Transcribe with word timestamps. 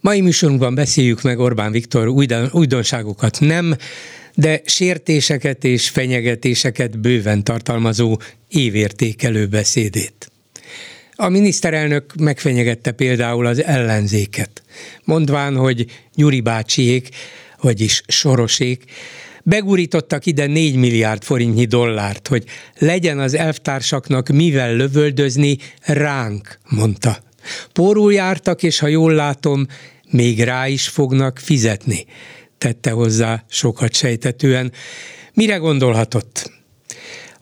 Mai 0.00 0.20
műsorunkban 0.20 0.74
beszéljük 0.74 1.22
meg 1.22 1.38
Orbán 1.38 1.72
Viktor 1.72 2.08
újdonságokat 2.52 3.40
nem, 3.40 3.76
de 4.34 4.60
sértéseket 4.64 5.64
és 5.64 5.88
fenyegetéseket 5.88 6.98
bőven 6.98 7.44
tartalmazó 7.44 8.18
évértékelő 8.48 9.46
beszédét. 9.46 10.30
A 11.14 11.28
miniszterelnök 11.28 12.14
megfenyegette 12.20 12.92
például 12.92 13.46
az 13.46 13.62
ellenzéket, 13.64 14.62
mondván, 15.04 15.56
hogy 15.56 15.86
Gyuri 16.14 16.40
bácsiék, 16.40 17.08
vagyis 17.60 18.02
Sorosék, 18.06 18.84
begurítottak 19.42 20.26
ide 20.26 20.46
4 20.46 20.76
milliárd 20.76 21.22
forintnyi 21.22 21.64
dollárt, 21.64 22.28
hogy 22.28 22.44
legyen 22.78 23.18
az 23.18 23.34
elvtársaknak 23.34 24.28
mivel 24.28 24.76
lövöldözni 24.76 25.58
ránk, 25.82 26.58
mondta. 26.68 27.22
Pórul 27.72 28.12
jártak, 28.12 28.62
és 28.62 28.78
ha 28.78 28.86
jól 28.86 29.12
látom, 29.12 29.66
még 30.10 30.42
rá 30.42 30.68
is 30.68 30.88
fognak 30.88 31.38
fizetni, 31.38 32.06
tette 32.58 32.90
hozzá 32.90 33.44
sokat 33.48 33.94
sejtetően. 33.94 34.72
Mire 35.34 35.56
gondolhatott? 35.56 36.50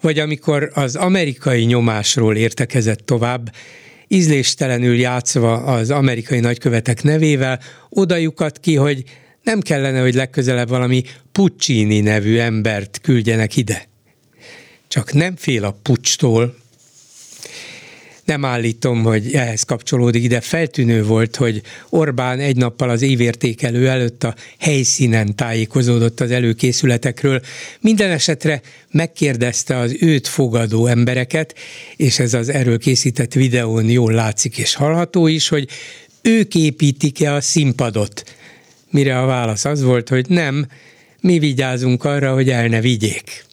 Vagy 0.00 0.18
amikor 0.18 0.70
az 0.74 0.96
amerikai 0.96 1.64
nyomásról 1.64 2.36
értekezett 2.36 2.98
tovább, 2.98 3.54
ízléstelenül 4.08 4.98
játszva 4.98 5.52
az 5.52 5.90
amerikai 5.90 6.40
nagykövetek 6.40 7.02
nevével, 7.02 7.60
odajukat 7.88 8.58
ki, 8.58 8.74
hogy 8.74 9.04
nem 9.42 9.60
kellene, 9.60 10.00
hogy 10.00 10.14
legközelebb 10.14 10.68
valami 10.68 11.02
Puccini 11.32 12.00
nevű 12.00 12.38
embert 12.38 12.98
küldjenek 13.02 13.56
ide. 13.56 13.88
Csak 14.88 15.12
nem 15.12 15.36
fél 15.36 15.64
a 15.64 15.78
pucstól, 15.82 16.56
nem 18.28 18.44
állítom, 18.44 19.02
hogy 19.02 19.32
ehhez 19.32 19.62
kapcsolódik, 19.62 20.28
de 20.28 20.40
feltűnő 20.40 21.04
volt, 21.04 21.36
hogy 21.36 21.62
Orbán 21.88 22.38
egy 22.38 22.56
nappal 22.56 22.90
az 22.90 23.02
évértékelő 23.02 23.88
előtt 23.88 24.24
a 24.24 24.34
helyszínen 24.58 25.36
tájékozódott 25.36 26.20
az 26.20 26.30
előkészületekről. 26.30 27.40
Minden 27.80 28.10
esetre 28.10 28.60
megkérdezte 28.90 29.76
az 29.76 29.96
őt 30.00 30.26
fogadó 30.26 30.86
embereket, 30.86 31.54
és 31.96 32.18
ez 32.18 32.34
az 32.34 32.48
erről 32.48 32.78
készített 32.78 33.32
videón 33.32 33.90
jól 33.90 34.12
látszik 34.12 34.58
és 34.58 34.74
hallható 34.74 35.26
is, 35.26 35.48
hogy 35.48 35.68
ők 36.22 36.54
építik-e 36.54 37.32
a 37.32 37.40
színpadot. 37.40 38.34
Mire 38.90 39.18
a 39.18 39.26
válasz 39.26 39.64
az 39.64 39.82
volt, 39.82 40.08
hogy 40.08 40.28
nem, 40.28 40.66
mi 41.20 41.38
vigyázunk 41.38 42.04
arra, 42.04 42.34
hogy 42.34 42.50
el 42.50 42.66
ne 42.66 42.80
vigyék. 42.80 43.44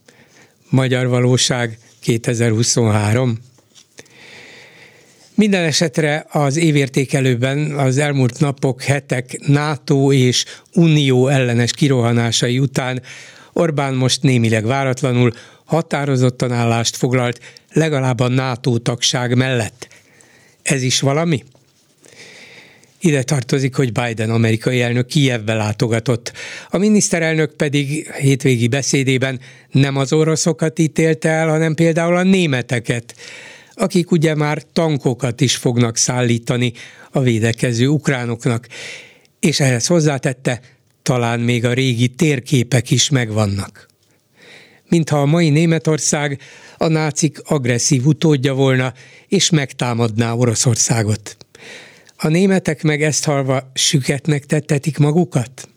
Magyar 0.70 1.08
valóság 1.08 1.78
2023. 2.00 3.40
Minden 5.36 5.64
esetre 5.64 6.25
az 6.30 6.58
évértékelőben 6.58 7.72
az 7.72 7.97
elmúlt 7.97 8.39
napok, 8.39 8.81
hetek 8.81 9.39
NATO 9.47 10.11
és 10.14 10.45
Unió 10.73 11.28
ellenes 11.28 11.72
kirohanásai 11.72 12.59
után 12.59 13.02
Orbán 13.53 13.94
most 13.94 14.22
némileg 14.22 14.66
váratlanul 14.66 15.31
határozottan 15.66 16.52
állást 16.52 16.95
foglalt 16.95 17.39
legalább 17.73 18.19
a 18.19 18.28
NATO 18.28 18.78
tagság 18.78 19.36
mellett. 19.36 19.88
Ez 20.63 20.81
is 20.81 21.00
valami? 21.00 21.44
Ide 23.00 23.24
tartozik, 23.24 23.75
hogy 23.75 23.91
Biden 23.91 24.29
amerikai 24.29 24.81
elnök 24.81 25.07
Kijevbe 25.07 25.53
látogatott. 25.53 26.34
A 26.69 26.78
miniszterelnök 26.78 27.51
pedig 27.51 28.12
hétvégi 28.12 28.68
beszédében 28.68 29.40
nem 29.72 29.97
az 29.97 30.13
oroszokat 30.13 30.79
ítélte 30.79 31.29
el, 31.29 31.47
hanem 31.47 31.74
például 31.74 32.16
a 32.16 32.24
németeket 32.24 33.16
akik 33.75 34.12
ugye 34.12 34.36
már 34.36 34.63
tankokat 34.74 35.41
is 35.41 35.56
fognak 35.56 35.97
szállítani 35.97 36.74
a 37.12 37.19
védekező 37.19 37.88
ukránoknak. 37.88 38.68
És 39.40 39.59
ehhez 39.59 39.88
hozzátette, 39.88 40.62
talán 41.02 41.40
még 41.40 41.66
a 41.66 41.74
régi 41.74 42.08
térképek 42.08 42.91
is 42.91 43.09
megvannak. 43.09 43.88
Mintha 44.90 45.22
a 45.22 45.25
mai 45.25 45.50
Németország 45.50 46.40
a 46.78 46.88
nácik 46.88 47.40
agresszív 47.44 48.06
utódja 48.06 48.53
volna, 48.53 48.94
és 49.28 49.50
megtámadná 49.50 50.34
Oroszországot. 50.34 51.38
A 52.18 52.28
németek 52.28 52.84
meg 52.84 53.03
ezt 53.03 53.24
halva 53.25 53.72
süketnek 53.74 54.46
tettetik 54.46 54.97
magukat? 54.97 55.69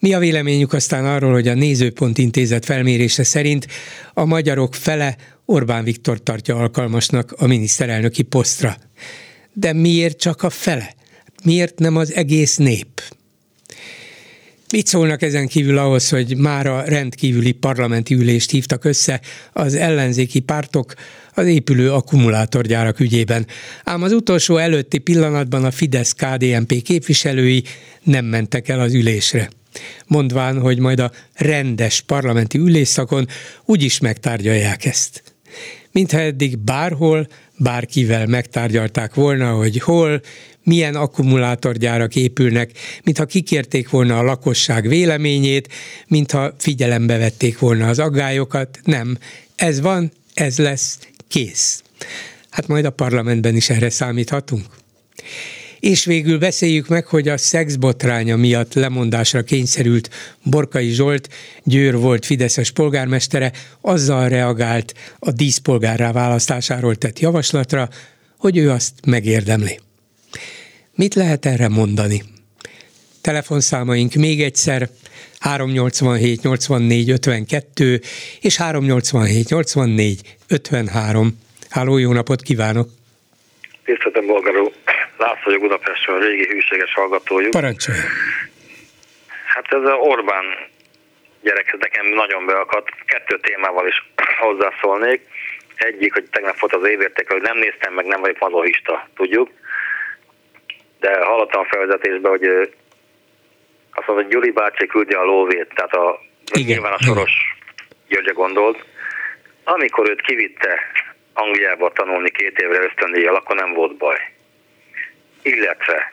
Mi 0.00 0.12
a 0.12 0.18
véleményük 0.18 0.72
aztán 0.72 1.06
arról, 1.06 1.32
hogy 1.32 1.48
a 1.48 1.54
Nézőpont 1.54 2.18
Intézet 2.18 2.64
felmérése 2.64 3.22
szerint 3.22 3.66
a 4.14 4.24
magyarok 4.24 4.74
fele 4.74 5.16
Orbán 5.44 5.84
Viktor 5.84 6.22
tartja 6.22 6.56
alkalmasnak 6.56 7.32
a 7.32 7.46
miniszterelnöki 7.46 8.22
posztra. 8.22 8.76
De 9.52 9.72
miért 9.72 10.18
csak 10.18 10.42
a 10.42 10.50
fele? 10.50 10.94
Miért 11.44 11.78
nem 11.78 11.96
az 11.96 12.12
egész 12.12 12.56
nép? 12.56 13.02
Mit 14.72 14.86
szólnak 14.86 15.22
ezen 15.22 15.46
kívül 15.46 15.78
ahhoz, 15.78 16.08
hogy 16.08 16.36
már 16.36 16.66
a 16.66 16.82
rendkívüli 16.82 17.52
parlamenti 17.52 18.14
ülést 18.14 18.50
hívtak 18.50 18.84
össze 18.84 19.20
az 19.52 19.74
ellenzéki 19.74 20.40
pártok 20.40 20.94
az 21.34 21.46
épülő 21.46 21.92
akkumulátorgyárak 21.92 23.00
ügyében. 23.00 23.46
Ám 23.84 24.02
az 24.02 24.12
utolsó 24.12 24.56
előtti 24.56 24.98
pillanatban 24.98 25.64
a 25.64 25.70
fidesz 25.70 26.12
KDNP 26.12 26.82
képviselői 26.82 27.64
nem 28.02 28.24
mentek 28.24 28.68
el 28.68 28.80
az 28.80 28.94
ülésre 28.94 29.48
mondván, 30.06 30.60
hogy 30.60 30.78
majd 30.78 31.00
a 31.00 31.10
rendes 31.34 32.00
parlamenti 32.00 32.58
ülésszakon 32.58 33.26
úgyis 33.64 33.98
megtárgyalják 33.98 34.84
ezt 34.84 35.22
mintha 35.92 36.18
eddig 36.18 36.58
bárhol, 36.58 37.28
bárkivel 37.56 38.26
megtárgyalták 38.26 39.14
volna, 39.14 39.52
hogy 39.52 39.78
hol, 39.78 40.20
milyen 40.62 40.94
akkumulátorgyárak 40.94 42.16
épülnek, 42.16 42.70
mintha 43.02 43.24
kikérték 43.24 43.90
volna 43.90 44.18
a 44.18 44.22
lakosság 44.22 44.88
véleményét, 44.88 45.68
mintha 46.06 46.54
figyelembe 46.58 47.18
vették 47.18 47.58
volna 47.58 47.88
az 47.88 47.98
aggályokat. 47.98 48.78
Nem, 48.84 49.18
ez 49.56 49.80
van, 49.80 50.12
ez 50.34 50.58
lesz, 50.58 50.98
kész. 51.28 51.82
Hát 52.50 52.66
majd 52.66 52.84
a 52.84 52.90
parlamentben 52.90 53.56
is 53.56 53.70
erre 53.70 53.90
számíthatunk. 53.90 54.64
És 55.80 56.04
végül 56.04 56.38
beszéljük 56.38 56.88
meg, 56.88 57.06
hogy 57.06 57.28
a 57.28 57.36
szexbotránya 57.36 58.36
miatt 58.36 58.74
lemondásra 58.74 59.42
kényszerült 59.42 60.10
Borkai 60.42 60.88
Zsolt, 60.88 61.28
Győr 61.62 61.96
volt 61.96 62.26
Fideszes 62.26 62.70
polgármestere, 62.70 63.52
azzal 63.80 64.28
reagált 64.28 64.94
a 65.18 65.30
díszpolgárrá 65.30 66.12
választásáról 66.12 66.94
tett 66.94 67.18
javaslatra, 67.18 67.88
hogy 68.38 68.56
ő 68.56 68.70
azt 68.70 68.92
megérdemli. 69.06 69.80
Mit 70.94 71.14
lehet 71.14 71.46
erre 71.46 71.68
mondani? 71.68 72.22
Telefonszámaink 73.20 74.14
még 74.14 74.42
egyszer 74.42 74.88
387 75.38 76.42
84 76.42 77.10
52 77.10 78.00
és 78.40 78.56
387 78.56 79.48
84 79.48 80.20
53. 80.48 81.38
Háló, 81.68 81.98
jó 81.98 82.12
napot 82.12 82.42
kívánok! 82.42 82.88
Tiszteltem, 83.84 84.26
Bolgaró! 84.26 84.72
Lász 85.18 85.42
vagyok 85.44 85.60
Budapestről, 85.60 86.16
a 86.16 86.24
régi 86.24 86.46
hűséges 86.46 86.94
hallgatójuk. 86.94 87.50
Parancsolja. 87.50 88.02
Hát 89.46 89.72
ez 89.72 89.84
a 89.84 89.94
Orbán 89.94 90.44
gyerek, 91.42 91.72
ez 91.72 91.78
nekem 91.78 92.06
nagyon 92.06 92.46
beakadt. 92.46 92.88
Kettő 93.04 93.38
témával 93.38 93.86
is 93.86 94.10
hozzászólnék. 94.46 95.20
Egyik, 95.76 96.12
hogy 96.12 96.24
tegnap 96.30 96.58
volt 96.58 96.74
az 96.74 96.88
évérték, 96.88 97.32
hogy 97.32 97.42
nem 97.42 97.56
néztem 97.58 97.94
meg, 97.94 98.06
nem 98.06 98.20
vagyok 98.20 98.38
mazohista, 98.38 99.08
tudjuk. 99.16 99.50
De 101.00 101.24
hallottam 101.24 101.60
a 101.60 101.68
felvezetésben, 101.70 102.30
hogy 102.30 102.46
azt 103.92 104.06
mondta, 104.06 104.12
hogy 104.12 104.28
Gyuri 104.28 104.50
bácsi 104.50 104.86
küldi 104.86 105.14
a 105.14 105.24
lóvét, 105.24 105.68
tehát 105.74 105.94
a, 105.94 106.20
Igen. 106.52 106.66
nyilván 106.66 106.92
a 106.92 107.02
soros 107.02 107.32
Györgye 108.08 108.32
gondolt. 108.32 108.84
Amikor 109.64 110.10
őt 110.10 110.20
kivitte 110.20 110.80
Angliába 111.32 111.92
tanulni 111.92 112.30
két 112.30 112.58
évre 112.58 112.82
ösztöndíjjal, 112.82 113.34
akkor 113.34 113.56
nem 113.56 113.72
volt 113.72 113.96
baj 113.96 114.18
illetve 115.48 116.12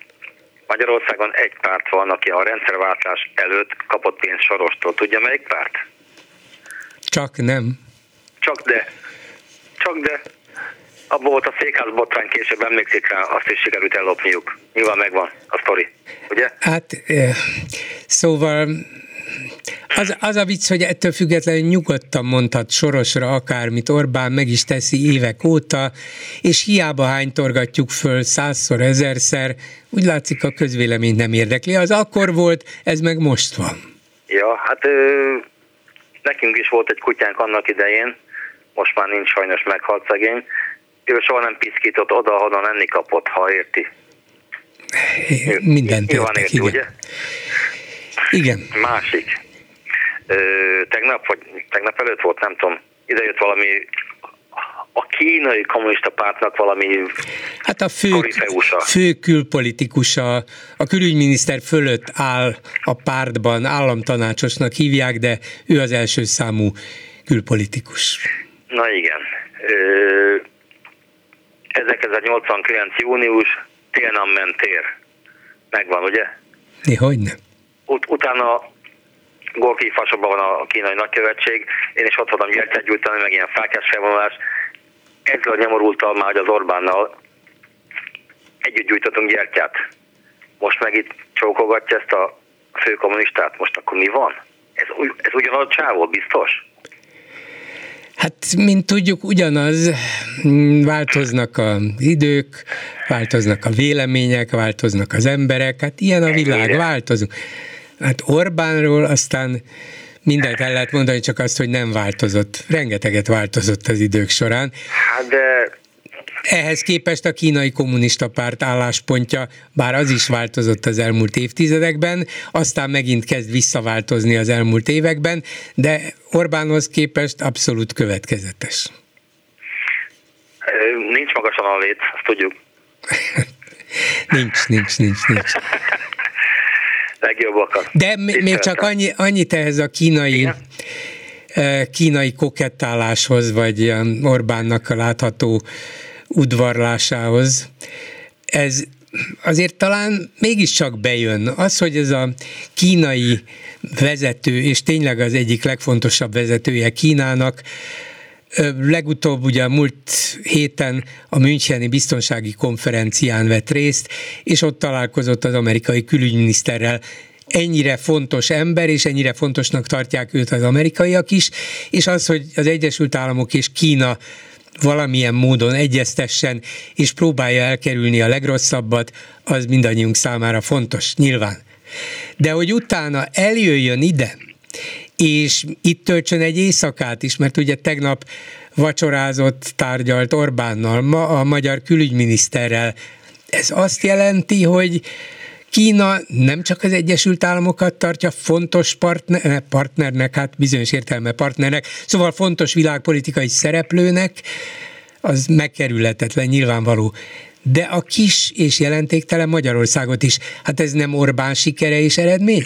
Magyarországon 0.68 1.32
egy 1.34 1.54
párt 1.62 1.90
van, 1.90 2.10
aki 2.10 2.30
a 2.30 2.44
rendszerváltás 2.44 3.32
előtt 3.36 3.76
kapott 3.88 4.20
pénzt 4.20 4.44
Sorostól. 4.44 4.94
Tudja 4.94 5.20
melyik 5.20 5.48
párt? 5.48 5.74
Csak 7.00 7.38
nem. 7.38 7.80
Csak 8.40 8.62
de. 8.62 8.88
Csak 9.78 9.98
de. 9.98 10.22
Abban 11.08 11.32
volt 11.32 11.48
a 11.48 11.54
székház 11.60 11.94
botrány, 11.94 12.28
később 12.28 12.62
emlékszik 12.62 13.08
rá, 13.12 13.22
azt 13.22 13.48
is 13.48 13.60
sikerült 13.60 13.96
ellopniuk. 13.96 14.58
Nyilván 14.74 14.98
megvan 14.98 15.30
a 15.48 15.58
sztori, 15.62 15.88
ugye? 16.30 16.50
Hát, 16.60 16.86
szóval 18.08 18.68
Az, 19.96 20.16
az 20.20 20.36
a 20.36 20.46
vicc, 20.46 20.68
hogy 20.68 20.82
ettől 20.82 21.12
függetlenül 21.12 21.68
nyugodtan 21.68 22.26
mondhat 22.26 22.72
sorosra 22.72 23.34
akármit 23.34 23.90
Orbán 23.90 24.32
meg 24.32 24.48
is 24.48 24.64
teszi 24.64 25.14
évek 25.14 25.44
óta, 25.44 25.92
és 26.42 26.64
hiába 26.64 27.04
hánytorgatjuk 27.04 27.90
föl 27.90 28.24
százszor, 28.24 28.82
ezerszer, 28.82 29.56
úgy 29.90 30.04
látszik 30.04 30.44
a 30.44 30.52
közvélemény 30.52 31.16
nem 31.16 31.34
érdekli. 31.34 31.76
Az 31.76 31.92
akkor 31.92 32.34
volt, 32.34 32.64
ez 32.84 33.00
meg 33.00 33.18
most 33.20 33.56
van. 33.56 33.76
Ja, 34.28 34.56
hát 34.56 34.86
ö, 34.86 35.36
nekünk 36.22 36.58
is 36.58 36.70
volt 36.70 36.90
egy 36.90 37.00
kutyánk 37.00 37.40
annak 37.40 37.68
idején, 37.68 38.16
most 38.74 38.96
már 38.96 39.08
nincs 39.08 39.30
sajnos 39.30 39.64
meghalt 39.64 40.06
szegény, 40.08 40.44
ő 41.06 41.18
soha 41.20 41.40
nem 41.40 41.56
piszkított 41.60 42.12
oda, 42.12 42.36
ahonnan 42.36 42.68
enni 42.68 42.86
kapott, 42.86 43.28
ha 43.28 43.52
érti. 43.52 43.88
Mindent 45.60 46.12
értek, 46.12 46.38
érti, 46.38 46.56
igen. 46.56 46.68
Ugye? 46.68 46.86
Igen. 48.30 48.60
Másik. 48.82 49.44
Ö, 50.28 50.36
tegnap, 50.90 51.28
vagy 51.28 51.40
tegnap 51.70 52.02
előtt 52.02 52.22
volt, 52.22 52.40
nem 52.40 52.56
tudom, 52.56 52.80
ide 53.06 53.24
jött 53.24 53.38
valami 53.38 53.68
a 54.94 55.06
kínai 55.06 55.62
kommunista 55.62 56.10
pártnak 56.10 56.56
valami 56.58 56.86
Hát 57.60 57.82
a 57.82 57.90
fő, 57.90 58.10
fő 58.86 59.14
külpolitikusa, 59.14 60.36
a 60.78 60.86
külügyminiszter 60.88 61.60
fölött 61.62 62.12
áll 62.14 62.56
a 62.84 62.94
pártban, 62.94 63.66
államtanácsosnak 63.66 64.72
hívják, 64.72 65.18
de 65.18 65.40
ő 65.68 65.80
az 65.80 65.92
első 65.92 66.24
számú 66.24 66.72
külpolitikus. 67.26 68.20
Na 68.68 68.92
igen. 68.92 69.20
Ö, 69.68 70.36
1989. 71.68 72.94
június, 72.98 73.48
Tiananmen 73.92 74.56
tér. 74.58 74.84
Megvan, 75.70 76.04
ugye? 76.04 76.24
Mi, 76.88 76.96
hogy 76.96 77.20
nem? 77.20 77.36
Ut- 77.86 78.10
utána 78.10 78.74
Gorki 79.54 79.90
fasokban 79.90 80.30
van 80.30 80.40
a 80.40 80.66
kínai 80.66 80.94
nagykövetség, 80.94 81.66
én 81.94 82.06
is 82.06 82.20
ott 82.20 82.30
voltam 82.30 82.52
gyertyát 82.52 82.84
gyújtani, 82.86 83.22
meg 83.22 83.32
ilyen 83.32 83.48
fákás 83.48 83.90
felvonulás. 83.90 84.34
Ezzel 85.24 85.56
nyomorultal 85.56 86.14
már, 86.14 86.26
hogy 86.26 86.42
az 86.42 86.48
Orbánnal 86.48 87.18
együtt 88.60 88.88
gyújtottunk 88.88 89.32
gyertyát. 89.32 89.76
Most 90.60 90.80
meg 90.80 90.96
itt 90.96 91.16
csókogatja 91.34 91.98
ezt 92.00 92.12
a 92.12 92.40
főkommunistát. 92.74 93.58
Most 93.58 93.78
akkor 93.78 93.98
mi 93.98 94.08
van? 94.08 94.34
Ez, 94.74 94.88
ez 95.18 95.34
ugyanaz 95.34 95.68
csávó, 95.70 96.08
biztos? 96.08 96.66
Hát, 98.16 98.34
mint 98.58 98.86
tudjuk, 98.86 99.24
ugyanaz, 99.24 99.90
változnak 100.84 101.58
az 101.58 101.82
idők, 101.98 102.64
változnak 103.08 103.66
a 103.66 103.70
vélemények, 103.70 104.52
változnak 104.52 105.14
az 105.14 105.26
emberek, 105.26 105.82
hát 105.82 106.00
ilyen 106.00 106.24
a 106.24 106.32
világ, 106.32 106.78
változunk. 106.78 107.34
Hát 108.00 108.22
Orbánról 108.26 109.06
aztán 109.06 109.62
mindent 110.24 110.60
el 110.60 110.74
lehet 110.74 110.92
mondani, 110.92 111.20
csak 111.20 111.40
azt, 111.40 111.58
hogy 111.58 111.70
nem 111.70 111.92
változott. 111.92 112.66
Rengeteget 112.70 113.28
változott 113.28 113.88
az 113.88 114.00
idők 114.00 114.30
során. 114.30 114.72
Hát 115.16 115.28
de 115.28 115.78
ehhez 116.42 116.82
képest 116.82 117.26
a 117.26 117.34
kínai 117.34 117.72
kommunista 117.72 118.28
párt 118.28 118.64
álláspontja, 118.64 119.48
bár 119.74 119.94
az 119.94 120.10
is 120.10 120.28
változott 120.28 120.86
az 120.86 121.00
elmúlt 121.00 121.36
évtizedekben, 121.36 122.28
aztán 122.52 122.90
megint 122.90 123.26
kezd 123.26 123.52
visszaváltozni 123.52 124.36
az 124.36 124.50
elmúlt 124.50 124.88
években, 124.88 125.44
de 125.76 126.00
Orbánhoz 126.32 126.88
képest 126.88 127.42
abszolút 127.42 127.94
következetes. 127.94 128.88
Nincs 131.12 131.34
magasan 131.34 131.66
a 131.66 131.78
lét, 131.78 131.98
azt 132.16 132.26
tudjuk. 132.26 132.54
nincs, 134.38 134.68
nincs, 134.68 134.98
nincs, 134.98 135.28
nincs. 135.28 135.52
Legjobbakat. 137.26 137.90
De 137.94 138.16
m- 138.18 138.42
még 138.42 138.60
csak 138.60 138.82
annyi, 138.82 139.12
annyit 139.16 139.54
ehhez 139.54 139.78
a 139.78 139.88
kínai 139.88 140.40
Igen? 140.40 140.56
kínai 141.92 142.34
kokettáláshoz, 142.34 143.52
vagy 143.52 143.94
Orbánnak 144.24 144.90
a 144.90 144.96
látható 144.96 145.62
udvarlásához. 146.28 147.70
Ez 148.46 148.84
azért 149.44 149.76
talán 149.76 150.32
mégiscsak 150.40 151.00
bejön. 151.00 151.48
Az, 151.48 151.78
hogy 151.78 151.98
ez 151.98 152.10
a 152.10 152.30
kínai 152.74 153.40
vezető, 154.00 154.62
és 154.62 154.84
tényleg 154.84 155.20
az 155.20 155.34
egyik 155.34 155.64
legfontosabb 155.64 156.34
vezetője 156.34 156.90
Kínának, 156.90 157.62
legutóbb 158.80 159.44
ugye 159.44 159.64
a 159.64 159.70
múlt 159.70 160.12
héten 160.44 161.04
a 161.30 161.40
Müncheni 161.40 161.88
Biztonsági 161.88 162.52
Konferencián 162.52 163.48
vett 163.48 163.70
részt, 163.70 164.10
és 164.44 164.62
ott 164.62 164.80
találkozott 164.80 165.46
az 165.46 165.54
amerikai 165.54 166.04
külügyminiszterrel, 166.04 167.02
ennyire 167.48 167.98
fontos 167.98 168.50
ember, 168.50 168.90
és 168.90 169.06
ennyire 169.06 169.34
fontosnak 169.34 169.88
tartják 169.88 170.34
őt 170.34 170.50
az 170.50 170.62
amerikaiak 170.62 171.32
is, 171.32 171.50
és 171.90 172.08
az, 172.08 172.26
hogy 172.26 172.46
az 172.56 172.68
Egyesült 172.68 173.16
Államok 173.16 173.54
és 173.54 173.72
Kína 173.74 174.18
valamilyen 174.82 175.34
módon 175.34 175.74
egyeztessen, 175.74 176.62
és 176.96 177.12
próbálja 177.12 177.64
elkerülni 177.64 178.22
a 178.22 178.28
legrosszabbat, 178.28 179.12
az 179.44 179.66
mindannyiunk 179.66 180.16
számára 180.16 180.62
fontos, 180.62 181.16
nyilván. 181.16 181.64
De 182.38 182.52
hogy 182.52 182.74
utána 182.74 183.26
eljöjjön 183.32 184.02
ide, 184.02 184.38
és 185.18 185.66
itt 185.82 186.06
töltsön 186.06 186.42
egy 186.42 186.58
éjszakát 186.58 187.24
is, 187.24 187.36
mert 187.36 187.58
ugye 187.58 187.76
tegnap 187.76 188.26
vacsorázott, 188.76 189.74
tárgyalt 189.76 190.34
Orbánnal, 190.34 191.02
ma 191.02 191.28
a 191.28 191.44
magyar 191.44 191.82
külügyminiszterrel. 191.82 192.96
Ez 193.50 193.72
azt 193.72 194.04
jelenti, 194.04 194.64
hogy 194.64 195.02
Kína 195.70 196.18
nem 196.28 196.64
csak 196.64 196.84
az 196.84 196.94
Egyesült 196.94 197.44
Államokat 197.44 197.94
tartja 197.94 198.32
fontos 198.32 198.96
partner, 198.96 199.64
partnernek, 199.70 200.36
hát 200.36 200.54
bizonyos 200.58 200.92
értelme 200.92 201.32
partnernek, 201.32 201.86
szóval 202.06 202.32
fontos 202.32 202.74
világpolitikai 202.74 203.48
szereplőnek, 203.48 204.42
az 205.22 205.46
megkerülhetetlen, 205.46 206.48
nyilvánvaló. 206.48 207.14
De 207.62 207.82
a 207.82 208.02
kis 208.02 208.52
és 208.56 208.80
jelentéktelen 208.80 209.50
Magyarországot 209.50 210.24
is, 210.24 210.38
hát 210.64 210.80
ez 210.80 210.92
nem 210.92 211.14
Orbán 211.14 211.54
sikere 211.54 212.00
és 212.00 212.18
eredmény? 212.18 212.62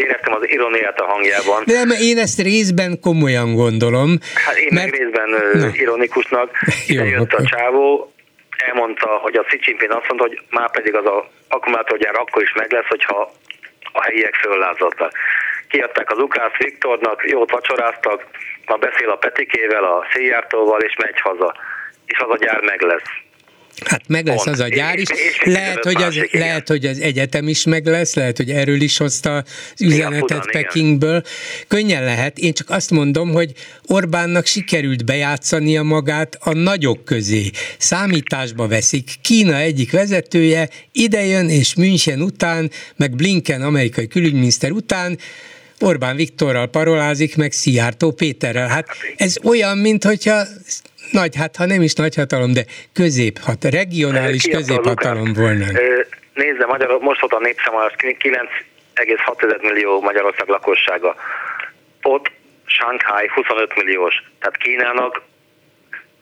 Éreztem 0.00 0.32
az 0.34 0.44
ironiát 0.48 1.00
a 1.00 1.04
hangjában. 1.04 1.62
De 1.66 1.72
nem, 1.72 1.90
én 2.00 2.18
ezt 2.18 2.40
részben 2.40 3.00
komolyan 3.00 3.54
gondolom. 3.54 4.18
Hát 4.46 4.56
én 4.56 4.68
mert... 4.70 4.90
meg 4.90 5.00
részben 5.00 5.28
Na. 5.52 5.68
ironikusnak. 5.72 6.48
Jó, 6.96 7.04
jött 7.04 7.32
a 7.32 7.42
csávó, 7.44 8.12
elmondta, 8.66 9.08
hogy 9.08 9.36
a 9.36 9.42
Xi 9.42 9.58
Jinping 9.62 9.90
azt 9.90 10.08
mondta, 10.08 10.26
hogy 10.26 10.40
már 10.50 10.70
pedig 10.70 10.94
az 10.94 11.06
a 11.06 11.30
akkumulátorgyár 11.48 12.14
akkor 12.14 12.42
is 12.42 12.52
meg 12.52 12.72
lesz, 12.72 12.88
hogyha 12.88 13.32
a 13.92 14.02
helyiek 14.02 14.34
föllázadnak. 14.34 15.12
Kiadták 15.68 16.10
az 16.10 16.18
Ukrász 16.18 16.56
Viktornak, 16.58 17.28
jót 17.28 17.50
vacsoráztak, 17.50 18.24
ma 18.66 18.76
beszél 18.76 19.08
a 19.08 19.16
Petikével, 19.16 19.84
a 19.84 20.06
Széjártóval, 20.12 20.80
és 20.80 20.94
megy 20.96 21.20
haza. 21.20 21.54
És 22.06 22.18
az 22.18 22.30
a 22.30 22.36
gyár 22.36 22.60
meg 22.60 22.80
lesz. 22.80 23.10
Hát 23.84 24.02
meg 24.06 24.26
lesz 24.26 24.46
az 24.46 24.60
a 24.60 24.68
gyár 24.68 24.98
is. 24.98 25.08
Lehet 25.44 25.84
hogy, 25.84 26.02
az, 26.02 26.20
lehet, 26.30 26.68
hogy 26.68 26.86
az 26.86 27.00
egyetem 27.00 27.48
is 27.48 27.64
meg 27.64 27.86
lesz, 27.86 28.14
lehet, 28.14 28.36
hogy 28.36 28.50
erről 28.50 28.80
is 28.80 28.96
hozta 28.96 29.36
az 29.36 29.82
üzenetet 29.82 30.44
igen, 30.44 30.62
Pekingből. 30.62 31.22
Könnyen 31.68 32.04
lehet. 32.04 32.38
Én 32.38 32.52
csak 32.52 32.70
azt 32.70 32.90
mondom, 32.90 33.30
hogy 33.32 33.52
Orbánnak 33.86 34.46
sikerült 34.46 35.04
bejátszania 35.04 35.82
magát 35.82 36.36
a 36.40 36.52
nagyok 36.52 37.04
közé. 37.04 37.50
Számításba 37.78 38.66
veszik. 38.68 39.14
Kína 39.22 39.56
egyik 39.56 39.92
vezetője 39.92 40.68
idejön, 40.92 41.48
és 41.48 41.74
München 41.74 42.22
után, 42.22 42.70
meg 42.96 43.16
Blinken 43.16 43.62
amerikai 43.62 44.06
külügyminiszter 44.06 44.70
után 44.70 45.18
Orbán 45.80 46.16
Viktorral 46.16 46.66
parolázik, 46.66 47.36
meg 47.36 47.52
Szijjártó 47.52 48.10
Péterrel. 48.10 48.68
Hát 48.68 48.88
ez 49.16 49.36
olyan, 49.42 49.78
mint 49.78 50.04
hogyha 50.04 50.42
nagy, 51.12 51.36
hát 51.36 51.56
ha 51.56 51.66
nem 51.66 51.82
is 51.82 51.92
nagyhatalom, 51.92 52.52
de 52.52 52.64
középhat, 52.92 53.64
regionális 53.64 54.48
középhatalom 54.48 55.32
volna. 55.32 55.66
Nézze, 56.34 56.66
Magyar, 56.66 56.98
most 57.00 57.20
volt 57.20 57.32
a 57.32 57.38
népszámolás 57.38 57.92
9,6 57.98 59.62
millió 59.62 60.00
Magyarország 60.00 60.48
lakossága. 60.48 61.14
Ott 62.02 62.30
Shanghai 62.64 63.30
25 63.34 63.74
milliós. 63.76 64.14
Tehát 64.40 64.56
Kínának 64.56 65.22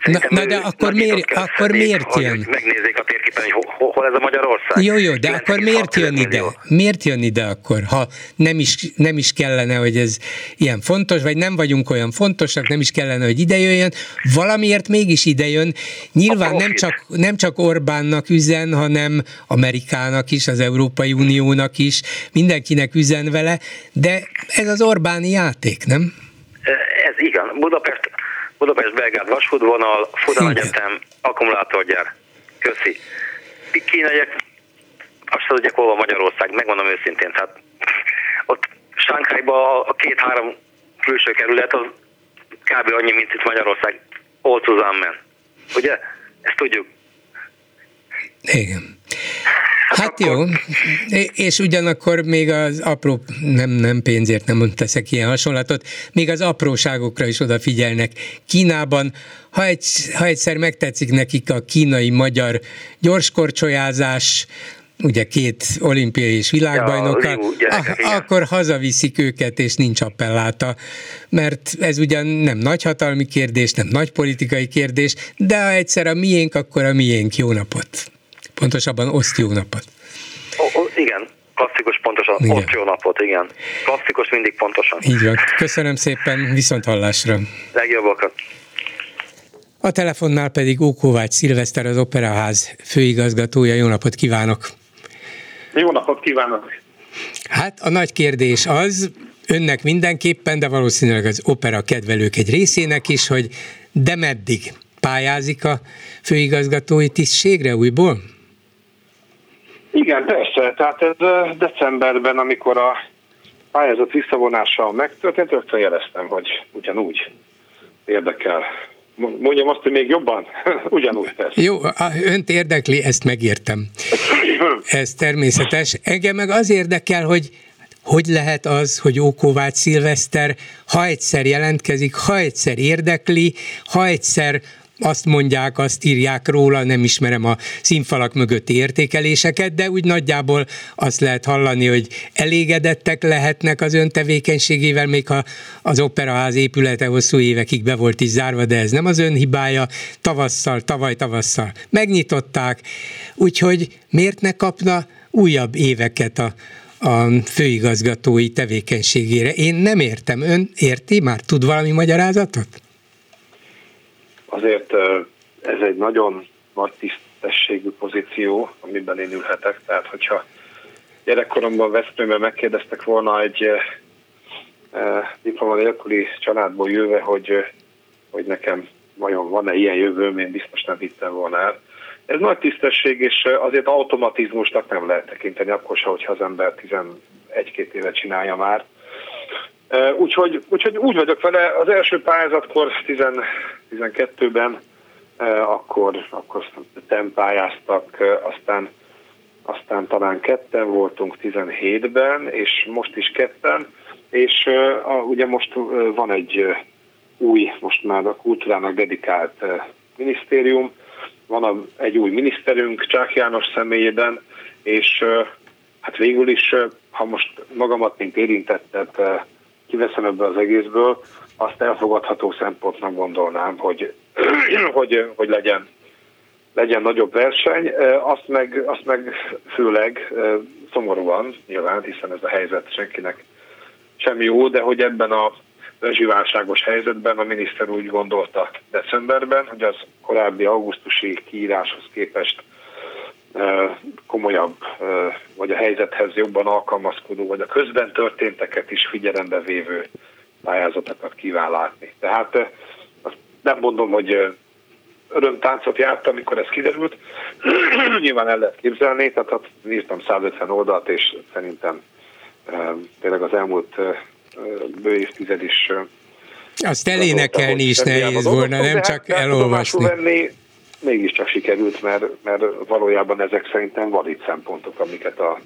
Na, 0.05 0.19
na 0.29 0.47
de 0.47 0.57
akkor 0.57 0.93
miért, 0.93 1.31
akkor 1.31 1.71
miért 1.71 2.17
jön? 2.17 2.47
Megnézzék 2.51 2.99
a 2.99 3.05
térképen, 3.05 3.43
hogy 3.43 3.53
hol, 3.53 3.91
hol 3.93 4.07
ez 4.07 4.13
a 4.15 4.19
Magyarország. 4.19 4.85
Jó, 4.85 4.97
jó, 4.97 5.17
de 5.17 5.29
akkor 5.29 5.59
miért 5.59 5.95
jön 5.95 6.17
ide? 6.17 6.43
Miért 6.69 7.05
jön 7.05 7.23
ide 7.23 7.45
akkor, 7.45 7.83
ha 7.89 8.07
nem 8.37 8.59
is, 8.59 8.77
nem 8.97 9.19
is 9.19 9.33
kellene, 9.33 9.77
hogy 9.77 9.97
ez 9.97 10.19
ilyen 10.57 10.81
fontos, 10.81 11.23
vagy 11.23 11.37
nem 11.37 11.57
vagyunk 11.57 11.91
olyan 11.91 12.11
fontosak, 12.11 12.69
nem 12.69 12.81
is 12.81 12.91
kellene, 12.91 13.25
hogy 13.25 13.39
ide 13.39 13.59
jöjjön, 13.59 13.93
valamiért 14.35 14.89
mégis 14.89 15.25
ide 15.25 15.49
jön. 15.49 15.75
Nyilván 16.13 16.55
nem 16.55 16.75
csak, 16.75 17.05
nem 17.09 17.37
csak 17.37 17.59
Orbánnak 17.59 18.31
üzen, 18.31 18.75
hanem 18.75 19.23
Amerikának 19.47 20.31
is, 20.31 20.49
az 20.49 20.61
Európai 20.61 21.13
Uniónak 21.13 21.79
is, 21.79 22.03
mindenkinek 22.33 22.95
üzen 22.95 23.31
vele, 23.31 23.59
de 23.93 24.21
ez 24.49 24.69
az 24.69 24.83
Orbáni 24.83 25.31
játék, 25.31 25.87
nem? 25.87 26.15
Ez 27.09 27.15
igen. 27.27 27.59
Budapest 27.61 28.08
Budapest-Belgrád 28.59 29.29
vasútvonal, 29.29 30.09
Fudan 30.13 30.51
Egyetem, 30.51 30.99
akkumulátorgyár. 31.21 32.15
Köszi. 32.59 33.01
Kínaiak, 33.87 34.37
azt 35.27 35.47
tudják, 35.49 35.75
hol 35.75 35.87
van 35.87 35.97
Magyarország, 35.97 36.53
megmondom 36.53 36.87
őszintén, 36.87 37.33
tehát 37.33 37.61
ott 38.47 38.69
Sánkhájban 38.95 39.85
a 39.87 39.93
két-három 39.93 40.55
külső 41.01 41.31
kerület 41.31 41.73
az 41.75 41.87
kb. 42.65 42.93
annyi, 42.93 43.13
mint 43.13 43.33
itt 43.35 43.45
Magyarország 43.45 44.01
all 44.41 44.61
zusammen. 44.65 45.17
Ugye? 45.75 45.99
Ezt 46.41 46.57
tudjuk. 46.57 46.87
Igen. 48.43 49.01
Hát 49.89 50.21
jó, 50.21 50.45
és 51.35 51.59
ugyanakkor 51.59 52.21
még 52.21 52.51
az 52.51 52.81
apró, 52.81 53.23
nem, 53.41 53.71
nem 53.71 54.03
pénzért 54.03 54.47
nem 54.47 54.73
teszek 54.75 55.13
ilyen 55.13 55.29
hasonlatot, 55.29 55.87
még 56.13 56.31
az 56.31 56.41
apróságokra 56.41 57.27
is 57.27 57.41
odafigyelnek. 57.41 58.13
Kínában, 58.47 59.13
ha, 59.51 59.65
egy, 59.65 59.85
ha 60.15 60.25
egyszer 60.25 60.57
megtetszik 60.57 61.11
nekik 61.11 61.51
a 61.51 61.61
kínai-magyar 61.61 62.61
gyorskorcsolyázás, 62.99 64.47
ugye 65.03 65.25
két 65.25 65.67
olimpiai 65.81 66.37
és 66.37 66.51
világbajnokkal, 66.51 67.39
ja, 67.59 67.77
ah, 67.77 68.15
akkor 68.17 68.45
hazaviszik 68.45 69.19
őket, 69.19 69.59
és 69.59 69.75
nincs 69.75 70.01
appelláta, 70.01 70.77
mert 71.29 71.77
ez 71.81 71.99
ugyan 71.99 72.27
nem 72.27 72.59
nagyhatalmi 72.59 73.25
kérdés, 73.25 73.73
nem 73.73 73.89
nagy 73.91 74.11
politikai 74.11 74.67
kérdés, 74.67 75.15
de 75.37 75.63
ha 75.63 75.71
egyszer 75.71 76.07
a 76.07 76.15
miénk, 76.15 76.55
akkor 76.55 76.85
a 76.85 76.93
miénk. 76.93 77.37
Jó 77.37 77.53
napot! 77.53 78.11
Pontosabban 78.59 79.09
oszt 79.09 79.39
jó 79.39 79.53
napot. 79.53 79.85
O, 80.57 80.81
o, 80.81 80.85
igen, 80.97 81.29
klasszikus 81.55 82.01
pontosan, 82.03 82.37
igen. 82.39 82.57
oszt 82.57 82.71
jó 82.71 82.85
napot, 82.85 83.21
igen. 83.21 83.47
Klasszikus 83.85 84.31
mindig 84.31 84.55
pontosan. 84.57 84.99
Így 85.03 85.25
van. 85.25 85.37
Köszönöm 85.57 85.95
szépen, 85.95 86.55
viszont 86.55 86.85
hallásra. 86.85 87.39
Legjobbakat. 87.73 88.33
A 89.81 89.91
telefonnál 89.91 90.49
pedig 90.49 90.81
Ókovács 90.81 91.33
Szilveszter, 91.33 91.87
az 91.87 91.99
Operaház 91.99 92.77
főigazgatója. 92.85 93.75
Jó 93.75 93.87
napot 93.87 94.15
kívánok! 94.15 94.71
Jó 95.75 95.91
napot 95.91 96.21
kívánok! 96.21 96.73
Hát 97.51 97.81
a 97.81 97.89
nagy 97.89 98.13
kérdés 98.13 98.67
az, 98.67 99.11
önnek 99.49 99.83
mindenképpen, 99.83 100.59
de 100.59 100.69
valószínűleg 100.69 101.25
az 101.27 101.41
opera 101.45 101.83
kedvelők 101.83 102.37
egy 102.37 102.51
részének 102.51 103.09
is, 103.09 103.29
hogy 103.29 103.49
de 103.93 104.17
meddig 104.17 104.73
pályázik 105.01 105.65
a 105.65 105.81
főigazgatói 106.23 107.09
tisztségre 107.09 107.77
újból? 107.77 108.23
Igen, 110.01 110.25
persze. 110.25 110.75
Tehát 110.77 111.03
ez 111.03 111.17
decemberben, 111.59 112.39
amikor 112.39 112.79
a 112.79 112.97
pályázat 113.71 114.13
visszavonása 114.13 114.93
megtörtént, 114.93 115.51
rögtön 115.51 115.81
jeleztem, 115.81 116.29
hogy 116.29 116.49
ugyanúgy 116.73 117.31
érdekel. 118.05 118.63
Mondjam 119.15 119.69
azt, 119.69 119.83
hogy 119.83 119.93
még 119.93 120.09
jobban? 120.09 120.47
Ugyanúgy 120.89 121.33
persze. 121.33 121.63
Jó, 121.63 121.77
önt 122.25 122.49
érdekli, 122.49 123.03
ezt 123.03 123.25
megértem. 123.25 123.87
Ez 125.01 125.15
természetes. 125.15 126.01
Engem 126.03 126.37
meg 126.37 126.51
az 126.51 126.71
érdekel, 126.71 127.25
hogy 127.25 127.51
hogy 128.03 128.27
lehet 128.27 128.67
az, 128.67 128.99
hogy 128.99 129.21
Ókovács 129.21 129.75
Szilveszter, 129.75 130.55
ha 130.87 131.05
egyszer 131.05 131.47
jelentkezik, 131.47 132.15
ha 132.15 132.37
egyszer 132.37 132.79
érdekli, 132.79 133.55
ha 133.85 134.07
egyszer 134.07 134.61
azt 134.99 135.25
mondják, 135.25 135.79
azt 135.79 136.05
írják 136.05 136.49
róla, 136.49 136.85
nem 136.85 137.05
ismerem 137.05 137.45
a 137.45 137.57
színfalak 137.83 138.35
mögötti 138.35 138.75
értékeléseket, 138.75 139.75
de 139.75 139.91
úgy 139.91 140.05
nagyjából 140.05 140.67
azt 140.95 141.21
lehet 141.21 141.45
hallani, 141.45 141.87
hogy 141.87 142.09
elégedettek 142.33 143.23
lehetnek 143.23 143.81
az 143.81 143.95
ön 143.95 144.09
tevékenységével, 144.09 145.07
még 145.07 145.27
ha 145.27 145.45
az 145.83 146.01
operaház 146.01 146.55
épülete 146.55 147.07
hosszú 147.07 147.39
évekig 147.39 147.83
be 147.83 147.95
volt 147.95 148.21
is 148.21 148.29
zárva, 148.29 148.65
de 148.65 148.77
ez 148.77 148.91
nem 148.91 149.07
az 149.07 149.19
ön 149.19 149.35
hibája, 149.35 149.89
tavasszal, 150.21 150.81
tavaly 150.81 151.15
tavasszal 151.15 151.73
megnyitották, 151.91 152.81
úgyhogy 153.35 153.99
miért 154.11 154.41
ne 154.41 154.53
kapna 154.53 155.07
újabb 155.31 155.75
éveket 155.75 156.39
a, 156.39 156.55
a 156.99 157.41
főigazgatói 157.45 158.49
tevékenységére. 158.49 159.53
Én 159.53 159.75
nem 159.75 160.01
értem. 160.01 160.41
Ön 160.41 160.71
érti? 160.77 161.21
Már 161.21 161.41
tud 161.41 161.65
valami 161.65 161.91
magyarázatot? 161.91 162.81
Azért 164.49 164.93
ez 165.63 165.81
egy 165.81 165.97
nagyon 165.97 166.47
nagy 166.75 166.93
tisztességű 166.99 167.91
pozíció, 167.91 168.71
amiben 168.81 169.19
én 169.19 169.33
ülhetek. 169.33 169.81
Tehát, 169.87 170.07
hogyha 170.07 170.45
gyerekkoromban 171.25 171.91
Veszprémben 171.91 172.41
megkérdeztek 172.41 173.05
volna 173.05 173.41
egy 173.41 173.71
diploma 175.43 175.75
nélküli 175.75 176.27
családból 176.41 176.91
jöve, 176.91 177.21
hogy, 177.21 177.65
hogy 178.31 178.45
nekem 178.45 178.89
vajon 179.15 179.51
van-e 179.51 179.75
ilyen 179.75 179.95
jövőm, 179.95 180.39
én 180.39 180.51
biztos 180.51 180.85
nem 180.85 180.99
hittem 180.99 181.33
volna 181.33 181.59
el. 181.59 181.81
Ez 182.27 182.41
nagy 182.41 182.59
tisztesség, 182.59 183.21
és 183.21 183.45
azért 183.61 183.87
automatizmusnak 183.87 184.89
nem 184.91 185.07
lehet 185.07 185.27
tekinteni, 185.27 185.71
akkor 185.71 185.97
se, 185.97 186.09
hogyha 186.09 186.33
az 186.33 186.41
ember 186.41 186.75
11-2 186.87 187.93
éve 187.93 188.11
csinálja 188.11 188.57
már. 188.57 188.85
Úgyhogy, 190.17 190.65
úgyhogy 190.69 190.97
úgy 190.97 191.17
vagyok 191.17 191.41
vele, 191.41 191.73
az 191.81 191.89
első 191.89 192.23
pályázatkor 192.23 192.93
12-ben 193.07 194.79
akkor, 195.67 196.27
akkor 196.31 196.65
nem 197.09 197.33
pályáztak, 197.33 198.17
aztán, 198.43 198.89
aztán 199.63 200.07
talán 200.07 200.41
ketten 200.41 200.91
voltunk 200.91 201.37
17-ben, 201.43 202.49
és 202.49 202.89
most 202.93 203.17
is 203.17 203.31
ketten, 203.35 203.87
és 204.31 204.67
a, 205.05 205.13
ugye 205.13 205.47
most 205.47 205.73
van 206.15 206.31
egy 206.31 206.77
új, 207.39 207.71
most 207.81 208.05
már 208.05 208.27
a 208.27 208.37
kultúrának 208.37 208.95
dedikált 208.95 209.65
minisztérium, 210.17 210.93
van 211.47 211.65
a, 211.65 211.85
egy 211.97 212.19
új 212.19 212.31
miniszterünk 212.31 213.07
Csák 213.07 213.35
János 213.35 213.65
személyében, 213.75 214.41
és 214.83 215.25
hát 216.01 216.17
végül 216.17 216.49
is, 216.49 216.75
ha 217.11 217.25
most 217.25 217.65
magamat, 217.73 218.19
mint 218.19 218.37
érintettet 218.37 219.21
kiveszem 219.89 220.25
ebből 220.25 220.47
az 220.47 220.57
egészből, 220.57 221.21
azt 221.57 221.83
elfogadható 221.83 222.55
szempontnak 222.59 223.15
gondolnám, 223.15 223.79
hogy, 223.79 224.13
hogy, 224.93 225.31
hogy 225.37 225.49
legyen, 225.49 225.89
legyen 226.75 227.03
nagyobb 227.03 227.33
verseny, 227.33 227.93
azt 228.23 228.49
meg, 228.49 228.83
azt 228.87 229.05
meg 229.05 229.35
főleg 229.75 230.33
szomorúan 230.93 231.57
nyilván, 231.67 232.03
hiszen 232.03 232.33
ez 232.33 232.43
a 232.43 232.49
helyzet 232.49 232.93
senkinek 232.93 233.45
semmi 234.17 234.45
jó, 234.45 234.69
de 234.69 234.81
hogy 234.81 235.01
ebben 235.01 235.31
a 235.31 235.53
rezsiválságos 236.01 236.83
helyzetben 236.85 237.39
a 237.39 237.45
miniszter 237.45 237.89
úgy 237.89 238.07
gondolta 238.07 238.71
decemberben, 238.91 239.67
hogy 239.67 239.83
az 239.83 239.97
korábbi 240.21 240.65
augusztusi 240.65 241.39
kiíráshoz 241.45 242.03
képest 242.13 242.63
komolyabb, 244.27 244.77
vagy 245.57 245.71
a 245.71 245.77
helyzethez 245.77 246.35
jobban 246.35 246.67
alkalmazkodó, 246.67 247.47
vagy 247.47 247.61
a 247.61 247.67
közben 247.67 248.13
történteket 248.13 248.91
is 248.91 249.07
figyelembe 249.11 249.61
vévő 249.61 250.07
pályázatokat 250.65 251.35
kíván 251.35 251.71
látni. 251.71 252.13
Tehát 252.21 252.55
azt 253.23 253.37
nem 253.63 253.79
mondom, 253.79 254.11
hogy 254.11 254.57
örömtáncot 255.29 255.99
járt, 255.99 256.27
amikor 256.27 256.59
ez 256.59 256.69
kiderült. 256.69 257.17
Nyilván 258.21 258.49
el 258.49 258.59
lehet 258.59 258.79
képzelni, 258.81 259.33
tehát 259.33 259.51
hát 259.51 259.71
néztem 259.83 260.21
150 260.21 260.71
oldalt, 260.71 261.09
és 261.09 261.37
szerintem 261.53 262.03
tényleg 263.21 263.43
az 263.43 263.55
elmúlt 263.55 263.97
bő 265.03 265.17
évtized 265.17 265.63
is 265.63 265.93
azt 266.81 267.09
elénekelni 267.09 267.83
is 267.83 267.99
nehéz 267.99 268.45
volna, 268.45 268.81
nem 268.81 269.03
csak 269.03 269.29
elolvasni. 269.29 270.05
Venni, 270.05 270.51
mégiscsak 271.01 271.49
sikerült, 271.49 272.03
mert, 272.03 272.25
mert 272.43 272.63
valójában 272.89 273.43
ezek 273.43 273.69
szerintem 273.73 274.11
valid 274.11 274.39
szempontok, 274.47 275.01
amiket 275.01 275.39
a 275.39 275.61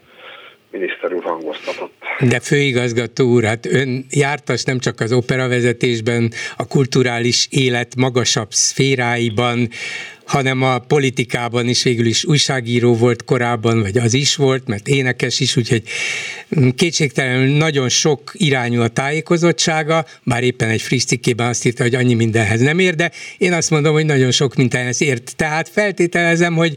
miniszter 0.71 1.12
úr 1.12 1.23
hangoztatott. 1.23 1.95
De 2.29 2.41
főigazgató 2.41 3.25
úr, 3.25 3.45
hát 3.45 3.67
ön 3.67 4.07
jártas 4.11 4.65
nem 4.65 4.79
csak 4.79 5.01
az 5.01 5.12
operavezetésben, 5.12 6.33
a 6.57 6.67
kulturális 6.67 7.47
élet 7.51 7.97
magasabb 7.97 8.51
szféráiban, 8.51 9.69
hanem 10.33 10.62
a 10.62 10.79
politikában 10.79 11.69
is 11.69 11.83
végül 11.83 12.07
is 12.07 12.25
újságíró 12.25 12.95
volt 12.95 13.25
korábban, 13.25 13.81
vagy 13.81 13.99
az 13.99 14.15
is 14.15 14.37
volt, 14.37 14.67
mert 14.67 14.89
énekes 14.89 15.41
is, 15.41 15.57
úgyhogy 15.57 15.83
kétségtelenül 16.75 17.57
nagyon 17.57 17.89
sok 17.89 18.33
irányú 18.33 18.81
a 18.81 18.89
tájékozottsága, 18.89 20.07
bár 20.23 20.43
éppen 20.43 20.69
egy 20.69 20.83
friss 20.83 21.05
cikkében 21.05 21.49
azt 21.49 21.65
írta, 21.65 21.83
hogy 21.83 21.95
annyi 21.95 22.15
mindenhez 22.15 22.61
nem 22.61 22.79
ér, 22.79 22.95
de 22.95 23.11
én 23.39 23.53
azt 23.53 23.71
mondom, 23.71 23.93
hogy 23.93 24.05
nagyon 24.05 24.31
sok 24.31 24.55
mindenhez 24.55 25.03
ért. 25.03 25.37
Tehát 25.37 25.69
feltételezem, 25.69 26.55
hogy 26.55 26.75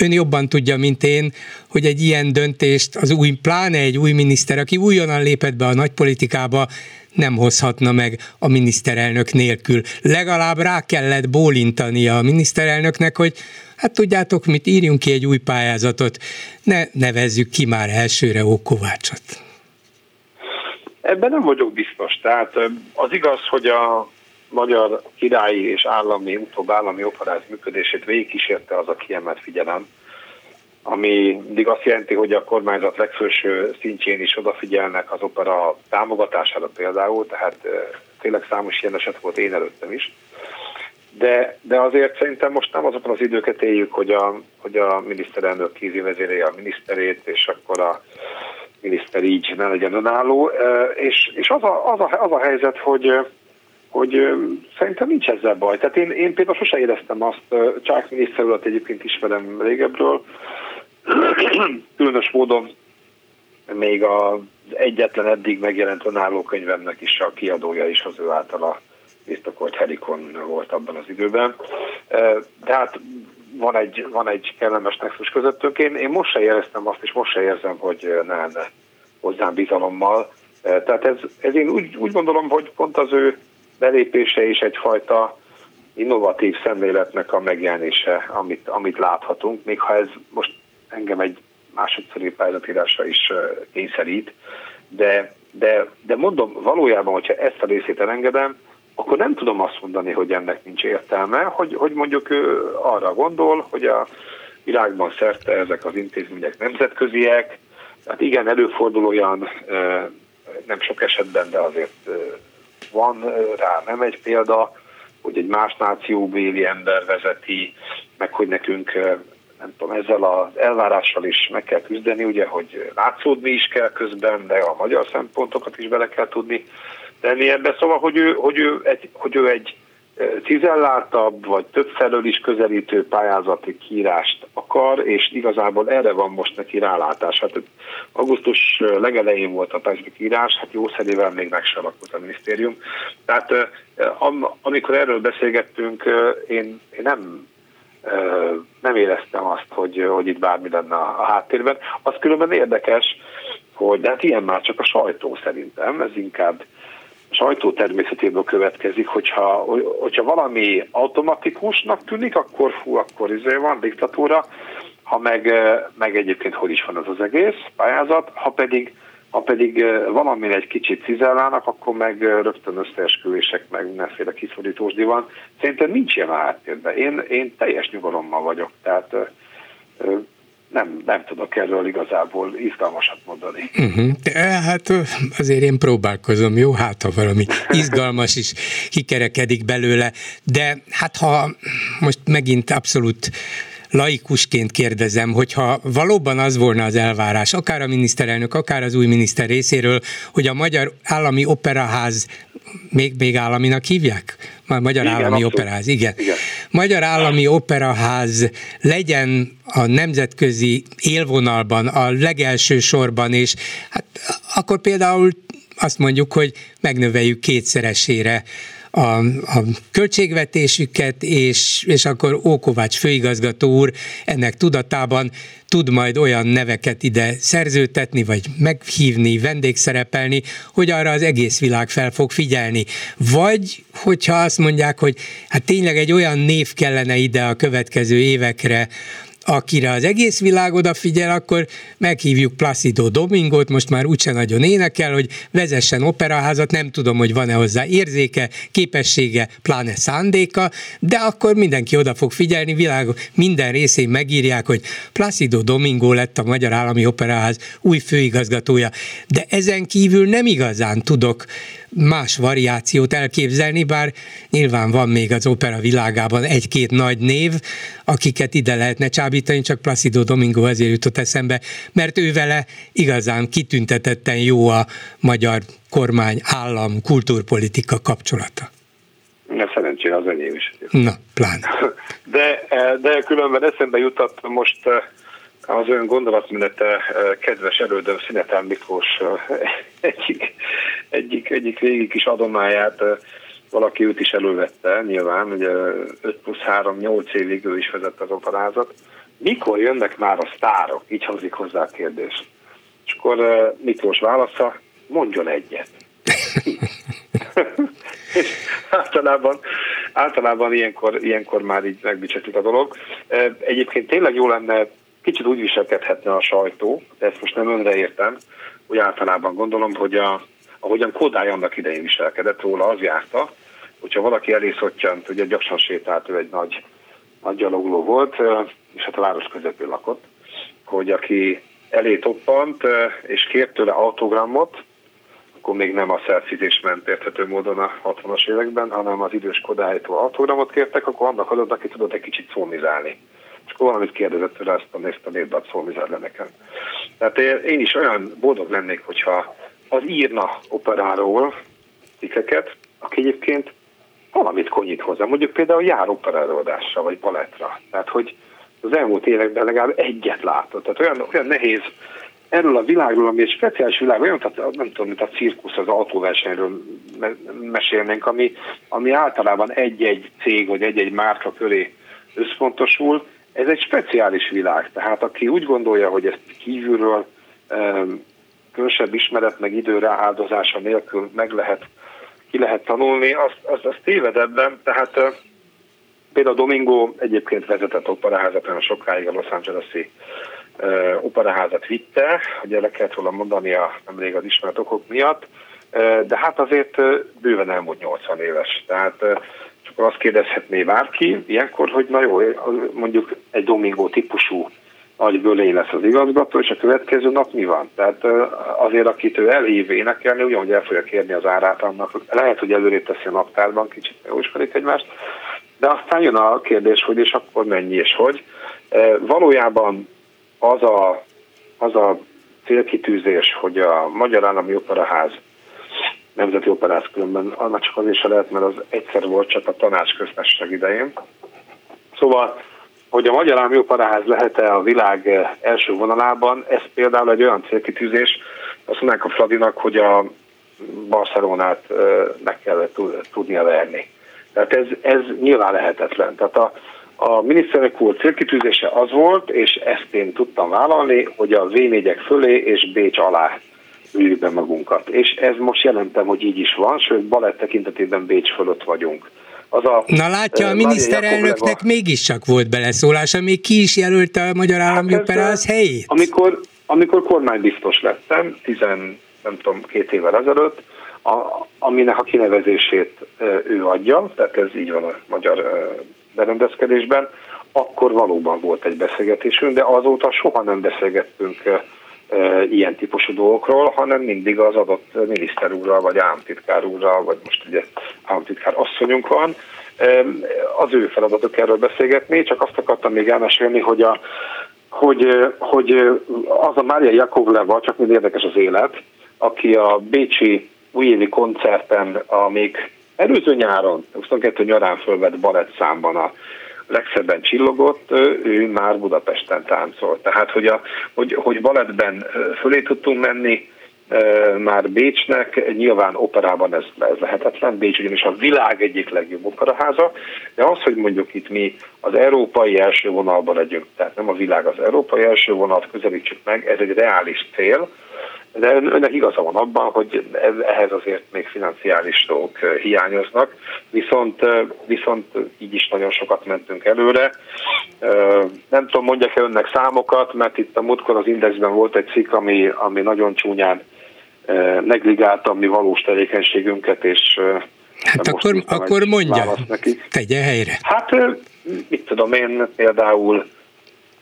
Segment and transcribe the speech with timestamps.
[0.00, 1.32] ön jobban tudja, mint én,
[1.68, 5.74] hogy egy ilyen döntést az új, pláne egy új miniszter, aki újonnan lépett be a
[5.74, 6.66] nagypolitikába,
[7.14, 9.80] nem hozhatna meg a miniszterelnök nélkül.
[10.02, 13.34] Legalább rá kellett bólintania a miniszterelnöknek, hogy
[13.76, 16.16] hát tudjátok mit, írjunk ki egy új pályázatot,
[16.62, 19.22] ne nevezzük ki már elsőre Ókovácsot.
[21.00, 22.18] Ebben nem vagyok biztos.
[22.22, 22.52] Tehát
[22.94, 24.10] az igaz, hogy a
[24.50, 29.86] magyar királyi és állami, utóbb állami operáz működését végigkísérte az a kiemelt figyelem,
[30.82, 37.26] ami mindig azt jelenti, hogy a kormányzat legfőső szintjén is odafigyelnek az opera támogatására például,
[37.26, 37.56] tehát
[38.20, 40.12] tényleg számos ilyen eset volt én előttem is.
[41.10, 45.72] De, de azért szerintem most nem azokon az időket éljük, hogy a, hogy a miniszterelnök
[45.72, 48.02] kézi vezérelje a miniszterét, és akkor a
[48.80, 50.50] miniszter így ne legyen önálló.
[50.94, 53.26] És, és az, a, az, a, az a helyzet, hogy
[53.90, 54.16] hogy
[54.78, 55.78] szerintem nincs ezzel baj.
[55.78, 57.42] Tehát én, én például sose éreztem azt,
[57.82, 60.24] Csák miniszter urat egyébként ismerem régebről,
[61.96, 62.70] különös módon
[63.72, 64.40] még az
[64.72, 68.80] egyetlen eddig megjelent önálló könyvemnek is a kiadója is az ő általa
[69.26, 71.54] biztokolt Helikon volt abban az időben.
[72.64, 73.00] De hát
[73.52, 75.78] van egy, van egy kellemes nexus közöttünk.
[75.78, 78.70] Én, én most se éreztem azt, és most se érzem, hogy ne lenne
[79.20, 80.32] hozzám bizalommal.
[80.62, 83.38] Tehát ez, ez én úgy, úgy gondolom, hogy pont az ő
[83.80, 85.38] belépése is egyfajta
[85.94, 90.52] innovatív szemléletnek a megjelenése, amit, amit láthatunk, még ha ez most
[90.88, 91.38] engem egy
[91.74, 93.32] másodszori pályázatírásra is
[93.72, 94.32] kényszerít,
[94.88, 98.56] de, de, de mondom, valójában, hogyha ezt a részét elengedem,
[98.94, 103.66] akkor nem tudom azt mondani, hogy ennek nincs értelme, hogy, hogy mondjuk ő arra gondol,
[103.70, 104.06] hogy a
[104.64, 107.58] világban szerte ezek az intézmények nemzetköziek,
[108.04, 109.48] tehát igen, előfordul olyan,
[110.66, 112.08] nem sok esetben, de azért
[112.92, 113.20] van
[113.56, 114.72] rá nem egy példa,
[115.22, 117.74] hogy egy más nációbéli ember vezeti,
[118.18, 118.92] meg hogy nekünk
[119.58, 124.46] nem tudom, ezzel az elvárással is meg kell küzdeni, ugye, hogy látszódni is kell közben,
[124.46, 126.66] de a magyar szempontokat is bele kell tudni
[127.20, 127.76] tenni ebbe.
[127.78, 129.76] Szóval, hogy ő, hogy ő egy, hogy ő egy
[130.44, 136.78] cizelláltabb, vagy több felől is közelítő pályázati kiírást akar, és igazából erre van most neki
[136.78, 137.40] rálátás.
[137.40, 137.60] Hát
[138.12, 142.76] augusztus legelején volt a pályázati írás, hát jó szerével még meg sem a minisztérium.
[143.24, 143.52] Tehát
[144.62, 146.04] amikor erről beszélgettünk,
[146.48, 147.48] én, én nem
[148.80, 151.76] nem éreztem azt, hogy, hogy itt bármi lenne a háttérben.
[152.02, 153.04] Az különben érdekes,
[153.74, 156.64] hogy de hát ilyen már csak a sajtó szerintem, ez inkább
[157.30, 159.64] sajtó természetéből következik, hogyha,
[160.00, 164.44] hogyha valami automatikusnak tűnik, akkor fú, akkor izé van diktatúra,
[165.02, 165.52] ha meg,
[165.98, 168.94] meg egyébként hogy is van az az egész pályázat, ha pedig,
[169.30, 175.26] ha pedig valamin egy kicsit cizellálnak, akkor meg rögtön összeesküvések, meg mindenféle kiszorítósdi van.
[175.60, 176.96] Szerintem nincs ilyen háttérben.
[176.96, 179.14] Én, én teljes nyugalommal vagyok, tehát
[180.72, 183.70] nem, nem tudok erről igazából izgalmasat mondani.
[183.78, 184.10] Uh-huh.
[184.64, 184.92] Hát
[185.38, 186.72] azért én próbálkozom, jó?
[186.72, 188.52] Hát ha valami izgalmas is
[188.88, 190.12] kikerekedik belőle,
[190.44, 191.50] de hát ha
[192.00, 193.30] most megint abszolút
[193.90, 199.48] laikusként kérdezem, hogyha valóban az volna az elvárás, akár a miniszterelnök, akár az új miniszter
[199.48, 200.00] részéről,
[200.32, 202.26] hogy a Magyar Állami Operaház
[202.90, 204.36] még, még államinak hívják?
[204.78, 205.52] Magyar igen, Állami abszolút.
[205.52, 206.14] Operaház, igen.
[206.18, 206.36] igen.
[206.70, 213.54] Magyar Állami Operaház legyen a nemzetközi élvonalban, a legelső sorban, és
[213.90, 214.04] hát
[214.54, 215.30] akkor például
[215.76, 218.44] azt mondjuk, hogy megnöveljük kétszeresére
[218.90, 223.92] a, a költségvetésüket, és, és akkor Ókovács főigazgató úr
[224.24, 225.30] ennek tudatában
[225.68, 232.10] tud majd olyan neveket ide szerzőtetni, vagy meghívni, vendégszerepelni, hogy arra az egész világ fel
[232.10, 232.84] fog figyelni.
[233.16, 235.16] Vagy, hogyha azt mondják, hogy
[235.48, 238.88] hát tényleg egy olyan név kellene ide a következő évekre,
[239.44, 241.66] akire az egész világ odafigyel, akkor
[241.98, 247.52] meghívjuk Placido Domingot, most már úgyse nagyon énekel, hogy vezessen operaházat, nem tudom, hogy van-e
[247.52, 254.66] hozzá érzéke, képessége, pláne szándéka, de akkor mindenki oda fog figyelni, világ minden részén megírják,
[254.66, 254.80] hogy
[255.12, 258.90] Placido Domingo lett a Magyar Állami Operaház új főigazgatója.
[259.28, 261.44] De ezen kívül nem igazán tudok
[261.94, 264.12] más variációt elképzelni, bár
[264.50, 267.52] nyilván van még az opera világában egy-két nagy név,
[268.04, 271.60] akiket ide lehetne csábítani, csak Placido Domingo ezért jutott eszembe,
[271.92, 274.86] mert ő vele igazán kitüntetetten jó a
[275.20, 278.70] magyar kormány, állam, kultúrpolitika kapcsolata.
[279.48, 280.74] Ne szerencsére az enyém is.
[280.90, 281.68] Na, pláne.
[282.24, 282.66] De,
[283.02, 284.78] de különben eszembe jutott most
[285.66, 287.02] az ön gondolatmenete
[287.40, 289.06] kedves elődöm Szinetán Miklós
[290.00, 290.54] egyik,
[291.08, 293.02] egyik, egyik régi kis adomáját
[293.70, 298.30] valaki őt is elővette, nyilván, ugye 5 plusz 3, 8 évig ő is vezette az
[298.30, 298.94] operázat.
[299.36, 301.02] Mikor jönnek már a sztárok?
[301.08, 302.44] Így hozik hozzá a kérdés.
[303.06, 305.88] És akkor Miklós válasza, mondjon egyet.
[308.34, 308.48] és
[308.90, 309.58] általában,
[310.12, 312.96] általában ilyenkor, ilyenkor már így megbicsetik a dolog.
[313.60, 314.86] Egyébként tényleg jó lenne
[315.22, 318.36] kicsit úgy viselkedhetne a sajtó, de ezt most nem önre értem,
[318.86, 320.42] úgy általában gondolom, hogy a,
[320.78, 323.50] ahogyan Kodály annak idején viselkedett róla, az járta,
[324.00, 326.84] hogyha valaki elé szottyant, ugye gyakran sétált, ő egy nagy,
[327.42, 328.36] nagy gyalogló volt,
[328.92, 330.24] és hát a város közepén lakott,
[330.84, 332.82] hogy aki elé toppant,
[333.22, 334.82] és kért tőle autogramot,
[335.60, 340.18] akkor még nem a szerfizés ment érthető módon a 60-as években, hanem az idős Kodálytól
[340.18, 343.18] autogramot kértek, akkor annak adott, aki tudott egy kicsit szólmizálni.
[343.72, 346.46] Akkor valamit kérdezett tőle, azt a nézte, miért ad szólmizál le nekem.
[347.18, 349.54] Tehát én is olyan boldog lennék, hogyha
[349.88, 351.54] az írna operáról
[352.18, 353.72] cikkeket, aki egyébként
[354.32, 357.80] valamit konyít hozzá, mondjuk például jár operálódásra, vagy palettra.
[357.90, 358.36] Tehát, hogy
[358.80, 360.82] az elmúlt években legalább egyet látott.
[360.82, 361.80] Tehát olyan, olyan nehéz
[362.50, 365.88] erről a világról, ami egy speciális világ, olyan, tehát nem tudom, mint a cirkusz az
[365.88, 366.82] autóversenyről
[367.60, 368.52] mesélnénk, ami,
[368.88, 371.94] ami általában egy-egy cég vagy egy-egy márka köré
[372.34, 373.26] összpontosul.
[373.52, 377.26] Ez egy speciális világ, tehát aki úgy gondolja, hogy ezt kívülről
[378.72, 381.84] különösebb ismeret meg időre áldozása nélkül meg lehet,
[382.50, 385.42] ki lehet tanulni, az, az, az téved ebben, tehát
[386.32, 390.10] például Domingo egyébként vezetett operaházat olyan sokáig a Los Angeles-i
[391.20, 395.46] operaházat vitte, ugye le kellett volna mondani a nemrég az ismert okok miatt,
[396.26, 396.96] de hát azért
[397.40, 398.84] bőven elmúlt 80 éves.
[398.86, 399.24] Tehát
[400.04, 402.40] azt kérdezhetné bárki ilyenkor, hogy na jó,
[402.92, 404.68] mondjuk egy Domingo típusú
[405.18, 407.90] nagy bölé lesz az igazgató, és a következő nap mi van?
[407.94, 408.24] Tehát
[408.78, 413.04] azért, akit ő elhív énekelni, ugyanúgy el fogja kérni az árát annak, lehet, hogy előrébb
[413.04, 415.06] teszi a naptárban, kicsit megismerik egymást,
[415.78, 418.44] de aztán jön a kérdés, hogy és akkor mennyi és hogy.
[419.20, 420.08] Valójában
[420.58, 421.24] az a,
[421.78, 422.18] az a
[422.64, 425.32] célkitűzés, hogy a Magyar Állami Operaház
[426.32, 430.70] Nemzeti Operáz különben, annak csak azért se lehet, mert az egyszer volt csak a tanácsköztesség
[430.70, 431.12] idején.
[432.18, 432.60] Szóval,
[433.08, 438.38] hogy a Magyar Állami Operaház lehet-e a világ első vonalában, ez például egy olyan célkitűzés,
[438.84, 440.24] azt mondják a Fradinak, hogy a
[441.08, 441.92] Barcelonát
[442.44, 442.88] meg kell
[443.32, 444.10] tudnia verni.
[444.52, 446.34] Tehát ez, ez nyilván lehetetlen.
[446.34, 446.72] Tehát a,
[447.16, 451.74] a miniszterek úr célkitűzése az volt, és ezt én tudtam vállalni, hogy a v
[452.26, 453.58] fölé és Bécs alá
[454.14, 455.08] üljük be magunkat.
[455.08, 459.30] És ez most jelentem, hogy így is van, sőt, balett tekintetében Bécs fölött vagyunk.
[459.68, 464.80] Az a, Na látja, a miniszterelnöknek mégiscsak volt beleszólása, még ki is jelölte a Magyar
[464.80, 466.04] Állami hát Operáz helyét.
[466.06, 470.82] Amikor, amikor kormánybiztos lettem, tizen, nem tudom, két évvel ezelőtt,
[471.22, 473.18] a, aminek a kinevezését
[473.64, 475.88] ő adja, tehát ez így van a magyar
[476.34, 477.28] berendezkedésben,
[477.72, 481.62] akkor valóban volt egy beszélgetésünk, de azóta soha nem beszélgettünk
[482.70, 487.84] ilyen típusú dolgokról, hanem mindig az adott miniszter úrral, vagy államtitkár úrral, vagy most ugye
[488.24, 489.54] államtitkár asszonyunk van.
[490.78, 494.20] Az ő feladatok erről beszélgetni, csak azt akartam még elmesélni, hogy a,
[494.88, 495.26] hogy,
[495.58, 495.90] hogy
[496.48, 499.02] az a Mária Jakovleva, csak mind érdekes az élet,
[499.38, 506.32] aki a Bécsi újévi koncerten, amíg előző nyáron, 22 nyarán fölvett balett számban a
[506.90, 508.10] legszebben csillogott,
[508.44, 510.22] ő már Budapesten táncolt.
[510.22, 510.80] Tehát, hogy, a,
[511.14, 512.26] hogy, hogy balettben
[512.60, 513.68] fölé tudtunk menni,
[514.58, 520.12] már Bécsnek, nyilván operában ez, ez lehetetlen, Bécs ugyanis a világ egyik legjobb operaháza,
[520.54, 524.66] de az, hogy mondjuk itt mi az európai első vonalban legyünk, tehát nem a világ
[524.66, 527.88] az európai első vonalat közelítsük meg, ez egy reális cél,
[528.54, 530.28] de önnek igaza van abban, hogy
[530.66, 533.54] ehhez azért még financiális dolgok hiányoznak,
[533.90, 534.46] viszont,
[534.86, 535.26] viszont
[535.58, 537.30] így is nagyon sokat mentünk előre.
[538.68, 542.68] Nem tudom, mondjak-e önnek számokat, mert itt a múltkor az Indexben volt egy cikk, ami,
[542.68, 543.82] ami nagyon csúnyán
[544.84, 547.40] negligálta mi valós tevékenységünket, és
[548.02, 549.54] Hát akkor, akkor mondja,
[550.10, 550.78] tegye helyre.
[550.82, 551.10] Hát
[551.88, 553.46] mit tudom én, például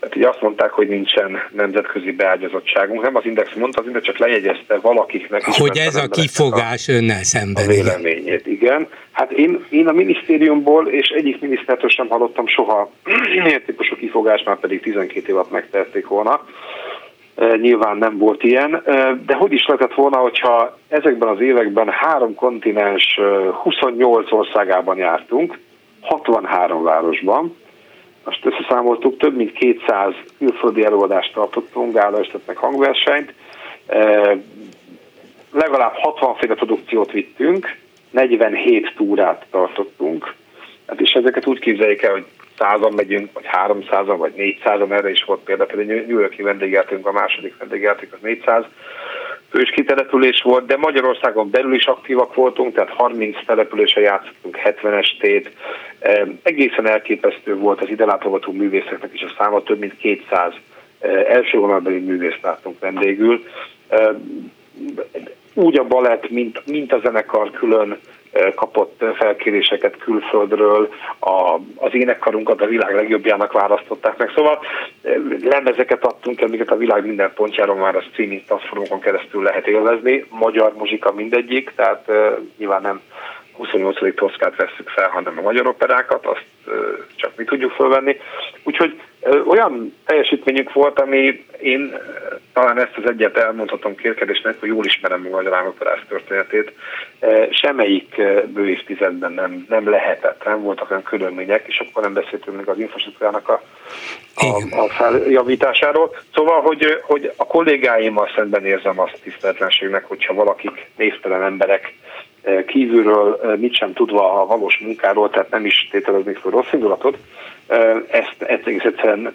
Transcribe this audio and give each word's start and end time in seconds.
tehát 0.01 0.17
így 0.17 0.23
azt 0.23 0.41
mondták, 0.41 0.71
hogy 0.71 0.89
nincsen 0.89 1.39
nemzetközi 1.53 2.13
beágyazottságunk. 2.13 3.03
Nem 3.03 3.17
az 3.17 3.25
Index 3.25 3.55
mondta, 3.55 3.81
az 3.81 3.87
Index 3.87 4.05
csak 4.05 4.19
lejegyezte 4.19 4.79
valakiknek. 4.79 5.45
Hogy 5.45 5.79
ez 5.79 5.95
a 5.95 6.09
kifogás 6.09 6.89
a, 6.89 6.93
önnel 6.93 7.23
szemben. 7.23 7.65
A 7.65 7.69
véleményét, 7.69 8.47
igen. 8.47 8.89
Hát 9.13 9.31
én, 9.31 9.65
én 9.71 9.89
a 9.89 9.93
minisztériumból 9.93 10.89
és 10.89 11.09
egyik 11.09 11.41
minisztertől 11.41 11.91
sem 11.91 12.09
hallottam 12.09 12.47
soha 12.47 12.91
ilyen 13.47 13.63
típusú 13.67 13.97
kifogás, 13.97 14.43
már 14.43 14.59
pedig 14.59 14.81
12 14.81 15.33
évet 15.33 15.51
megtették 15.51 16.07
volna. 16.07 16.45
E, 17.35 17.57
nyilván 17.57 17.97
nem 17.97 18.19
volt 18.19 18.43
ilyen, 18.43 18.83
e, 18.85 19.15
de 19.27 19.35
hogy 19.35 19.53
is 19.53 19.67
lehetett 19.67 19.95
volna, 19.95 20.17
hogyha 20.17 20.79
ezekben 20.89 21.29
az 21.29 21.41
években 21.41 21.89
három 21.89 22.35
kontinens 22.35 23.21
28 23.63 24.33
országában 24.33 24.97
jártunk, 24.97 25.59
63 26.01 26.83
városban, 26.83 27.57
most 28.25 28.45
összeszámoltuk, 28.45 29.19
több 29.19 29.37
mint 29.37 29.53
200 29.53 30.15
külföldi 30.39 30.85
előadást 30.85 31.33
tartottunk, 31.33 31.95
gálaestet 31.95 32.47
meg 32.47 32.57
hangversenyt, 32.57 33.33
legalább 35.53 35.93
60 35.95 36.35
féle 36.35 36.55
produkciót 36.55 37.13
vittünk, 37.13 37.77
47 38.11 38.93
túrát 38.97 39.47
tartottunk, 39.51 40.35
hát 40.87 41.01
és 41.01 41.13
ezeket 41.13 41.47
úgy 41.47 41.59
képzeljék 41.59 42.03
el, 42.03 42.13
hogy 42.13 42.25
százan 42.59 42.93
megyünk, 42.93 43.33
vagy 43.33 43.47
300 43.47 44.07
vagy 44.07 44.33
400 44.37 44.91
erre 44.91 45.11
is 45.11 45.25
volt 45.25 45.41
példa, 45.41 45.65
például 45.65 46.05
New 46.07 46.19
Yorki 46.19 46.43
vendégjátunk, 46.43 47.07
a 47.07 47.13
második 47.13 47.57
vendégjáték 47.59 48.13
az 48.13 48.19
400 48.23 48.65
fős 49.51 49.71
kitelepülés 49.71 50.43
volt, 50.43 50.67
de 50.67 50.77
Magyarországon 50.77 51.51
belül 51.51 51.75
is 51.75 51.87
aktívak 51.87 52.35
voltunk, 52.35 52.75
tehát 52.75 52.91
30 52.91 53.37
településen 53.47 54.03
játszottunk 54.03 54.57
70 54.57 54.93
estét. 54.93 55.51
Egészen 56.43 56.87
elképesztő 56.87 57.57
volt 57.57 57.81
az 57.81 57.89
ide 57.89 58.05
látogató 58.05 58.53
művészeknek 58.53 59.11
is 59.15 59.23
a 59.23 59.35
száma, 59.39 59.63
több 59.63 59.79
mint 59.79 59.97
200 59.97 60.53
első 61.29 61.59
vonalbeli 61.59 61.99
művészt 61.99 62.43
láttunk 62.43 62.81
vendégül. 62.81 63.45
úgy 65.55 65.79
a 65.79 65.85
balett, 65.85 66.31
mint, 66.31 66.63
mint 66.67 66.93
a 66.93 67.01
zenekar 67.03 67.51
külön 67.51 67.99
kapott 68.55 69.05
felkéréseket 69.15 69.97
külföldről, 69.97 70.89
a, 71.19 71.55
az 71.77 71.95
énekkarunkat 71.95 72.61
a 72.61 72.67
világ 72.67 72.95
legjobbjának 72.95 73.53
választották 73.53 74.17
meg. 74.17 74.31
Szóval 74.35 74.59
lemezeket 75.43 76.05
adtunk, 76.05 76.41
amiket 76.41 76.71
a 76.71 76.77
világ 76.77 77.07
minden 77.07 77.33
pontjáról 77.35 77.77
már 77.77 77.97
a 77.97 78.03
streaming 78.03 78.43
platformokon 78.47 79.01
keresztül 79.01 79.43
lehet 79.43 79.67
élvezni. 79.67 80.25
Magyar 80.31 80.73
muzsika 80.77 81.13
mindegyik, 81.13 81.73
tehát 81.77 82.11
nyilván 82.57 82.83
nem 82.83 83.01
28. 83.59 84.15
Toszkát 84.15 84.57
veszük 84.57 84.89
fel, 84.89 85.09
hanem 85.09 85.39
a 85.39 85.43
magyar 85.43 85.67
operákat, 85.67 86.27
azt 86.27 86.47
csak 87.17 87.33
mi 87.37 87.45
tudjuk 87.45 87.73
fölvenni. 87.73 88.17
Úgyhogy 88.63 89.01
olyan 89.47 89.95
teljesítményünk 90.05 90.73
volt, 90.73 91.01
ami 91.01 91.45
én 91.61 91.97
talán 92.59 92.79
ezt 92.79 92.97
az 92.97 93.11
egyet 93.11 93.37
elmondhatom 93.37 93.95
kérkedésnek, 93.95 94.61
hogy 94.61 94.69
jól 94.69 94.85
ismerem 94.85 95.27
a 95.27 95.37
magyar 95.37 95.55
államoperász 95.55 96.01
történetét. 96.09 96.73
Semmelyik 97.51 98.23
bőévtizedben 98.47 99.33
nem, 99.33 99.67
nem 99.69 99.91
lehetett, 99.91 100.45
nem 100.45 100.63
voltak 100.63 100.91
olyan 100.91 101.03
körülmények, 101.03 101.65
és 101.67 101.79
akkor 101.79 102.03
nem 102.03 102.13
beszéltünk 102.13 102.57
még 102.57 102.69
az 102.69 102.79
infrastruktúrának 102.79 103.49
a, 103.49 103.63
a, 104.35 104.81
a 104.83 104.89
feljavításáról. 104.89 106.17
Szóval, 106.35 106.61
hogy, 106.61 107.01
hogy 107.03 107.33
a 107.37 107.47
kollégáimmal 107.47 108.31
szemben 108.37 108.65
érzem 108.67 109.01
azt 109.01 109.21
tiszteletlenségnek, 109.23 110.05
hogyha 110.05 110.35
valakik 110.35 110.91
névtelen 110.97 111.43
emberek 111.43 111.95
kívülről 112.67 113.57
mit 113.57 113.75
sem 113.75 113.93
tudva 113.93 114.41
a 114.41 114.47
valós 114.47 114.79
munkáról, 114.79 115.31
tehát 115.31 115.51
nem 115.51 115.67
is 115.67 115.89
tételeznék 115.91 116.37
fel 116.37 116.51
rossz 116.51 116.73
indulatot, 116.73 117.19
ezt, 118.11 118.43
egész 118.43 118.85
egyszerűen 118.85 119.35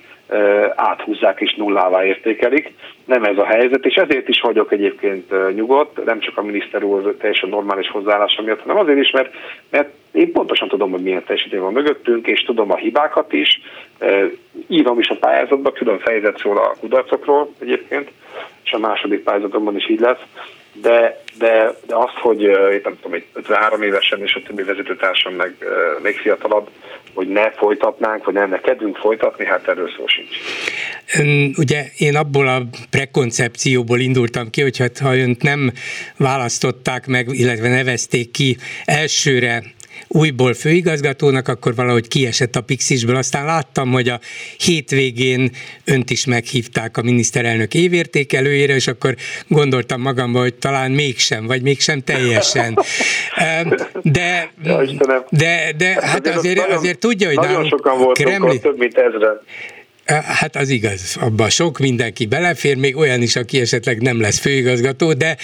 áthúzzák 0.76 1.40
és 1.42 1.56
nullává 1.56 2.06
értékelik. 2.06 2.74
Nem 3.06 3.24
ez 3.24 3.38
a 3.38 3.46
helyzet, 3.46 3.86
és 3.86 3.96
ezért 3.96 4.28
is 4.28 4.42
vagyok 4.42 4.72
egyébként 4.72 5.56
nyugodt, 5.56 6.06
nem 6.06 6.20
csak 6.20 6.38
a 6.38 6.44
miniszter 6.44 6.84
úr 6.84 7.16
teljesen 7.20 7.50
normális 7.50 7.90
hozzáállása 7.90 8.42
miatt, 8.42 8.62
hanem 8.62 8.78
azért 8.78 9.00
is, 9.00 9.12
mert, 9.12 9.34
mert 9.70 9.90
én 10.12 10.32
pontosan 10.32 10.68
tudom, 10.68 10.92
hogy 10.92 11.04
milyen 11.04 11.24
teljesítmény 11.24 11.62
van 11.62 11.74
mögöttünk, 11.74 12.28
és 12.28 12.44
tudom 12.44 12.72
a 12.72 12.76
hibákat 12.76 13.34
is. 13.34 13.62
Írom 14.68 15.00
is 15.00 15.10
a 15.10 15.18
pályázatban, 15.18 15.74
külön 15.74 16.00
fejezet 16.00 16.38
szól 16.38 16.58
a 16.58 16.76
kudarcokról 16.80 17.50
egyébként, 17.60 18.12
és 18.64 18.72
a 18.72 18.80
második 18.80 19.24
pályázatomban 19.24 19.76
is 19.76 19.90
így 19.90 20.00
lesz 20.00 20.22
de, 20.74 21.22
de, 21.38 21.76
de 21.88 21.96
azt, 21.96 22.18
hogy 22.22 22.42
én 22.42 22.82
nem 22.84 22.98
tudom, 23.02 23.14
egy 23.14 23.26
53 23.34 23.82
évesen 23.82 24.22
és 24.22 24.34
a 24.34 24.42
többi 24.48 24.64
vezetőtársam 24.64 25.34
meg 25.34 25.56
még 26.02 26.18
fiatalabb, 26.18 26.70
hogy 27.14 27.28
ne 27.28 27.52
folytatnánk, 27.52 28.26
vagy 28.26 28.34
nem 28.34 28.50
ne 28.50 28.60
kedvünk 28.60 28.98
folytatni, 28.98 29.46
hát 29.46 29.68
erről 29.68 29.90
szó 29.98 30.06
sincs. 30.08 30.36
Ugye 31.58 31.86
én 31.98 32.16
abból 32.16 32.48
a 32.48 32.62
prekoncepcióból 32.90 34.00
indultam 34.00 34.50
ki, 34.50 34.62
hogy 34.62 34.78
hát, 34.78 34.98
ha 34.98 35.18
önt 35.18 35.42
nem 35.42 35.72
választották 36.18 37.08
meg, 37.08 37.28
illetve 37.32 37.70
nevezték 37.70 38.32
ki 38.32 38.58
elsőre 38.86 39.64
újból 40.14 40.54
főigazgatónak, 40.54 41.48
akkor 41.48 41.76
valahogy 41.76 42.08
kiesett 42.08 42.56
a 42.56 42.62
Pixisből. 42.62 43.16
Aztán 43.16 43.46
láttam, 43.46 43.92
hogy 43.92 44.10
a 44.10 44.20
hétvégén 44.58 45.52
önt 45.86 46.10
is 46.10 46.26
meghívták 46.26 46.98
a 46.98 47.02
miniszterelnök 47.02 47.74
évértékelőjére, 47.74 48.76
és 48.76 48.88
akkor 48.88 49.16
gondoltam 49.48 50.02
magamba, 50.02 50.40
hogy 50.40 50.54
talán 50.54 50.92
mégsem, 50.92 51.46
vagy 51.46 51.62
mégsem 51.62 52.02
teljesen. 52.02 52.78
De, 54.02 54.52
de, 55.30 55.74
de 55.78 55.88
hát, 55.88 56.04
hát 56.04 56.28
azért, 56.28 56.72
azért 56.72 57.00
tudja, 57.00 57.28
hogy 57.28 57.38
nagyon 57.38 57.68
sokan 57.68 57.98
voltunk, 57.98 58.28
Kremli... 58.30 58.60
több 58.60 58.78
mint 58.78 58.98
ezre. 58.98 59.42
Hát 60.24 60.56
az 60.56 60.70
igaz, 60.70 61.18
abban 61.20 61.50
sok 61.50 61.80
mindenki 61.80 62.26
belefér, 62.26 62.78
még 62.78 62.98
olyan 62.98 63.22
is, 63.22 63.36
aki 63.36 63.60
esetleg 63.60 64.02
nem 64.02 64.22
lesz 64.22 64.40
főigazgató, 64.40 65.14
de, 65.14 65.38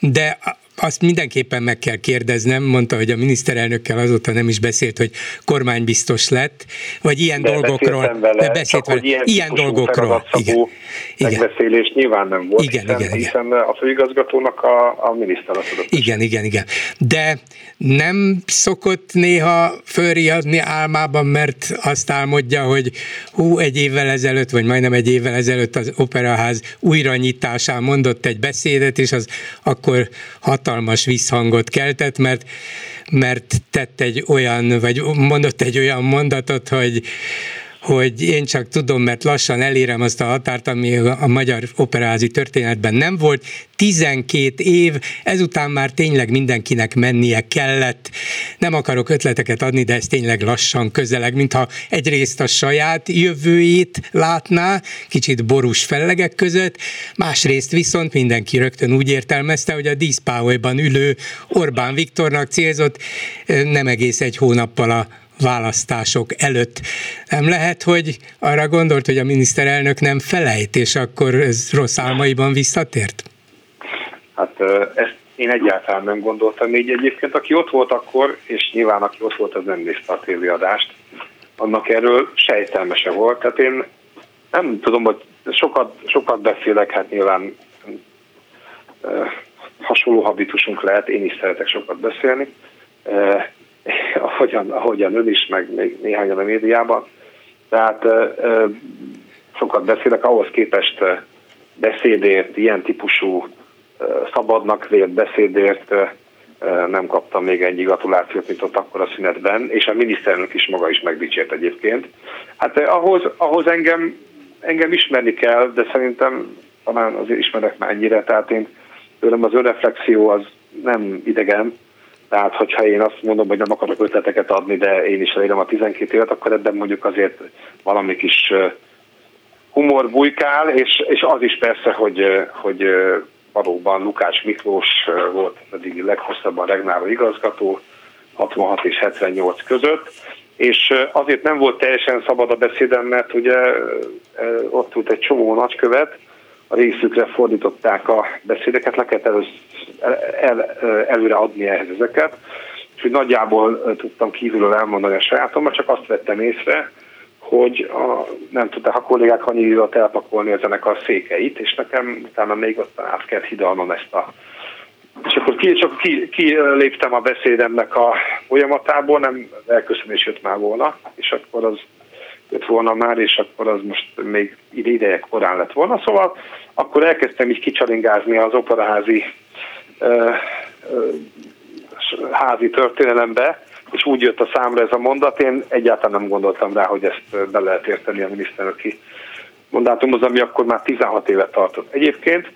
de 0.00 0.38
azt 0.76 1.00
mindenképpen 1.00 1.62
meg 1.62 1.78
kell 1.78 1.96
kérdeznem, 1.96 2.62
mondta, 2.62 2.96
hogy 2.96 3.10
a 3.10 3.16
miniszterelnökkel 3.16 3.98
azóta 3.98 4.32
nem 4.32 4.48
is 4.48 4.60
beszélt, 4.60 4.98
hogy 4.98 5.10
kormánybiztos 5.44 6.28
lett, 6.28 6.66
vagy 7.02 7.20
ilyen 7.20 7.42
de 7.42 7.50
dolgokról. 7.50 8.18
Vele, 8.20 8.40
de 8.40 8.50
beszélt 8.50 8.86
vele. 8.86 9.00
Ilyen, 9.02 9.22
ilyen 9.24 9.54
dolgokról. 9.54 10.24
Igen. 10.32 10.68
Megbeszélés 11.18 11.92
nyilván 11.94 12.28
nem 12.28 12.48
volt, 12.48 12.62
igen, 12.62 12.80
hiszen, 12.80 13.00
igen, 13.00 13.12
hiszen 13.12 13.46
igen. 13.46 13.58
a 13.58 13.74
főigazgatónak 13.78 14.62
a, 14.62 15.08
a 15.08 15.14
miniszter 15.18 15.56
adott. 15.56 15.86
Igen, 15.88 16.20
igen, 16.20 16.44
igen. 16.44 16.64
De 16.98 17.38
nem 17.76 18.42
szokott 18.46 19.10
néha 19.12 19.72
fölriadni 19.84 20.58
álmában, 20.58 21.26
mert 21.26 21.72
azt 21.82 22.10
álmodja, 22.10 22.62
hogy 22.62 22.90
hú, 23.32 23.58
egy 23.58 23.76
évvel 23.76 24.06
ezelőtt, 24.06 24.50
vagy 24.50 24.64
majdnem 24.64 24.92
egy 24.92 25.10
évvel 25.12 25.34
ezelőtt 25.34 25.76
az 25.76 25.92
operaház 25.96 26.76
újranyitásán 26.80 27.82
mondott 27.82 28.26
egy 28.26 28.38
beszédet, 28.38 28.98
és 28.98 29.12
az 29.12 29.26
akkor 29.62 30.08
hat 30.40 30.63
hatalmas 30.64 31.04
visszhangot 31.04 31.68
keltett, 31.68 32.18
mert, 32.18 32.44
mert 33.10 33.62
tett 33.70 34.00
egy 34.00 34.24
olyan, 34.26 34.80
vagy 34.80 35.02
mondott 35.02 35.60
egy 35.60 35.78
olyan 35.78 36.02
mondatot, 36.04 36.68
hogy 36.68 37.02
hogy 37.84 38.22
én 38.22 38.44
csak 38.44 38.68
tudom, 38.68 39.02
mert 39.02 39.24
lassan 39.24 39.62
elérem 39.62 40.00
azt 40.00 40.20
a 40.20 40.24
határt, 40.24 40.68
ami 40.68 40.96
a 40.96 41.26
magyar 41.26 41.62
operázi 41.76 42.28
történetben 42.28 42.94
nem 42.94 43.16
volt. 43.16 43.44
12 43.76 44.64
év, 44.64 44.94
ezután 45.24 45.70
már 45.70 45.90
tényleg 45.90 46.30
mindenkinek 46.30 46.94
mennie 46.94 47.40
kellett. 47.48 48.10
Nem 48.58 48.74
akarok 48.74 49.08
ötleteket 49.08 49.62
adni, 49.62 49.82
de 49.82 49.94
ez 49.94 50.06
tényleg 50.06 50.42
lassan 50.42 50.90
közeleg, 50.90 51.34
mintha 51.34 51.68
egyrészt 51.88 52.40
a 52.40 52.46
saját 52.46 53.08
jövőjét 53.08 54.00
látná, 54.10 54.82
kicsit 55.08 55.44
borús 55.44 55.84
fellegek 55.84 56.34
között, 56.34 56.76
másrészt 57.16 57.70
viszont 57.70 58.12
mindenki 58.12 58.58
rögtön 58.58 58.92
úgy 58.92 59.08
értelmezte, 59.08 59.72
hogy 59.72 59.86
a 59.86 59.94
díszpáholyban 59.94 60.78
ülő 60.78 61.16
Orbán 61.48 61.94
Viktornak 61.94 62.50
célzott 62.50 62.98
nem 63.46 63.86
egész 63.86 64.20
egy 64.20 64.36
hónappal 64.36 64.90
a 64.90 65.08
választások 65.40 66.42
előtt. 66.42 66.80
Nem 67.28 67.48
lehet, 67.48 67.82
hogy 67.82 68.16
arra 68.38 68.68
gondolt, 68.68 69.06
hogy 69.06 69.18
a 69.18 69.24
miniszterelnök 69.24 70.00
nem 70.00 70.18
felejt, 70.18 70.76
és 70.76 70.96
akkor 70.96 71.34
ez 71.34 71.72
rossz 71.72 71.98
álmaiban 71.98 72.52
visszatért? 72.52 73.22
Hát 74.36 74.60
ezt 74.94 75.16
én 75.36 75.50
egyáltalán 75.50 76.04
nem 76.04 76.20
gondoltam 76.20 76.74
így 76.74 76.90
egyébként. 76.90 77.34
Aki 77.34 77.54
ott 77.54 77.70
volt 77.70 77.92
akkor, 77.92 78.38
és 78.44 78.70
nyilván 78.72 79.02
aki 79.02 79.16
ott 79.20 79.34
volt, 79.34 79.54
az 79.54 79.64
nem 79.64 79.80
nézte 79.80 80.12
a 80.12 80.20
tévéadást, 80.20 80.92
annak 81.56 81.88
erről 81.88 82.32
sejtelmese 82.34 83.10
volt. 83.10 83.40
Tehát 83.40 83.58
én 83.58 83.84
nem 84.50 84.80
tudom, 84.80 85.04
hogy 85.04 85.22
sokat, 85.50 85.96
sokat 86.06 86.40
beszélek, 86.40 86.90
hát 86.90 87.10
nyilván 87.10 87.56
hasonló 89.80 90.20
habitusunk 90.20 90.82
lehet, 90.82 91.08
én 91.08 91.24
is 91.24 91.36
szeretek 91.40 91.68
sokat 91.68 92.00
beszélni, 92.00 92.54
ahogyan, 94.34 94.70
ahogyan 94.70 95.14
ön 95.14 95.28
is, 95.28 95.46
meg 95.46 95.74
még 95.74 95.98
néhányan 96.02 96.38
a 96.38 96.42
médiában. 96.42 97.04
Tehát 97.68 98.06
sokat 99.56 99.84
beszélek, 99.84 100.24
ahhoz 100.24 100.48
képest 100.52 101.04
beszédért, 101.74 102.56
ilyen 102.56 102.82
típusú 102.82 103.46
szabadnak 104.32 104.88
vélt 104.88 105.10
beszédért 105.10 105.94
nem 106.90 107.06
kaptam 107.06 107.44
még 107.44 107.62
ennyi 107.62 107.82
gratulációt, 107.82 108.48
mint 108.48 108.62
ott 108.62 108.76
akkor 108.76 109.00
a 109.00 109.08
szünetben, 109.14 109.70
és 109.70 109.86
a 109.86 109.94
miniszterelnök 109.94 110.54
is 110.54 110.68
maga 110.68 110.90
is 110.90 111.00
megdicsért 111.00 111.52
egyébként. 111.52 112.08
Hát 112.56 112.78
ahhoz, 112.78 113.22
ahhoz 113.36 113.66
engem, 113.66 114.16
engem 114.60 114.92
ismerni 114.92 115.34
kell, 115.34 115.70
de 115.74 115.86
szerintem 115.92 116.56
talán 116.84 117.14
azért 117.14 117.38
ismerek 117.38 117.78
már 117.78 117.90
ennyire, 117.90 118.24
tehát 118.24 118.50
én 118.50 118.68
tőlem 119.20 119.44
az 119.44 119.54
önreflexió 119.54 120.28
az 120.28 120.46
nem 120.82 121.22
idegen, 121.24 121.78
tehát, 122.28 122.54
hogyha 122.54 122.86
én 122.86 123.00
azt 123.00 123.22
mondom, 123.22 123.48
hogy 123.48 123.58
nem 123.58 123.72
akarok 123.72 124.00
ötleteket 124.02 124.50
adni, 124.50 124.76
de 124.76 125.06
én 125.06 125.22
is 125.22 125.30
elérem 125.30 125.58
a 125.58 125.64
12 125.64 126.14
évet, 126.16 126.30
akkor 126.30 126.52
ebben 126.52 126.74
mondjuk 126.74 127.04
azért 127.04 127.40
valami 127.82 128.16
kis 128.16 128.52
humor 129.70 130.10
bujkál, 130.10 130.68
és, 130.68 131.02
és 131.08 131.22
az 131.22 131.42
is 131.42 131.58
persze, 131.58 131.92
hogy, 131.92 132.46
hogy 132.52 132.84
valóban 133.52 134.02
Lukács 134.02 134.44
Miklós 134.44 134.88
volt 135.32 135.56
pedig 135.70 136.02
leghosszabban 136.02 136.66
regnáló 136.66 137.06
igazgató, 137.06 137.80
66 138.34 138.84
és 138.84 138.98
78 138.98 139.62
között, 139.62 140.10
és 140.56 140.92
azért 141.12 141.42
nem 141.42 141.58
volt 141.58 141.78
teljesen 141.78 142.22
szabad 142.26 142.50
a 142.50 142.56
beszédem, 142.56 143.06
mert 143.06 143.34
ugye 143.34 143.56
ott 144.70 144.96
ült 144.96 145.10
egy 145.10 145.18
csomó 145.18 145.54
nagykövet, 145.54 146.18
részükre 146.74 147.26
fordították 147.26 148.08
a 148.08 148.26
beszédeket, 148.42 148.96
le 148.96 149.04
kellett 149.04 149.26
el, 149.26 149.44
el, 150.40 150.62
előre 151.08 151.34
adni 151.34 151.66
ehhez 151.66 151.88
ezeket, 151.94 152.36
és 152.96 153.10
nagyjából 153.10 153.96
tudtam 153.96 154.30
kívülről 154.30 154.74
elmondani 154.74 155.14
a 155.14 155.20
sajátomat, 155.20 155.74
csak 155.74 155.88
azt 155.88 156.06
vettem 156.06 156.40
észre, 156.40 156.90
hogy 157.38 157.90
a, 157.92 158.26
nem 158.50 158.68
tudták 158.68 158.96
a 158.96 159.02
kollégák 159.02 159.46
annyi 159.46 159.60
időt 159.60 159.94
elpakolni 159.94 160.52
a 160.52 160.58
zenekar 160.58 160.98
székeit, 161.04 161.58
és 161.58 161.74
nekem 161.74 162.20
utána 162.24 162.54
még 162.54 162.78
ott 162.78 163.00
át 163.00 163.24
kellett 163.24 163.46
hidalnom 163.46 163.90
ezt 163.90 164.14
a 164.14 164.32
és 165.22 165.34
akkor 165.34 165.56
ki, 165.56 165.72
csak 165.72 165.96
ki, 165.96 166.28
ki 166.28 166.56
léptem 166.76 167.14
a 167.14 167.20
beszédemnek 167.20 167.96
a 167.96 168.14
folyamatából, 168.46 169.18
nem 169.18 169.48
elköszönés 169.66 170.26
jött 170.26 170.42
már 170.42 170.58
volna, 170.58 170.96
és 171.14 171.30
akkor 171.30 171.64
az 171.64 171.78
jött 172.54 172.66
volna 172.66 172.94
már, 172.94 173.18
és 173.18 173.36
akkor 173.36 173.68
az 173.68 173.80
most 173.82 174.08
még 174.22 174.56
ideje 174.72 175.18
korán 175.18 175.56
lett 175.56 175.72
volna. 175.72 176.02
Szóval 176.04 176.36
akkor 176.74 177.04
elkezdtem 177.04 177.50
így 177.50 177.58
kicsalingázni 177.58 178.36
az 178.36 178.54
operaházi 178.54 179.24
házi 182.30 182.70
történelembe, 182.70 183.64
és 183.90 184.04
úgy 184.04 184.20
jött 184.20 184.40
a 184.40 184.50
számra 184.54 184.82
ez 184.82 184.92
a 184.92 184.98
mondat, 184.98 185.40
én 185.40 185.64
egyáltalán 185.68 186.20
nem 186.20 186.28
gondoltam 186.28 186.72
rá, 186.72 186.86
hogy 186.86 187.04
ezt 187.04 187.50
be 187.50 187.58
lehet 187.58 187.86
érteni 187.86 188.22
a 188.22 188.28
miniszterelnöki 188.28 188.98
mandátumhoz, 189.70 190.22
ami 190.22 190.40
akkor 190.40 190.64
már 190.64 190.82
16 190.82 191.28
évet 191.28 191.52
tartott 191.52 191.94
egyébként. 191.94 192.52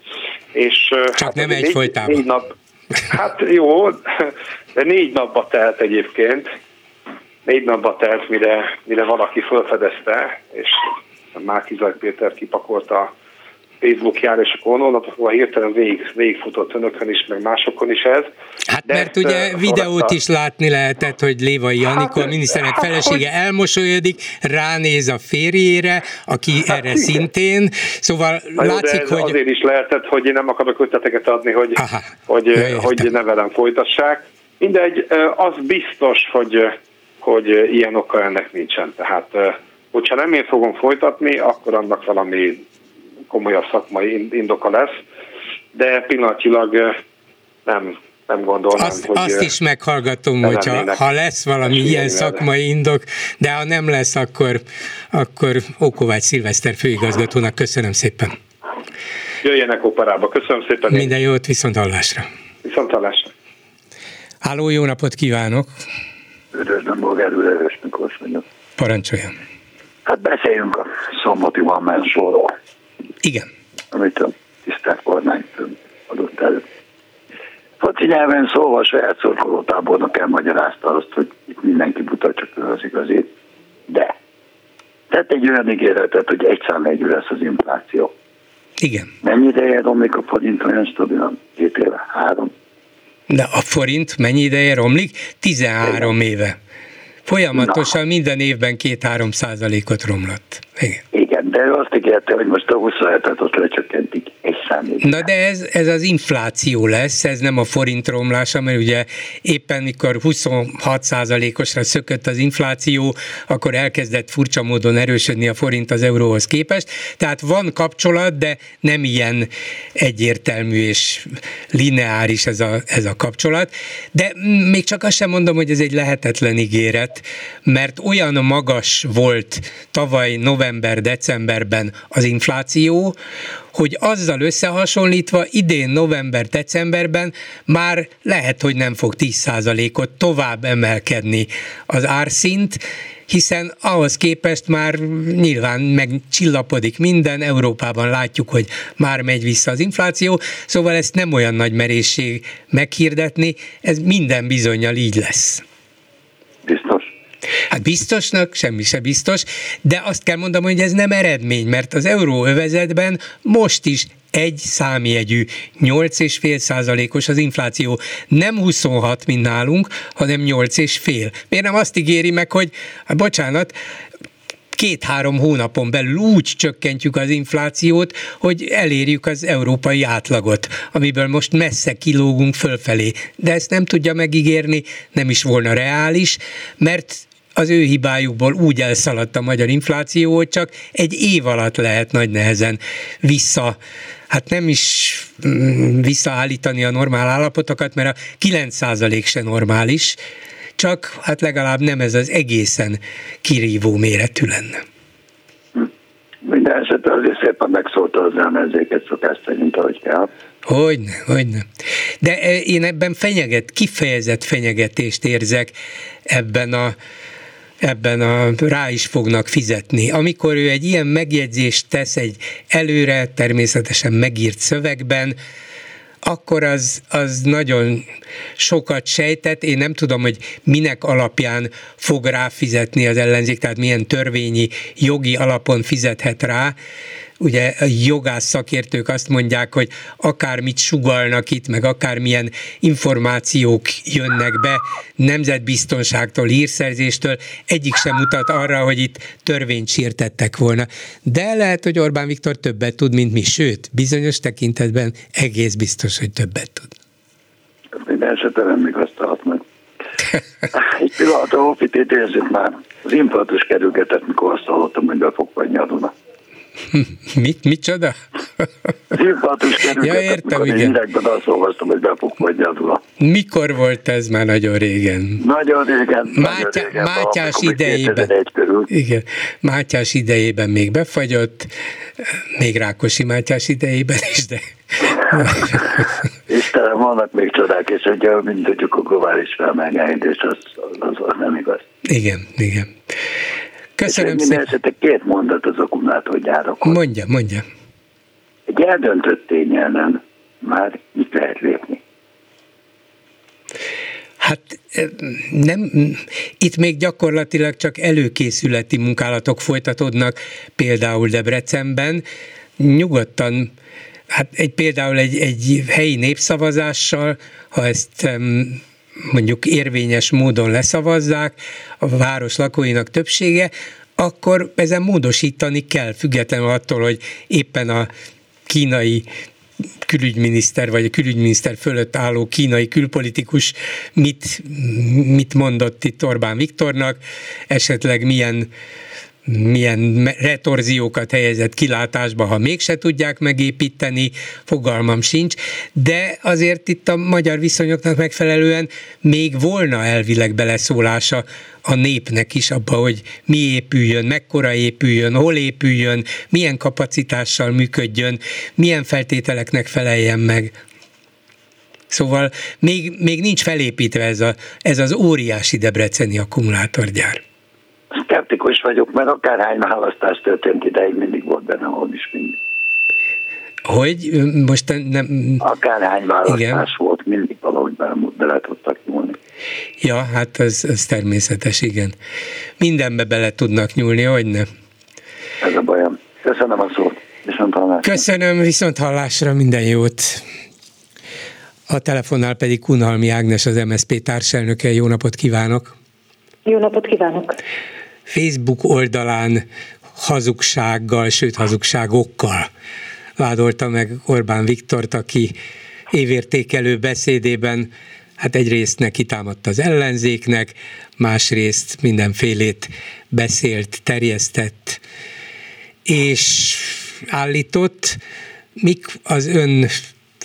És, 0.52 0.88
Csak 0.88 1.18
hát 1.18 1.34
nem 1.34 1.50
egy 1.50 1.74
négy, 1.74 1.98
négy 2.06 2.24
nap, 2.24 2.54
Hát 3.08 3.42
jó, 3.46 3.90
de 4.74 4.82
négy 4.82 5.12
napba 5.12 5.46
telt 5.50 5.80
egyébként, 5.80 6.58
négy 7.48 7.64
napba 7.64 7.96
telt, 7.96 8.28
mire, 8.28 8.78
mire 8.84 9.04
valaki 9.04 9.40
felfedezte, 9.40 10.42
és 10.52 10.68
Márki 11.44 11.78
Péter 11.98 12.34
kipakolta 12.34 13.14
Facebookjára, 13.80 14.42
és 14.42 14.56
akkor 14.58 14.80
onnantól 14.80 15.30
hirtelen 15.30 15.72
végig, 15.72 16.10
végigfutott 16.14 16.74
önökön 16.74 17.08
is, 17.10 17.26
meg 17.28 17.42
másokon 17.42 17.90
is 17.90 18.02
ez. 18.02 18.24
Hát 18.66 18.86
De 18.86 18.94
mert 18.94 19.16
ugye 19.16 19.56
videót 19.56 20.10
is 20.10 20.26
látni 20.26 20.70
lehetett, 20.70 21.20
hogy 21.20 21.40
Lévai 21.40 21.80
Janikó, 21.80 22.20
hát, 22.20 22.26
a 22.26 22.26
miniszterek 22.26 22.74
hát, 22.74 22.84
felesége 22.84 23.30
hogy... 23.30 23.44
elmosolyodik, 23.44 24.20
ránéz 24.42 25.08
a 25.08 25.18
férjére, 25.18 26.02
aki 26.26 26.52
hát, 26.66 26.76
erre 26.76 26.90
igen. 26.90 26.96
szintén, 26.96 27.68
szóval 28.00 28.40
Na 28.54 28.64
látszik, 28.64 29.08
hogy... 29.08 29.22
Azért 29.22 29.48
is 29.48 29.60
lehetett, 29.62 30.04
hogy 30.06 30.26
én 30.26 30.32
nem 30.32 30.48
akarok 30.48 30.80
ötleteket 30.80 31.28
adni, 31.28 31.52
hogy, 31.52 31.72
Aha, 31.74 32.00
hogy, 32.26 32.52
hogy 32.82 33.08
ne 33.10 33.22
velem 33.22 33.50
folytassák. 33.50 34.26
Mindegy, 34.58 35.06
az 35.36 35.54
biztos, 35.66 36.28
hogy, 36.32 36.56
hogy 37.32 37.74
ilyen 37.74 37.94
oka 37.94 38.24
ennek 38.24 38.52
nincsen. 38.52 38.94
Tehát 38.96 39.30
hogyha 39.90 40.14
nem 40.14 40.32
én 40.32 40.44
fogom 40.44 40.74
folytatni, 40.74 41.38
akkor 41.38 41.74
annak 41.74 42.04
valami 42.04 42.66
komolyabb 43.28 43.64
szakmai 43.70 44.28
indoka 44.30 44.70
lesz, 44.70 44.96
de 45.72 46.00
pillanatilag 46.00 46.76
nem, 47.64 47.98
nem 48.26 48.44
gondolom, 48.44 48.86
azt, 48.86 49.06
hogy... 49.06 49.16
Azt 49.18 49.42
is 49.42 49.60
meghallgatom, 49.60 50.42
hogyha 50.42 50.94
ha 50.94 51.10
lesz 51.10 51.44
valami 51.44 51.76
ilyen 51.76 52.08
szakmai 52.08 52.68
indok, 52.68 53.02
de 53.38 53.52
ha 53.52 53.64
nem 53.64 53.88
lesz, 53.88 54.16
akkor, 54.16 54.60
akkor 55.10 55.56
Ókovács 55.82 56.22
Szilveszter 56.22 56.74
főigazgatónak 56.74 57.54
köszönöm 57.54 57.92
szépen. 57.92 58.30
Jöjjenek 59.42 59.84
operába. 59.84 60.28
Köszönöm 60.28 60.64
szépen. 60.68 60.92
Minden 60.92 61.18
jót, 61.18 61.46
viszont 61.46 61.76
hallásra. 61.76 62.22
Viszont 62.62 62.90
hallásra. 62.90 63.30
Háló, 64.40 64.68
jó 64.68 64.84
napot 64.84 65.14
kívánok! 65.14 65.66
Üdvözlöm, 66.58 67.00
Bolgár 67.00 67.34
úr, 67.34 67.44
Erős 67.44 67.78
Miklós 67.82 68.16
vagyok. 68.16 68.44
Parancsoljon. 68.76 69.32
Hát 70.02 70.20
beszéljünk 70.20 70.76
a 70.76 70.86
szombati 71.22 71.60
van 71.60 71.82
mensóról. 71.82 72.58
Igen. 73.20 73.46
Amit 73.90 74.18
a 74.18 74.28
tisztelt 74.64 75.02
kormány 75.02 75.44
adott 76.06 76.40
elő. 76.40 76.64
Foci 77.78 78.06
nyelven 78.06 78.50
szóval 78.54 78.84
saját 78.84 79.18
szorkolótábornak 79.18 80.18
elmagyarázta 80.18 80.96
azt, 80.96 81.12
hogy 81.12 81.32
itt 81.44 81.62
mindenki 81.62 82.02
buta, 82.02 82.34
csak 82.34 82.48
ő 82.56 82.62
az 82.62 82.84
igazi. 82.84 83.32
De 83.86 84.16
tett 85.08 85.32
egy 85.32 85.50
olyan 85.50 85.70
ígéretet, 85.70 86.28
hogy 86.28 86.44
egy 86.44 86.62
egyű 86.84 87.06
lesz 87.06 87.30
az 87.30 87.40
infláció. 87.40 88.14
Igen. 88.80 89.06
Mennyi 89.22 89.46
ideje 89.46 89.80
romlik 89.80 90.16
a 90.16 90.22
forint 90.22 90.64
olyan 90.64 90.84
stabilan? 90.84 91.38
Két 91.56 91.76
éve? 91.76 92.04
Három? 92.08 92.47
De 93.28 93.42
a 93.42 93.60
forint 93.60 94.18
mennyi 94.18 94.42
ideje 94.42 94.74
romlik? 94.74 95.16
13 95.40 96.20
Igen. 96.20 96.28
éve. 96.32 96.58
Folyamatosan 97.22 98.00
Na. 98.00 98.06
minden 98.06 98.40
évben 98.40 98.76
két-három 98.76 99.30
százalékot 99.30 100.04
romlott. 100.04 100.60
Igen. 100.78 101.27
Igen, 101.38 101.50
de 101.50 101.78
azt 101.78 101.94
ígérte, 101.96 102.34
hogy 102.34 102.46
most 102.46 102.68
a 102.68 102.74
27-et 102.74 103.40
ott 103.40 103.54
lecsökkentik 103.54 104.26
egy 104.40 104.56
számít. 104.68 105.04
Na 105.04 105.22
de 105.22 105.46
ez, 105.46 105.68
ez 105.72 105.86
az 105.86 106.02
infláció 106.02 106.86
lesz, 106.86 107.24
ez 107.24 107.40
nem 107.40 107.58
a 107.58 107.64
forint 107.64 108.08
romlása, 108.08 108.60
mert 108.60 108.78
ugye 108.78 109.04
éppen 109.42 109.82
mikor 109.82 110.16
26 110.22 111.02
százalékosra 111.02 111.84
szökött 111.84 112.26
az 112.26 112.36
infláció, 112.36 113.14
akkor 113.46 113.74
elkezdett 113.74 114.30
furcsa 114.30 114.62
módon 114.62 114.96
erősödni 114.96 115.48
a 115.48 115.54
forint 115.54 115.90
az 115.90 116.02
euróhoz 116.02 116.46
képest. 116.46 116.90
Tehát 117.16 117.40
van 117.40 117.72
kapcsolat, 117.74 118.38
de 118.38 118.56
nem 118.80 119.04
ilyen 119.04 119.48
egyértelmű 119.92 120.76
és 120.76 121.26
lineáris 121.70 122.46
ez 122.46 122.60
a, 122.60 122.74
ez 122.86 123.04
a 123.04 123.16
kapcsolat. 123.16 123.70
De 124.12 124.32
még 124.70 124.84
csak 124.84 125.02
azt 125.02 125.16
sem 125.16 125.30
mondom, 125.30 125.56
hogy 125.56 125.70
ez 125.70 125.80
egy 125.80 125.92
lehetetlen 125.92 126.56
ígéret, 126.56 127.20
mert 127.62 127.98
olyan 128.04 128.34
magas 128.34 129.06
volt 129.14 129.60
tavaly 129.90 130.36
november-decemberben 131.28 131.92
az 132.08 132.24
infláció, 132.24 133.14
hogy 133.72 133.96
azzal 134.00 134.40
összehasonlítva 134.40 135.44
idén 135.50 135.88
november-decemberben 135.88 137.32
már 137.64 138.08
lehet, 138.22 138.62
hogy 138.62 138.76
nem 138.76 138.94
fog 138.94 139.14
10%-ot 139.18 140.10
tovább 140.10 140.64
emelkedni 140.64 141.46
az 141.86 142.06
árszint, 142.06 142.78
hiszen 143.26 143.74
ahhoz 143.80 144.16
képest 144.16 144.68
már 144.68 144.94
nyilván 145.34 145.80
megcsillapodik 145.80 146.98
minden, 146.98 147.42
Európában 147.42 148.08
látjuk, 148.08 148.48
hogy 148.48 148.66
már 148.96 149.20
megy 149.20 149.42
vissza 149.42 149.70
az 149.70 149.80
infláció, 149.80 150.40
szóval 150.66 150.92
ezt 150.92 151.14
nem 151.14 151.32
olyan 151.32 151.54
nagy 151.54 151.72
merészség 151.72 152.44
meghirdetni, 152.70 153.54
ez 153.80 153.98
minden 153.98 154.46
bizonyal 154.46 154.96
így 154.96 155.14
lesz. 155.14 155.62
Biztos. 156.64 156.97
Hát 157.68 157.82
biztosnak 157.82 158.54
semmi 158.54 158.82
se 158.82 159.00
biztos, 159.00 159.42
de 159.80 160.02
azt 160.04 160.22
kell 160.22 160.36
mondanom, 160.36 160.70
hogy 160.70 160.80
ez 160.80 160.92
nem 160.92 161.12
eredmény, 161.12 161.66
mert 161.66 161.94
az 161.94 162.04
euróövezetben 162.04 163.20
most 163.42 163.86
is 163.86 164.06
egy 164.30 164.56
számjegyű 164.56 165.44
8,5 165.80 166.58
százalékos 166.58 167.28
az 167.28 167.36
infláció. 167.36 168.00
Nem 168.28 168.58
26, 168.58 169.26
mint 169.26 169.42
nálunk, 169.42 169.88
hanem 170.14 170.40
8,5. 170.40 171.32
Miért 171.48 171.64
nem 171.64 171.74
azt 171.74 171.96
ígéri 171.96 172.30
meg, 172.30 172.52
hogy, 172.52 172.70
hát 173.04 173.16
bocsánat, 173.16 173.72
két-három 174.70 175.38
hónapon 175.38 175.90
belül 175.90 176.16
úgy 176.16 176.54
csökkentjük 176.56 177.16
az 177.16 177.28
inflációt, 177.28 178.16
hogy 178.38 178.64
elérjük 178.64 179.26
az 179.26 179.44
európai 179.44 180.02
átlagot, 180.02 180.68
amiből 180.92 181.26
most 181.26 181.52
messze 181.52 181.92
kilógunk 181.92 182.54
fölfelé. 182.54 183.12
De 183.36 183.52
ezt 183.52 183.70
nem 183.70 183.84
tudja 183.84 184.14
megígérni, 184.14 184.82
nem 185.12 185.30
is 185.30 185.42
volna 185.42 185.72
reális, 185.72 186.38
mert 186.76 187.27
az 187.58 187.70
ő 187.70 187.82
hibájukból 187.82 188.52
úgy 188.52 188.80
elszaladt 188.80 189.36
a 189.36 189.40
magyar 189.40 189.68
infláció, 189.68 190.34
hogy 190.34 190.48
csak 190.48 190.68
egy 190.92 191.12
év 191.12 191.46
alatt 191.46 191.76
lehet 191.76 192.12
nagy 192.12 192.30
nehezen 192.30 192.78
vissza 193.20 193.76
hát 194.28 194.50
nem 194.50 194.68
is 194.68 195.14
mm, 195.46 196.00
visszaállítani 196.00 196.84
a 196.84 196.90
normál 196.90 197.28
állapotokat, 197.28 197.94
mert 197.94 198.16
a 198.16 198.20
9% 198.46 199.24
se 199.24 199.42
normális, 199.42 200.16
csak 200.74 201.18
hát 201.20 201.40
legalább 201.40 201.80
nem 201.80 202.00
ez 202.00 202.14
az 202.14 202.30
egészen 202.30 202.98
kirívó 203.40 203.96
méretű 203.96 204.46
lenne. 204.46 204.78
Minden 206.40 206.82
esetre 206.82 207.12
azért 207.14 207.40
szépen 207.44 207.70
megszólta 207.70 208.22
az 208.24 208.32
ellenzéket 208.36 209.04
szokás 209.08 209.38
szerint, 209.44 209.76
ahogy 209.76 210.00
kell. 210.00 210.28
Hogyne, 210.62 211.12
hogyne. 211.26 211.58
De 212.20 212.40
e, 212.40 212.58
én 212.58 212.84
ebben 212.84 213.14
fenyeget, 213.14 213.70
kifejezett 213.70 214.44
fenyegetést 214.44 215.24
érzek 215.24 215.70
ebben 216.22 216.72
a 216.72 216.94
ebben 217.78 218.20
a, 218.20 218.52
rá 218.56 218.90
is 218.90 219.06
fognak 219.06 219.48
fizetni. 219.48 220.10
Amikor 220.10 220.54
ő 220.54 220.70
egy 220.70 220.84
ilyen 220.84 221.06
megjegyzést 221.06 221.86
tesz 221.88 222.16
egy 222.16 222.36
előre, 222.68 223.26
természetesen 223.26 224.12
megírt 224.12 224.58
szövegben, 224.58 225.36
akkor 226.20 226.64
az, 226.64 227.02
az 227.08 227.40
nagyon 227.40 228.04
sokat 228.56 229.06
sejtett. 229.06 229.62
Én 229.62 229.78
nem 229.78 229.94
tudom, 229.94 230.20
hogy 230.20 230.36
minek 230.62 231.04
alapján 231.04 231.70
fog 231.96 232.26
ráfizetni 232.26 233.06
az 233.06 233.16
ellenzék, 233.16 233.58
tehát 233.58 233.76
milyen 233.76 234.06
törvényi, 234.06 234.68
jogi 234.94 235.36
alapon 235.36 235.82
fizethet 235.82 236.42
rá, 236.42 236.74
ugye 237.38 237.72
a 237.80 237.84
jogász 238.06 238.44
szakértők 238.44 239.08
azt 239.08 239.28
mondják, 239.28 239.74
hogy 239.74 239.88
akármit 240.16 240.78
sugalnak 240.78 241.50
itt, 241.50 241.68
meg 241.68 241.84
akármilyen 241.84 242.50
információk 242.80 243.82
jönnek 244.04 244.60
be 244.60 244.80
nemzetbiztonságtól, 245.16 246.46
hírszerzéstől, 246.46 247.36
egyik 247.66 247.94
sem 247.94 248.16
mutat 248.16 248.48
arra, 248.48 248.84
hogy 248.84 248.98
itt 248.98 249.18
törvényt 249.42 249.88
sértettek 249.88 250.56
volna. 250.56 250.82
De 251.22 251.54
lehet, 251.54 251.84
hogy 251.84 251.98
Orbán 251.98 252.26
Viktor 252.26 252.56
többet 252.56 252.96
tud, 252.96 253.14
mint 253.14 253.32
mi, 253.32 253.42
sőt, 253.42 253.90
bizonyos 253.92 254.40
tekintetben 254.40 255.12
egész 255.32 255.74
biztos, 255.74 256.18
hogy 256.18 256.30
többet 256.30 256.70
tud. 256.72 256.88
Minden 258.06 258.32
esetre 258.32 258.62
nem 258.62 258.80
még 258.80 258.96
azt 258.96 259.44
meg. 259.44 259.60
Egy 261.00 261.12
pillanat, 261.16 261.52
a 261.52 261.62
Hofitét 261.62 262.12
érzett 262.12 262.50
már. 262.50 262.76
Az 263.02 263.12
infarktus 263.12 263.62
kerülgetett, 263.62 264.26
mikor 264.26 264.52
azt 264.52 264.64
hallottam, 264.64 265.06
hogy 265.06 265.18
be 265.18 265.30
fog 265.30 265.48
vagy 265.54 265.70
Duna. 265.70 266.12
Mit, 267.44 267.64
mit 267.64 267.82
csoda? 267.82 268.14
Hívhatos 269.16 269.76
kerülget, 269.76 270.14
ja, 270.14 270.20
értem, 270.20 270.64
igen. 270.64 270.76
Hidegben 270.76 271.24
azt 271.24 271.46
olvastam, 271.46 271.88
hogy 271.88 272.00
be 272.00 272.14
fog 272.16 272.32
vagy 272.36 272.60
a 272.60 273.00
Mikor 273.18 273.74
volt 273.74 274.08
ez 274.08 274.28
már 274.28 274.46
nagyon 274.46 274.76
régen? 274.76 275.40
Nagyon 275.44 275.84
régen. 275.84 276.30
Mátyá, 276.34 276.58
nagyon 276.62 276.70
régen 276.72 277.04
Mátyás 277.04 277.56
idejében. 277.60 278.30
Igen, 278.84 279.22
Mátyás 279.60 280.14
idejében 280.14 280.70
még 280.70 280.90
befagyott, 280.90 281.66
még 282.58 282.76
Rákosi 282.76 283.24
Mátyás 283.24 283.68
idejében 283.68 284.18
is, 284.30 284.46
de... 284.46 284.60
Talán 286.72 286.98
vannak 286.98 287.32
még 287.32 287.52
csodák, 287.52 287.90
és 287.90 288.02
hogy 288.02 288.44
mint 288.44 288.64
tudjuk 288.64 288.94
a 288.94 289.00
globális 289.00 289.54
felmelegedés, 289.54 290.36
az, 290.38 290.56
az, 290.98 291.16
az 291.18 291.34
nem 291.38 291.56
igaz. 291.56 291.80
Igen, 292.02 292.46
igen. 292.56 292.96
Köszönöm 294.04 294.38
szépen. 294.38 294.64
Esetek 294.66 294.94
két 294.98 295.24
mondat 295.24 295.66
az 295.66 295.78
akkumulátorgyárakon. 295.78 296.92
Mondja, 296.92 297.24
mondja. 297.28 297.60
Egy 298.64 298.80
eldöntött 298.80 299.46
tény 299.46 299.76
ellen 299.76 300.22
már 300.58 300.98
itt 301.12 301.32
lehet 301.32 301.60
lépni. 301.60 302.00
Hát 304.36 304.60
nem, 305.50 305.90
itt 306.58 306.76
még 306.76 306.96
gyakorlatilag 306.96 307.76
csak 307.76 307.98
előkészületi 307.98 308.96
munkálatok 308.96 309.60
folytatódnak, 309.60 310.38
például 310.76 311.28
Debrecenben. 311.28 312.22
Nyugodtan, 312.76 313.70
hát 314.26 314.48
egy, 314.52 314.74
például 314.74 315.18
egy, 315.18 315.36
egy 315.36 315.84
helyi 315.88 316.16
népszavazással, 316.16 317.36
ha 317.68 317.86
ezt 317.86 318.28
mondjuk 319.32 319.66
érvényes 319.66 320.30
módon 320.30 320.70
leszavazzák, 320.70 321.60
a 321.98 322.08
város 322.08 322.56
lakóinak 322.56 323.10
többsége, 323.10 323.70
akkor 324.14 324.72
ezen 324.76 325.02
módosítani 325.02 325.86
kell, 325.86 326.12
függetlenül 326.12 326.68
attól, 326.68 327.02
hogy 327.02 327.18
éppen 327.46 327.88
a 327.88 328.08
kínai 328.64 329.24
külügyminiszter, 330.06 330.90
vagy 330.90 331.04
a 331.04 331.10
külügyminiszter 331.10 331.76
fölött 331.76 332.16
álló 332.16 332.46
kínai 332.46 332.88
külpolitikus 332.88 333.72
mit, 334.12 334.62
mit 335.24 335.54
mondott 335.54 336.04
itt 336.04 336.24
Orbán 336.24 336.56
Viktornak, 336.56 337.18
esetleg 337.66 338.24
milyen 338.24 338.70
milyen 339.48 340.24
retorziókat 340.38 341.30
helyezett 341.30 341.74
kilátásba, 341.74 342.44
ha 342.44 342.58
mégse 342.58 342.96
tudják 342.96 343.38
megépíteni, 343.38 344.30
fogalmam 344.64 345.20
sincs, 345.20 345.54
de 345.92 346.38
azért 346.42 346.88
itt 346.88 347.08
a 347.08 347.16
magyar 347.16 347.58
viszonyoknak 347.58 348.16
megfelelően 348.16 348.88
még 349.20 349.60
volna 349.60 350.04
elvileg 350.04 350.54
beleszólása 350.54 351.44
a 351.82 351.94
népnek 351.94 352.54
is 352.54 352.70
abba, 352.70 352.96
hogy 352.96 353.22
mi 353.44 353.58
épüljön, 353.58 354.24
mekkora 354.24 354.74
épüljön, 354.74 355.34
hol 355.34 355.56
épüljön, 355.56 356.24
milyen 356.48 356.76
kapacitással 356.76 357.70
működjön, 357.70 358.38
milyen 358.74 359.04
feltételeknek 359.04 359.86
feleljen 359.86 360.38
meg. 360.38 360.72
Szóval 362.06 362.50
még, 362.78 363.12
még 363.18 363.40
nincs 363.40 363.62
felépítve 363.62 364.24
ez, 364.24 364.40
a, 364.40 364.56
ez 364.78 364.98
az 364.98 365.12
óriási 365.12 365.76
debreceni 365.76 366.38
akkumulátorgyár 366.38 367.47
szkeptikus 368.08 368.80
vagyok, 368.80 369.12
mert 369.12 369.28
akárhány 369.28 369.78
választás 369.78 370.40
történt 370.42 370.84
ideig, 370.84 371.14
mindig 371.14 371.44
volt 371.44 371.64
benne 371.64 371.86
hol 371.86 372.08
is 372.12 372.30
mindig. 372.32 372.58
Hogy? 373.82 374.30
Most 374.66 374.92
nem... 375.10 375.26
Akárhány 375.58 376.26
választás 376.26 376.60
igen. 376.60 376.86
volt, 376.96 377.26
mindig 377.26 377.56
valahogy 377.60 377.92
bele, 377.92 378.14
bele 378.38 378.60
tudtak 378.60 378.98
nyúlni. 379.06 379.32
Ja, 380.00 380.22
hát 380.34 380.60
ez, 380.60 380.84
ez 380.88 381.06
természetes, 381.06 381.82
igen. 381.82 382.12
Mindenbe 382.78 383.24
bele 383.24 383.50
tudnak 383.50 383.94
nyúlni, 383.94 384.22
hogy 384.22 384.46
ne? 384.46 384.62
Ez 385.62 385.76
a 385.76 385.82
bajom. 385.82 386.18
Köszönöm 386.42 386.80
a 386.80 386.88
szót. 386.94 387.14
Viszont 387.44 387.74
hallásra. 387.74 388.12
Köszönöm, 388.12 388.60
viszont 388.60 388.98
hallásra 388.98 389.54
minden 389.54 389.82
jót. 389.82 390.22
A 391.88 391.98
telefonnál 391.98 392.54
pedig 392.54 392.80
Kunhalmi 392.80 393.28
Ágnes, 393.28 393.66
az 393.66 393.84
MSZP 393.84 394.22
társelnöke. 394.22 394.92
Jó 394.92 395.06
napot 395.06 395.34
kívánok! 395.34 395.96
Jó 396.62 396.78
napot 396.78 397.06
kívánok! 397.06 397.54
Facebook 398.28 398.84
oldalán 398.84 399.68
hazugsággal, 400.00 401.28
sőt 401.28 401.54
hazugságokkal 401.54 402.70
vádolta 403.36 403.88
meg 403.88 404.12
Orbán 404.24 404.64
Viktort, 404.64 405.14
aki 405.14 405.50
évértékelő 406.10 406.98
beszédében 406.98 407.92
hát 408.34 408.56
egyrészt 408.56 408.98
neki 408.98 409.24
támadt 409.24 409.66
az 409.66 409.78
ellenzéknek, 409.78 410.72
másrészt 411.16 412.02
mindenfélét 412.02 412.88
beszélt, 413.28 414.00
terjesztett, 414.02 415.00
és 416.02 416.74
állított, 417.26 418.18
mik 418.72 419.06
az 419.22 419.46
ön 419.46 419.88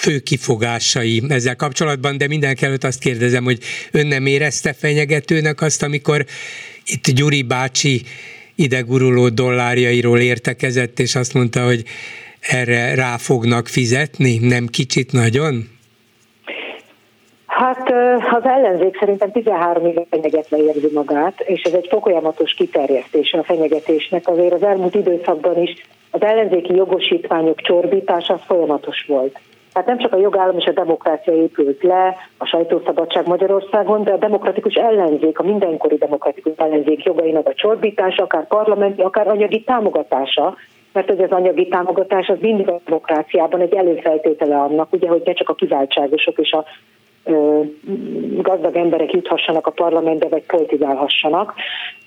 fő 0.04 0.20
kifogásai 0.20 1.22
ezzel 1.28 1.56
kapcsolatban, 1.56 2.18
de 2.18 2.28
mindenek 2.28 2.62
előtt 2.62 2.84
azt 2.84 3.00
kérdezem, 3.00 3.44
hogy 3.44 3.60
ön 3.92 4.08
nem 4.08 4.26
érezte 4.26 4.74
fenyegetőnek 4.74 5.62
azt, 5.62 5.84
amikor 5.84 6.26
itt 6.86 7.06
Gyuri 7.08 7.42
bácsi 7.42 8.02
ideguruló 8.56 9.30
dollárjairól 9.30 10.20
értekezett, 10.20 11.00
és 11.00 11.16
azt 11.16 11.34
mondta, 11.34 11.66
hogy 11.66 11.84
erre 12.40 12.96
rá 12.96 13.18
fognak 13.18 13.68
fizetni, 13.68 14.38
nem 14.38 14.68
kicsit 14.68 15.12
nagyon? 15.12 15.70
Hát 17.46 17.92
az 18.32 18.44
ellenzék 18.44 18.98
szerintem 19.00 19.32
13 19.32 19.86
éve 19.86 20.06
fenyegetve 20.10 20.58
érzi 20.58 20.90
magát, 20.94 21.40
és 21.40 21.62
ez 21.62 21.74
egy 21.74 21.88
folyamatos 22.02 22.54
kiterjesztése 22.54 23.38
a 23.38 23.44
fenyegetésnek. 23.44 24.28
Azért 24.28 24.54
az 24.54 24.64
elmúlt 24.64 24.96
időszakban 24.96 25.62
is 25.62 25.86
az 26.10 26.22
ellenzéki 26.22 26.76
jogosítványok 26.76 27.62
csorbítása 27.62 28.38
folyamatos 28.38 29.06
volt. 29.08 29.40
Tehát 29.74 29.88
nem 29.88 29.98
csak 29.98 30.14
a 30.14 30.18
jogállam 30.18 30.58
és 30.58 30.66
a 30.66 30.72
demokrácia 30.72 31.34
épült 31.34 31.84
le, 31.84 32.16
a 32.38 32.46
sajtószabadság 32.46 33.28
Magyarországon, 33.28 34.04
de 34.04 34.12
a 34.12 34.18
demokratikus 34.18 34.74
ellenzék, 34.74 35.40
a 35.40 35.44
mindenkori 35.44 35.96
demokratikus 35.96 36.54
ellenzék 36.56 37.04
jogainak 37.04 37.48
a 37.48 37.54
csorbítása, 37.54 38.24
akár 38.24 38.48
parlamenti, 38.48 39.02
akár 39.02 39.28
anyagi 39.28 39.64
támogatása, 39.64 40.56
mert 40.94 41.10
az 41.10 41.32
anyagi 41.32 41.68
támogatás 41.68 42.28
az 42.28 42.38
mindig 42.40 42.70
a 42.70 42.80
demokráciában 42.86 43.62
egy 43.62 43.74
előfeltétele 43.74 44.56
annak, 44.56 44.94
ugye, 44.94 45.08
hogy 45.08 45.22
ne 45.26 45.34
csak 45.34 45.50
a 45.50 45.56
kiváltságosok 45.56 46.38
és 46.38 46.52
a 46.52 46.66
ö, 47.24 47.62
gazdag 48.42 48.76
emberek 48.76 49.12
juthassanak 49.12 49.68
a 49.68 49.72
parlamentbe, 49.72 50.28
vagy 50.28 50.46
politizálhassanak. 50.46 51.54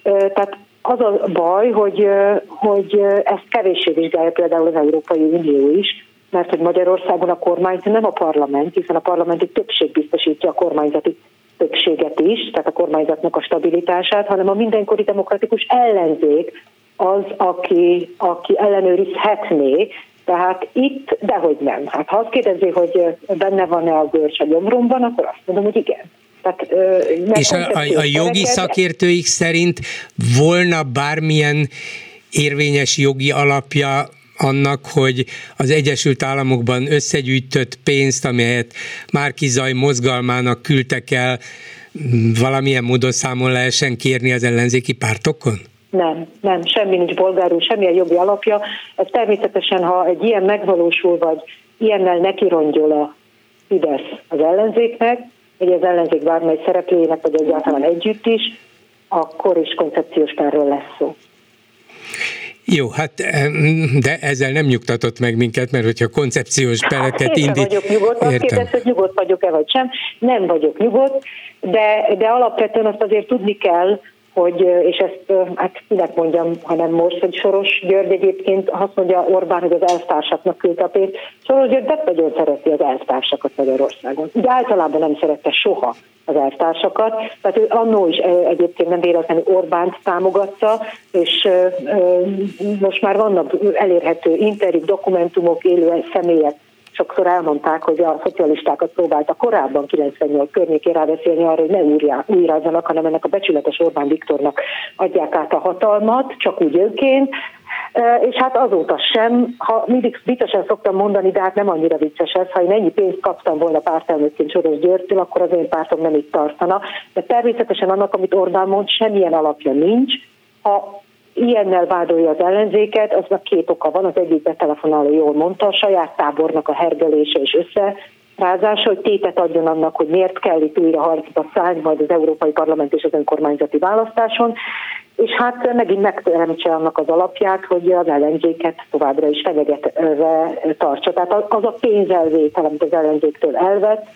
Ö, 0.03 0.11
tehát 0.11 0.57
az 0.83 1.01
a 1.01 1.29
baj, 1.33 1.71
hogy, 1.71 2.09
hogy 2.47 3.01
ezt 3.25 3.49
kevéssé 3.49 3.93
vizsgálja 3.93 4.31
például 4.31 4.67
az 4.67 4.75
Európai 4.75 5.23
Unió 5.23 5.71
is, 5.71 6.06
mert 6.37 6.51
hogy 6.51 6.59
Magyarországon 6.59 7.29
a 7.29 7.39
kormányzat 7.39 7.93
nem 7.93 8.05
a 8.05 8.11
parlament, 8.11 8.75
hiszen 8.75 8.97
a 8.97 9.01
parlamenti 9.11 9.49
többség 9.49 9.93
biztosítja 9.93 10.49
a 10.49 10.53
kormányzati 10.53 11.17
többséget 11.57 12.21
is, 12.21 12.51
tehát 12.51 12.67
a 12.67 12.73
kormányzatnak 12.73 13.37
a 13.37 13.43
stabilitását, 13.43 14.27
hanem 14.27 14.49
a 14.49 14.55
mindenkori 14.55 15.03
demokratikus 15.03 15.67
ellenzék 15.69 16.53
az, 16.97 17.25
aki, 17.37 18.15
aki 18.17 18.55
ellenőrizhetné, 18.59 19.89
tehát 20.25 20.69
itt, 20.73 21.19
dehogy 21.21 21.57
nem. 21.61 21.87
Hát 21.87 22.09
ha 22.09 22.17
azt 22.19 22.31
kérdezi, 22.31 22.69
hogy 22.69 23.01
benne 23.39 23.67
van-e 23.67 23.99
a 23.99 24.09
görcs 24.13 24.41
a 24.41 24.45
gyomromban, 24.45 25.03
akkor 25.03 25.25
azt 25.25 25.43
mondom, 25.45 25.65
hogy 25.65 25.77
igen. 25.77 26.05
Tehát, 26.43 26.61
És 27.39 27.53
a, 27.53 27.57
a, 27.57 27.99
a 27.99 28.05
jogi 28.05 28.45
szakértőik 28.45 29.27
szerint 29.27 29.81
volna 30.39 30.83
bármilyen 30.83 31.69
érvényes 32.31 32.99
jogi 32.99 33.31
alapja 33.31 34.09
annak, 34.39 34.81
hogy 34.93 35.25
az 35.57 35.71
Egyesült 35.71 36.23
Államokban 36.23 36.93
összegyűjtött 36.93 37.79
pénzt, 37.85 38.25
amelyet 38.25 38.73
Márkizaj 39.13 39.73
mozgalmának 39.73 40.63
küldtek 40.63 41.11
el, 41.11 41.39
valamilyen 42.41 42.85
módon 42.85 43.13
számon 43.13 43.53
lehessen 43.53 43.97
kérni 43.97 44.33
az 44.33 44.45
ellenzéki 44.45 44.93
pártokon? 44.93 45.59
Nem, 45.91 46.27
nem, 46.41 46.65
semmi 46.65 46.97
nincs 46.97 47.15
bolgárul, 47.15 47.61
semmilyen 47.61 47.95
jogi 47.95 48.15
alapja. 48.15 48.61
Ez 48.97 49.07
természetesen, 49.11 49.83
ha 49.85 50.07
egy 50.07 50.23
ilyen 50.23 50.43
megvalósul, 50.43 51.19
vagy 51.19 51.39
ilyennel 51.79 52.19
nekirongyol 52.19 52.93
a 52.93 53.15
Fidesz 53.69 54.21
az 54.29 54.39
ellenzéknek, 54.39 55.21
vagy 55.59 55.73
az 55.73 55.83
ellenzék 55.83 56.23
bármely 56.23 56.61
szereplőjének, 56.65 57.23
vagy 57.23 57.43
egyáltalán 57.43 57.83
együtt 57.83 58.27
is, 58.27 58.43
akkor 59.09 59.57
is 59.57 59.75
koncepciós 59.75 60.35
párról 60.35 60.69
lesz 60.69 60.97
szó. 60.99 61.15
Jó, 62.69 62.89
hát 62.89 63.13
de 64.01 64.19
ezzel 64.21 64.53
nem 64.53 64.67
nyugtatott 64.67 65.19
meg 65.21 65.37
minket, 65.37 65.71
mert 65.71 65.85
hogyha 65.85 66.09
koncepciós 66.09 66.79
pereket 66.89 67.29
hát, 67.29 67.37
indít... 67.37 67.67
vagyok 67.67 67.89
nyugodt, 67.89 68.23
azt 68.23 68.39
kérdez, 68.39 68.71
hogy 68.71 68.81
nyugodt 68.85 69.15
vagyok-e 69.15 69.51
vagy 69.51 69.71
sem. 69.71 69.91
Nem 70.19 70.47
vagyok 70.47 70.79
nyugodt, 70.79 71.25
de, 71.61 72.15
de 72.19 72.27
alapvetően 72.27 72.87
azt 72.87 73.03
azért 73.03 73.27
tudni 73.27 73.57
kell, 73.57 74.01
hogy, 74.41 74.61
és 74.61 74.97
ezt 74.97 75.33
hát 75.55 75.83
kinek 75.89 76.15
mondjam, 76.15 76.51
hanem 76.63 76.91
most, 76.91 77.19
hogy 77.19 77.35
Soros 77.35 77.85
György 77.89 78.13
egyébként 78.13 78.71
azt 78.71 78.95
mondja 78.95 79.27
Orbán, 79.29 79.61
hogy 79.61 79.73
az 79.73 79.91
elvtársaknak 79.91 80.59
küldte 80.59 80.85
a 80.85 80.89
pénzt. 80.89 81.17
Soros 81.47 81.69
György 81.69 81.85
nem 81.85 81.99
nagyon 82.05 82.33
szereti 82.37 82.69
az 82.69 82.81
elvtársakat 82.81 83.51
Magyarországon. 83.57 84.31
De 84.33 84.51
általában 84.51 85.01
nem 85.01 85.17
szerette 85.21 85.51
soha 85.51 85.95
az 86.25 86.37
elvtársakat. 86.37 87.15
Tehát 87.43 87.59
ő 87.59 87.67
annó 87.69 88.09
is 88.09 88.17
egyébként 88.49 88.89
nem 88.89 89.01
véletlenül 89.01 89.45
Orbánt 89.47 89.99
támogatta, 90.05 90.81
és 91.13 91.49
most 92.81 93.03
már 93.03 93.17
vannak 93.17 93.53
elérhető 93.75 94.35
interjúk, 94.35 94.85
dokumentumok, 94.85 95.65
élő 95.65 96.05
személyek 96.13 96.55
sokszor 96.97 97.27
elmondták, 97.27 97.83
hogy 97.83 98.01
a 98.01 98.21
szocialistákat 98.25 98.91
próbálta 98.91 99.35
korábban 99.35 99.87
98 99.87 100.51
környékén 100.51 100.93
ráveszélni 100.93 101.45
arra, 101.45 101.61
hogy 101.61 101.71
ne 101.71 101.83
újrázzanak, 102.27 102.87
hanem 102.87 103.07
ennek 103.07 103.25
a 103.25 103.29
becsületes 103.29 103.81
Orbán 103.81 104.09
Viktornak 104.09 104.61
adják 104.97 105.35
át 105.35 105.53
a 105.53 105.59
hatalmat, 105.59 106.35
csak 106.39 106.61
úgy 106.61 106.79
önként, 106.79 107.35
és 108.21 108.35
hát 108.35 108.57
azóta 108.57 108.99
sem, 108.99 109.55
ha 109.59 109.85
mindig 109.87 110.21
viccesen 110.25 110.65
szoktam 110.67 110.95
mondani, 110.95 111.31
de 111.31 111.41
hát 111.41 111.55
nem 111.55 111.69
annyira 111.69 111.97
vicces 111.97 112.33
ez, 112.33 112.51
ha 112.51 112.63
én 112.63 112.71
ennyi 112.71 112.91
pénzt 112.91 113.21
kaptam 113.21 113.59
volna 113.59 113.79
pártelnökként 113.79 114.51
Soros 114.51 114.79
Györgytől, 114.79 115.19
akkor 115.19 115.43
az 115.43 115.53
én 115.57 115.69
pártom 115.69 116.01
nem 116.01 116.15
itt 116.15 116.33
tartana. 116.33 116.81
De 117.15 117.23
természetesen 117.23 117.91
annak, 117.91 118.15
amit 118.15 118.35
Orbán 118.35 118.69
mond, 118.69 118.89
semmilyen 118.89 119.33
alapja 119.33 119.73
nincs. 119.73 120.13
Ha 120.63 121.03
ilyennel 121.37 121.87
vádolja 121.87 122.31
az 122.31 122.39
ellenzéket, 122.39 123.15
aznak 123.15 123.43
két 123.43 123.71
oka 123.71 123.91
van, 123.91 124.05
az 124.05 124.17
egyik 124.17 124.43
betelefonáló 124.43 125.13
jól 125.13 125.33
mondta, 125.33 125.67
a 125.67 125.73
saját 125.73 126.17
tábornak 126.17 126.69
a 126.69 126.75
hergelése 126.75 127.41
és 127.41 127.55
össze 127.55 127.95
rázása, 128.37 128.89
hogy 128.89 128.99
tétet 128.99 129.39
adjon 129.39 129.67
annak, 129.67 129.97
hogy 129.97 130.07
miért 130.07 130.39
kell 130.39 130.61
itt 130.61 130.79
újra 130.79 131.01
harcba 131.01 131.51
szállni 131.55 131.81
majd 131.81 132.01
az 132.01 132.11
Európai 132.11 132.51
Parlament 132.51 132.95
és 132.95 133.03
az 133.03 133.13
önkormányzati 133.13 133.79
választáson, 133.79 134.55
és 135.17 135.31
hát 135.31 135.75
megint 135.75 136.03
megteremtse 136.03 136.75
annak 136.75 136.99
az 136.99 137.09
alapját, 137.09 137.65
hogy 137.65 137.93
az 137.93 138.09
ellenzéket 138.09 138.75
továbbra 138.91 139.29
is 139.29 139.41
fenyegetve 139.45 139.93
tartsa. 140.79 141.13
Tehát 141.13 141.33
az 141.33 141.65
a 141.65 141.77
pénzelvétel, 141.81 142.65
amit 142.65 142.83
az 142.83 142.93
ellenzéktől 142.93 143.57
elvett, 143.57 144.07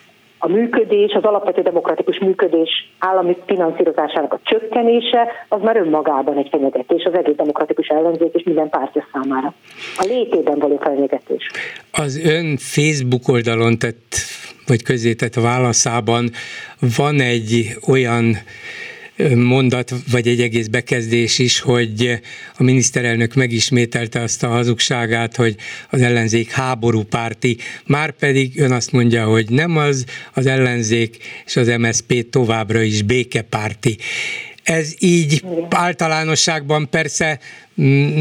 a 0.43 0.47
működés, 0.47 1.13
az 1.13 1.23
alapvető 1.23 1.61
demokratikus 1.61 2.19
működés 2.19 2.69
állami 2.99 3.37
finanszírozásának 3.45 4.33
a 4.33 4.39
csökkenése, 4.43 5.27
az 5.49 5.61
már 5.61 5.75
önmagában 5.75 6.37
egy 6.37 6.47
fenyegetés 6.51 7.03
az 7.03 7.13
egész 7.13 7.35
demokratikus 7.35 7.87
ellenzék 7.87 8.33
és 8.33 8.43
minden 8.43 8.69
pártja 8.69 9.07
számára. 9.13 9.53
A 9.97 10.05
létében 10.07 10.59
való 10.59 10.77
fenyegetés. 10.77 11.51
Az 11.91 12.21
ön 12.25 12.57
Facebook 12.57 13.27
oldalon 13.27 13.77
tett, 13.77 14.15
vagy 14.67 14.83
közzétett 14.83 15.35
válaszában 15.35 16.29
van 16.97 17.19
egy 17.19 17.67
olyan 17.87 18.35
mondat, 19.35 19.93
vagy 20.11 20.27
egy 20.27 20.41
egész 20.41 20.67
bekezdés 20.67 21.39
is, 21.39 21.59
hogy 21.59 22.19
a 22.57 22.63
miniszterelnök 22.63 23.33
megismételte 23.33 24.21
azt 24.21 24.43
a 24.43 24.47
hazugságát, 24.47 25.35
hogy 25.35 25.55
az 25.89 26.01
ellenzék 26.01 26.51
háború 26.51 27.03
párti, 27.03 27.57
már 27.85 28.11
pedig 28.11 28.59
ön 28.59 28.71
azt 28.71 28.91
mondja, 28.91 29.25
hogy 29.25 29.49
nem 29.49 29.77
az, 29.77 30.05
az 30.33 30.45
ellenzék 30.45 31.17
és 31.45 31.55
az 31.55 31.67
MSZP 31.67 32.29
továbbra 32.29 32.81
is 32.81 33.01
békepárti. 33.01 33.97
Ez 34.63 34.93
így 34.99 35.43
általánosságban 35.69 36.89
persze 36.89 37.39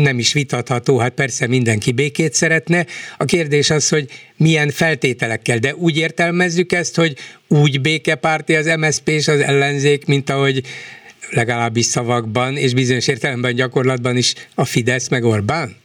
nem 0.02 0.18
is 0.18 0.32
vitatható, 0.32 0.98
hát 0.98 1.12
persze 1.12 1.46
mindenki 1.46 1.92
békét 1.92 2.32
szeretne. 2.32 2.84
A 3.18 3.24
kérdés 3.24 3.70
az, 3.70 3.88
hogy 3.88 4.06
milyen 4.36 4.68
feltételekkel, 4.68 5.58
de 5.58 5.74
úgy 5.74 5.98
értelmezzük 5.98 6.72
ezt, 6.72 6.96
hogy 6.96 7.14
úgy 7.48 7.80
békepárti 7.80 8.54
az 8.54 8.76
MSZP 8.78 9.08
és 9.08 9.28
az 9.28 9.40
ellenzék, 9.40 10.06
mint 10.06 10.30
ahogy 10.30 10.60
legalábbis 11.30 11.84
szavakban, 11.84 12.56
és 12.56 12.74
bizonyos 12.74 13.08
értelemben 13.08 13.54
gyakorlatban 13.54 14.16
is 14.16 14.34
a 14.54 14.64
Fidesz 14.64 15.08
meg 15.08 15.24
Orbán? 15.24 15.76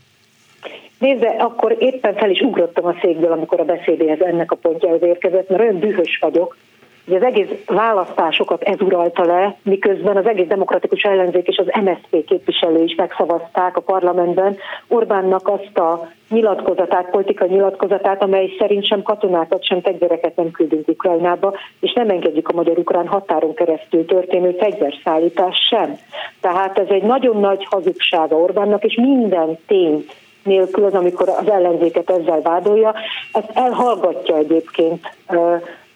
Nézze, 1.00 1.28
akkor 1.28 1.76
éppen 1.80 2.16
fel 2.16 2.30
is 2.30 2.40
ugrottam 2.40 2.86
a 2.86 2.96
székből, 3.02 3.32
amikor 3.32 3.60
a 3.60 3.64
beszédéhez 3.64 4.22
ennek 4.22 4.52
a 4.52 4.56
pontjához 4.56 5.02
érkezett, 5.02 5.50
mert 5.50 5.62
olyan 5.62 5.80
dühös 5.80 6.18
vagyok, 6.22 6.58
hogy 7.06 7.16
az 7.16 7.24
egész 7.24 7.50
választásokat 7.66 8.62
ez 8.62 8.82
uralta 8.82 9.26
le, 9.26 9.58
miközben 9.64 10.18
az 10.18 10.26
egész 10.26 10.48
demokratikus 10.48 11.02
ellenzék 11.02 11.48
és 11.48 11.58
az 11.58 11.82
MSZP 11.84 12.26
képviselő 12.26 12.84
is 12.84 12.96
megszavazták 12.96 13.78
a 13.78 13.82
parlamentben 13.82 14.58
Orbánnak 14.88 15.48
azt 15.48 15.78
a 15.78 16.08
nyilatkozatát, 16.30 17.10
politikai 17.10 17.50
nyilatkozatát, 17.50 18.22
amely 18.22 18.56
szerint 18.60 18.86
sem 18.86 19.02
katonákat, 19.02 19.66
sem 19.66 19.82
fegyvereket 19.82 20.36
nem 20.36 20.52
küldünk 20.52 20.88
Ukrajnába, 20.88 21.54
és 21.80 21.94
nem 21.94 22.10
engedjük 22.10 22.50
a 22.50 22.56
magyar-ukrán 22.56 23.08
határon 23.08 23.54
keresztül 23.54 24.06
történő 24.06 24.56
fegyverszállítás 24.60 25.58
sem. 25.70 25.98
Tehát 26.42 26.80
ez 26.80 26.88
egy 26.90 27.04
nagyon 27.04 27.40
nagy 27.40 27.68
hazugsága 27.70 28.36
Orbánnak, 28.36 28.84
és 28.84 28.96
minden 28.96 29.58
tényt 29.68 30.16
nélkül 30.44 30.84
az, 30.86 30.94
amikor 30.94 31.30
az 31.30 31.50
ellenzéket 31.50 32.10
ezzel 32.10 32.42
vádolja, 32.42 32.94
ezt 33.32 33.52
elhallgatja 33.54 34.38
egyébként 34.38 35.08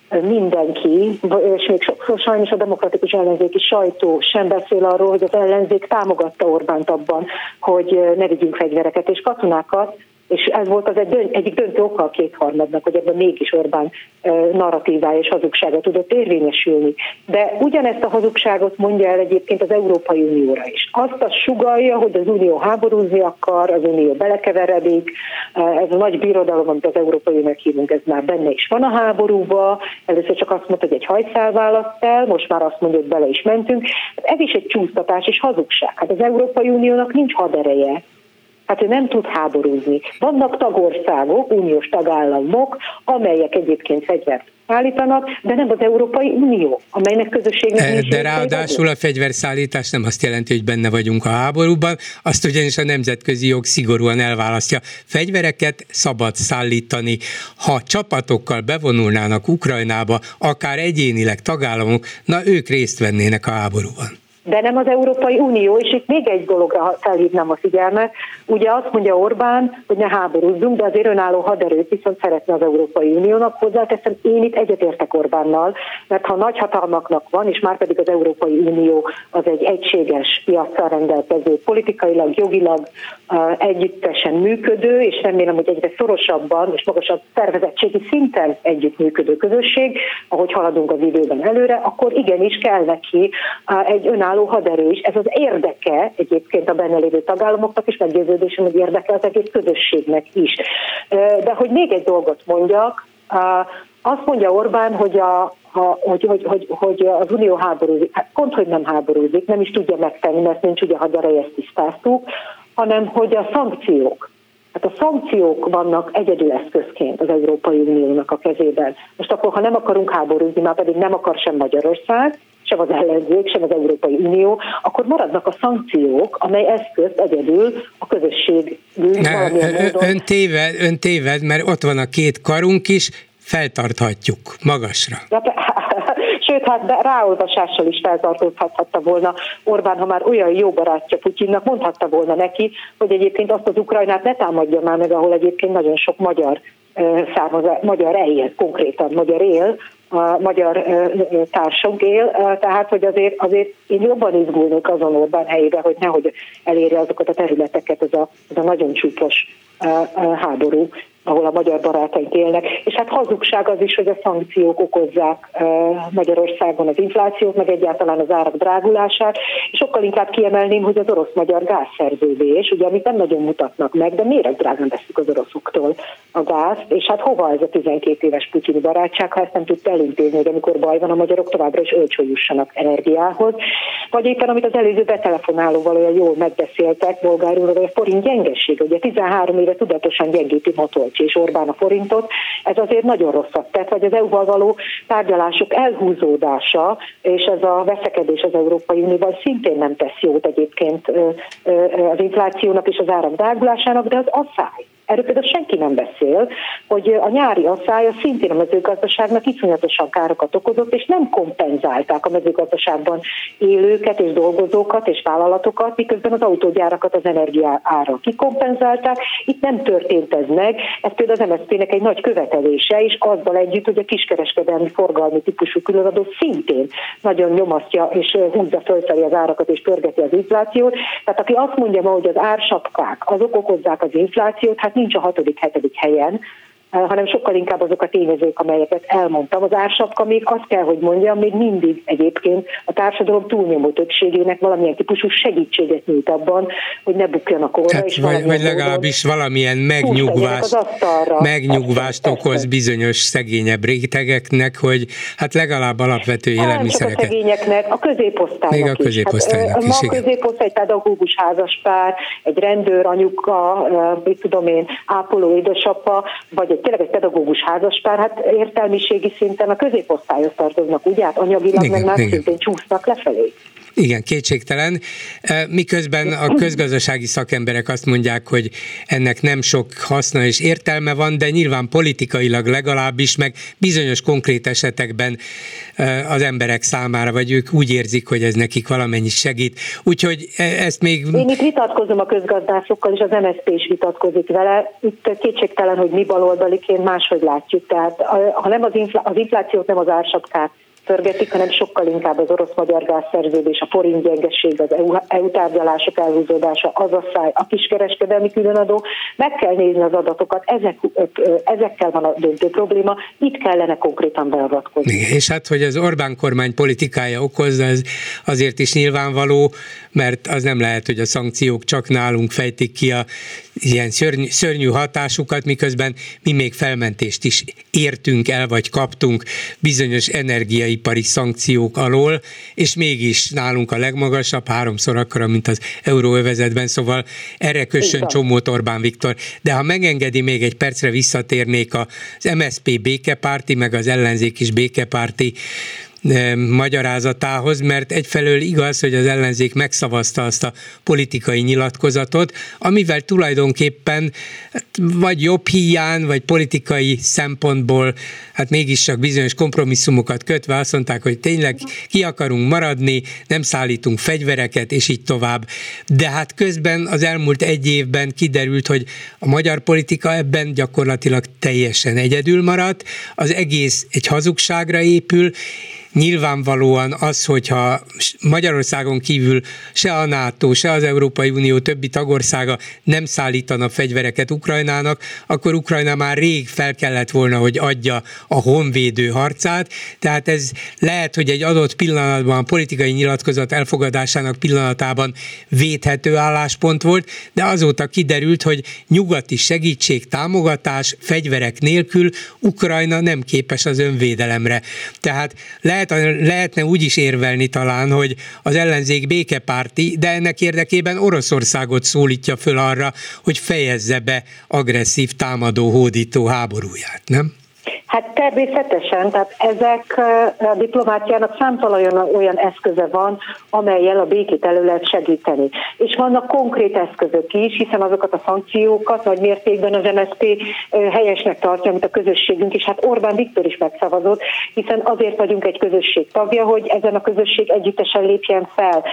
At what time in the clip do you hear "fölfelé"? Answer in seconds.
228.85-229.23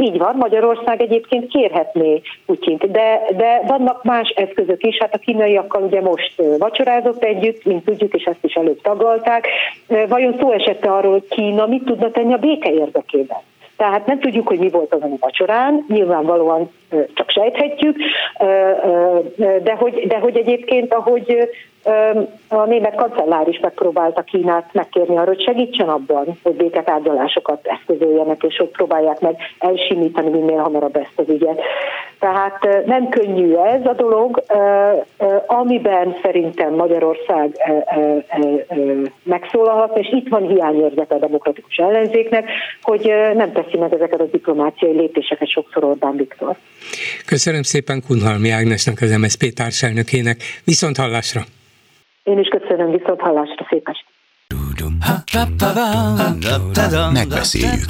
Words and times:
Így 0.00 0.18
van, 0.18 0.34
Magyarország 0.36 1.00
egyébként 1.00 1.46
kérhetné 1.48 2.20
Putyint, 2.46 2.90
de, 2.90 3.20
de 3.36 3.62
vannak 3.66 4.04
más 4.04 4.28
eszközök 4.28 4.82
is, 4.82 4.98
hát 4.98 5.14
a 5.14 5.18
kínaiakkal 5.18 5.82
ugye 5.82 6.00
most 6.00 6.42
vacsorázott 6.58 7.22
együtt, 7.24 7.64
mint 7.64 7.84
tudjuk, 7.84 8.07
és 8.14 8.24
ezt 8.24 8.44
is 8.44 8.54
előbb 8.54 8.80
tagalták. 8.80 9.46
Vajon 10.08 10.36
szó 10.40 10.52
esette 10.52 10.90
arról, 10.90 11.12
hogy 11.12 11.28
Kína 11.28 11.66
mit 11.66 11.84
tudna 11.84 12.10
tenni 12.10 12.32
a 12.32 12.38
béke 12.38 12.72
érdekében? 12.72 13.38
Tehát 13.76 14.06
nem 14.06 14.20
tudjuk, 14.20 14.48
hogy 14.48 14.58
mi 14.58 14.68
volt 14.68 14.94
azon 14.94 15.12
a 15.12 15.16
vacsorán, 15.20 15.84
nyilvánvalóan 15.88 16.70
csak 17.14 17.30
sejthetjük, 17.30 17.96
de 19.36 19.74
hogy, 19.78 20.06
de 20.06 20.18
hogy 20.18 20.36
egyébként, 20.36 20.94
ahogy 20.94 21.48
a 22.48 22.64
német 22.64 22.94
kancellár 22.94 23.48
is 23.48 23.58
megpróbálta 23.58 24.22
Kínát 24.22 24.68
megkérni 24.72 25.16
arra, 25.16 25.26
hogy 25.26 25.42
segítsen 25.42 25.88
abban, 25.88 26.38
hogy 26.42 26.54
béketárgyalásokat 26.54 27.66
eszközöljenek, 27.66 28.42
és 28.42 28.56
hogy 28.56 28.68
próbálják 28.68 29.20
meg 29.20 29.36
elsimítani 29.58 30.30
minél 30.30 30.58
hamarabb 30.58 30.96
ezt 30.96 31.12
az 31.14 31.28
ügyet. 31.28 31.60
Tehát 32.18 32.86
nem 32.86 33.08
könnyű 33.08 33.54
ez 33.54 33.86
a 33.86 33.92
dolog, 33.92 34.42
amiben 35.46 36.16
szerintem 36.22 36.74
Magyarország 36.74 37.56
megszólalhat, 39.22 39.96
és 39.96 40.08
itt 40.10 40.28
van 40.28 40.48
hiányérzete 40.48 41.14
a 41.14 41.18
demokratikus 41.18 41.76
ellenzéknek, 41.76 42.50
hogy 42.82 43.12
nem 43.34 43.52
teszi 43.52 43.76
meg 43.76 43.92
ezeket 43.92 44.20
a 44.20 44.24
diplomáciai 44.24 44.96
lépéseket 44.96 45.48
sokszor 45.48 45.84
Orbán 45.84 46.16
Viktor. 46.16 46.56
Köszönöm 47.26 47.62
szépen 47.62 48.02
Kunhalmi 48.06 48.50
Ágnesnek, 48.50 49.00
az 49.00 49.16
MSZP 49.16 49.52
társelnökének. 49.52 50.36
Viszont 50.64 50.96
hallásra! 50.96 51.40
Én 52.28 52.38
is 52.38 52.48
köszönöm, 52.48 52.90
viszont 52.90 53.20
hallásra, 53.20 53.66
szép 53.70 53.88
estét! 53.88 54.16
Megbeszéljük. 57.12 57.84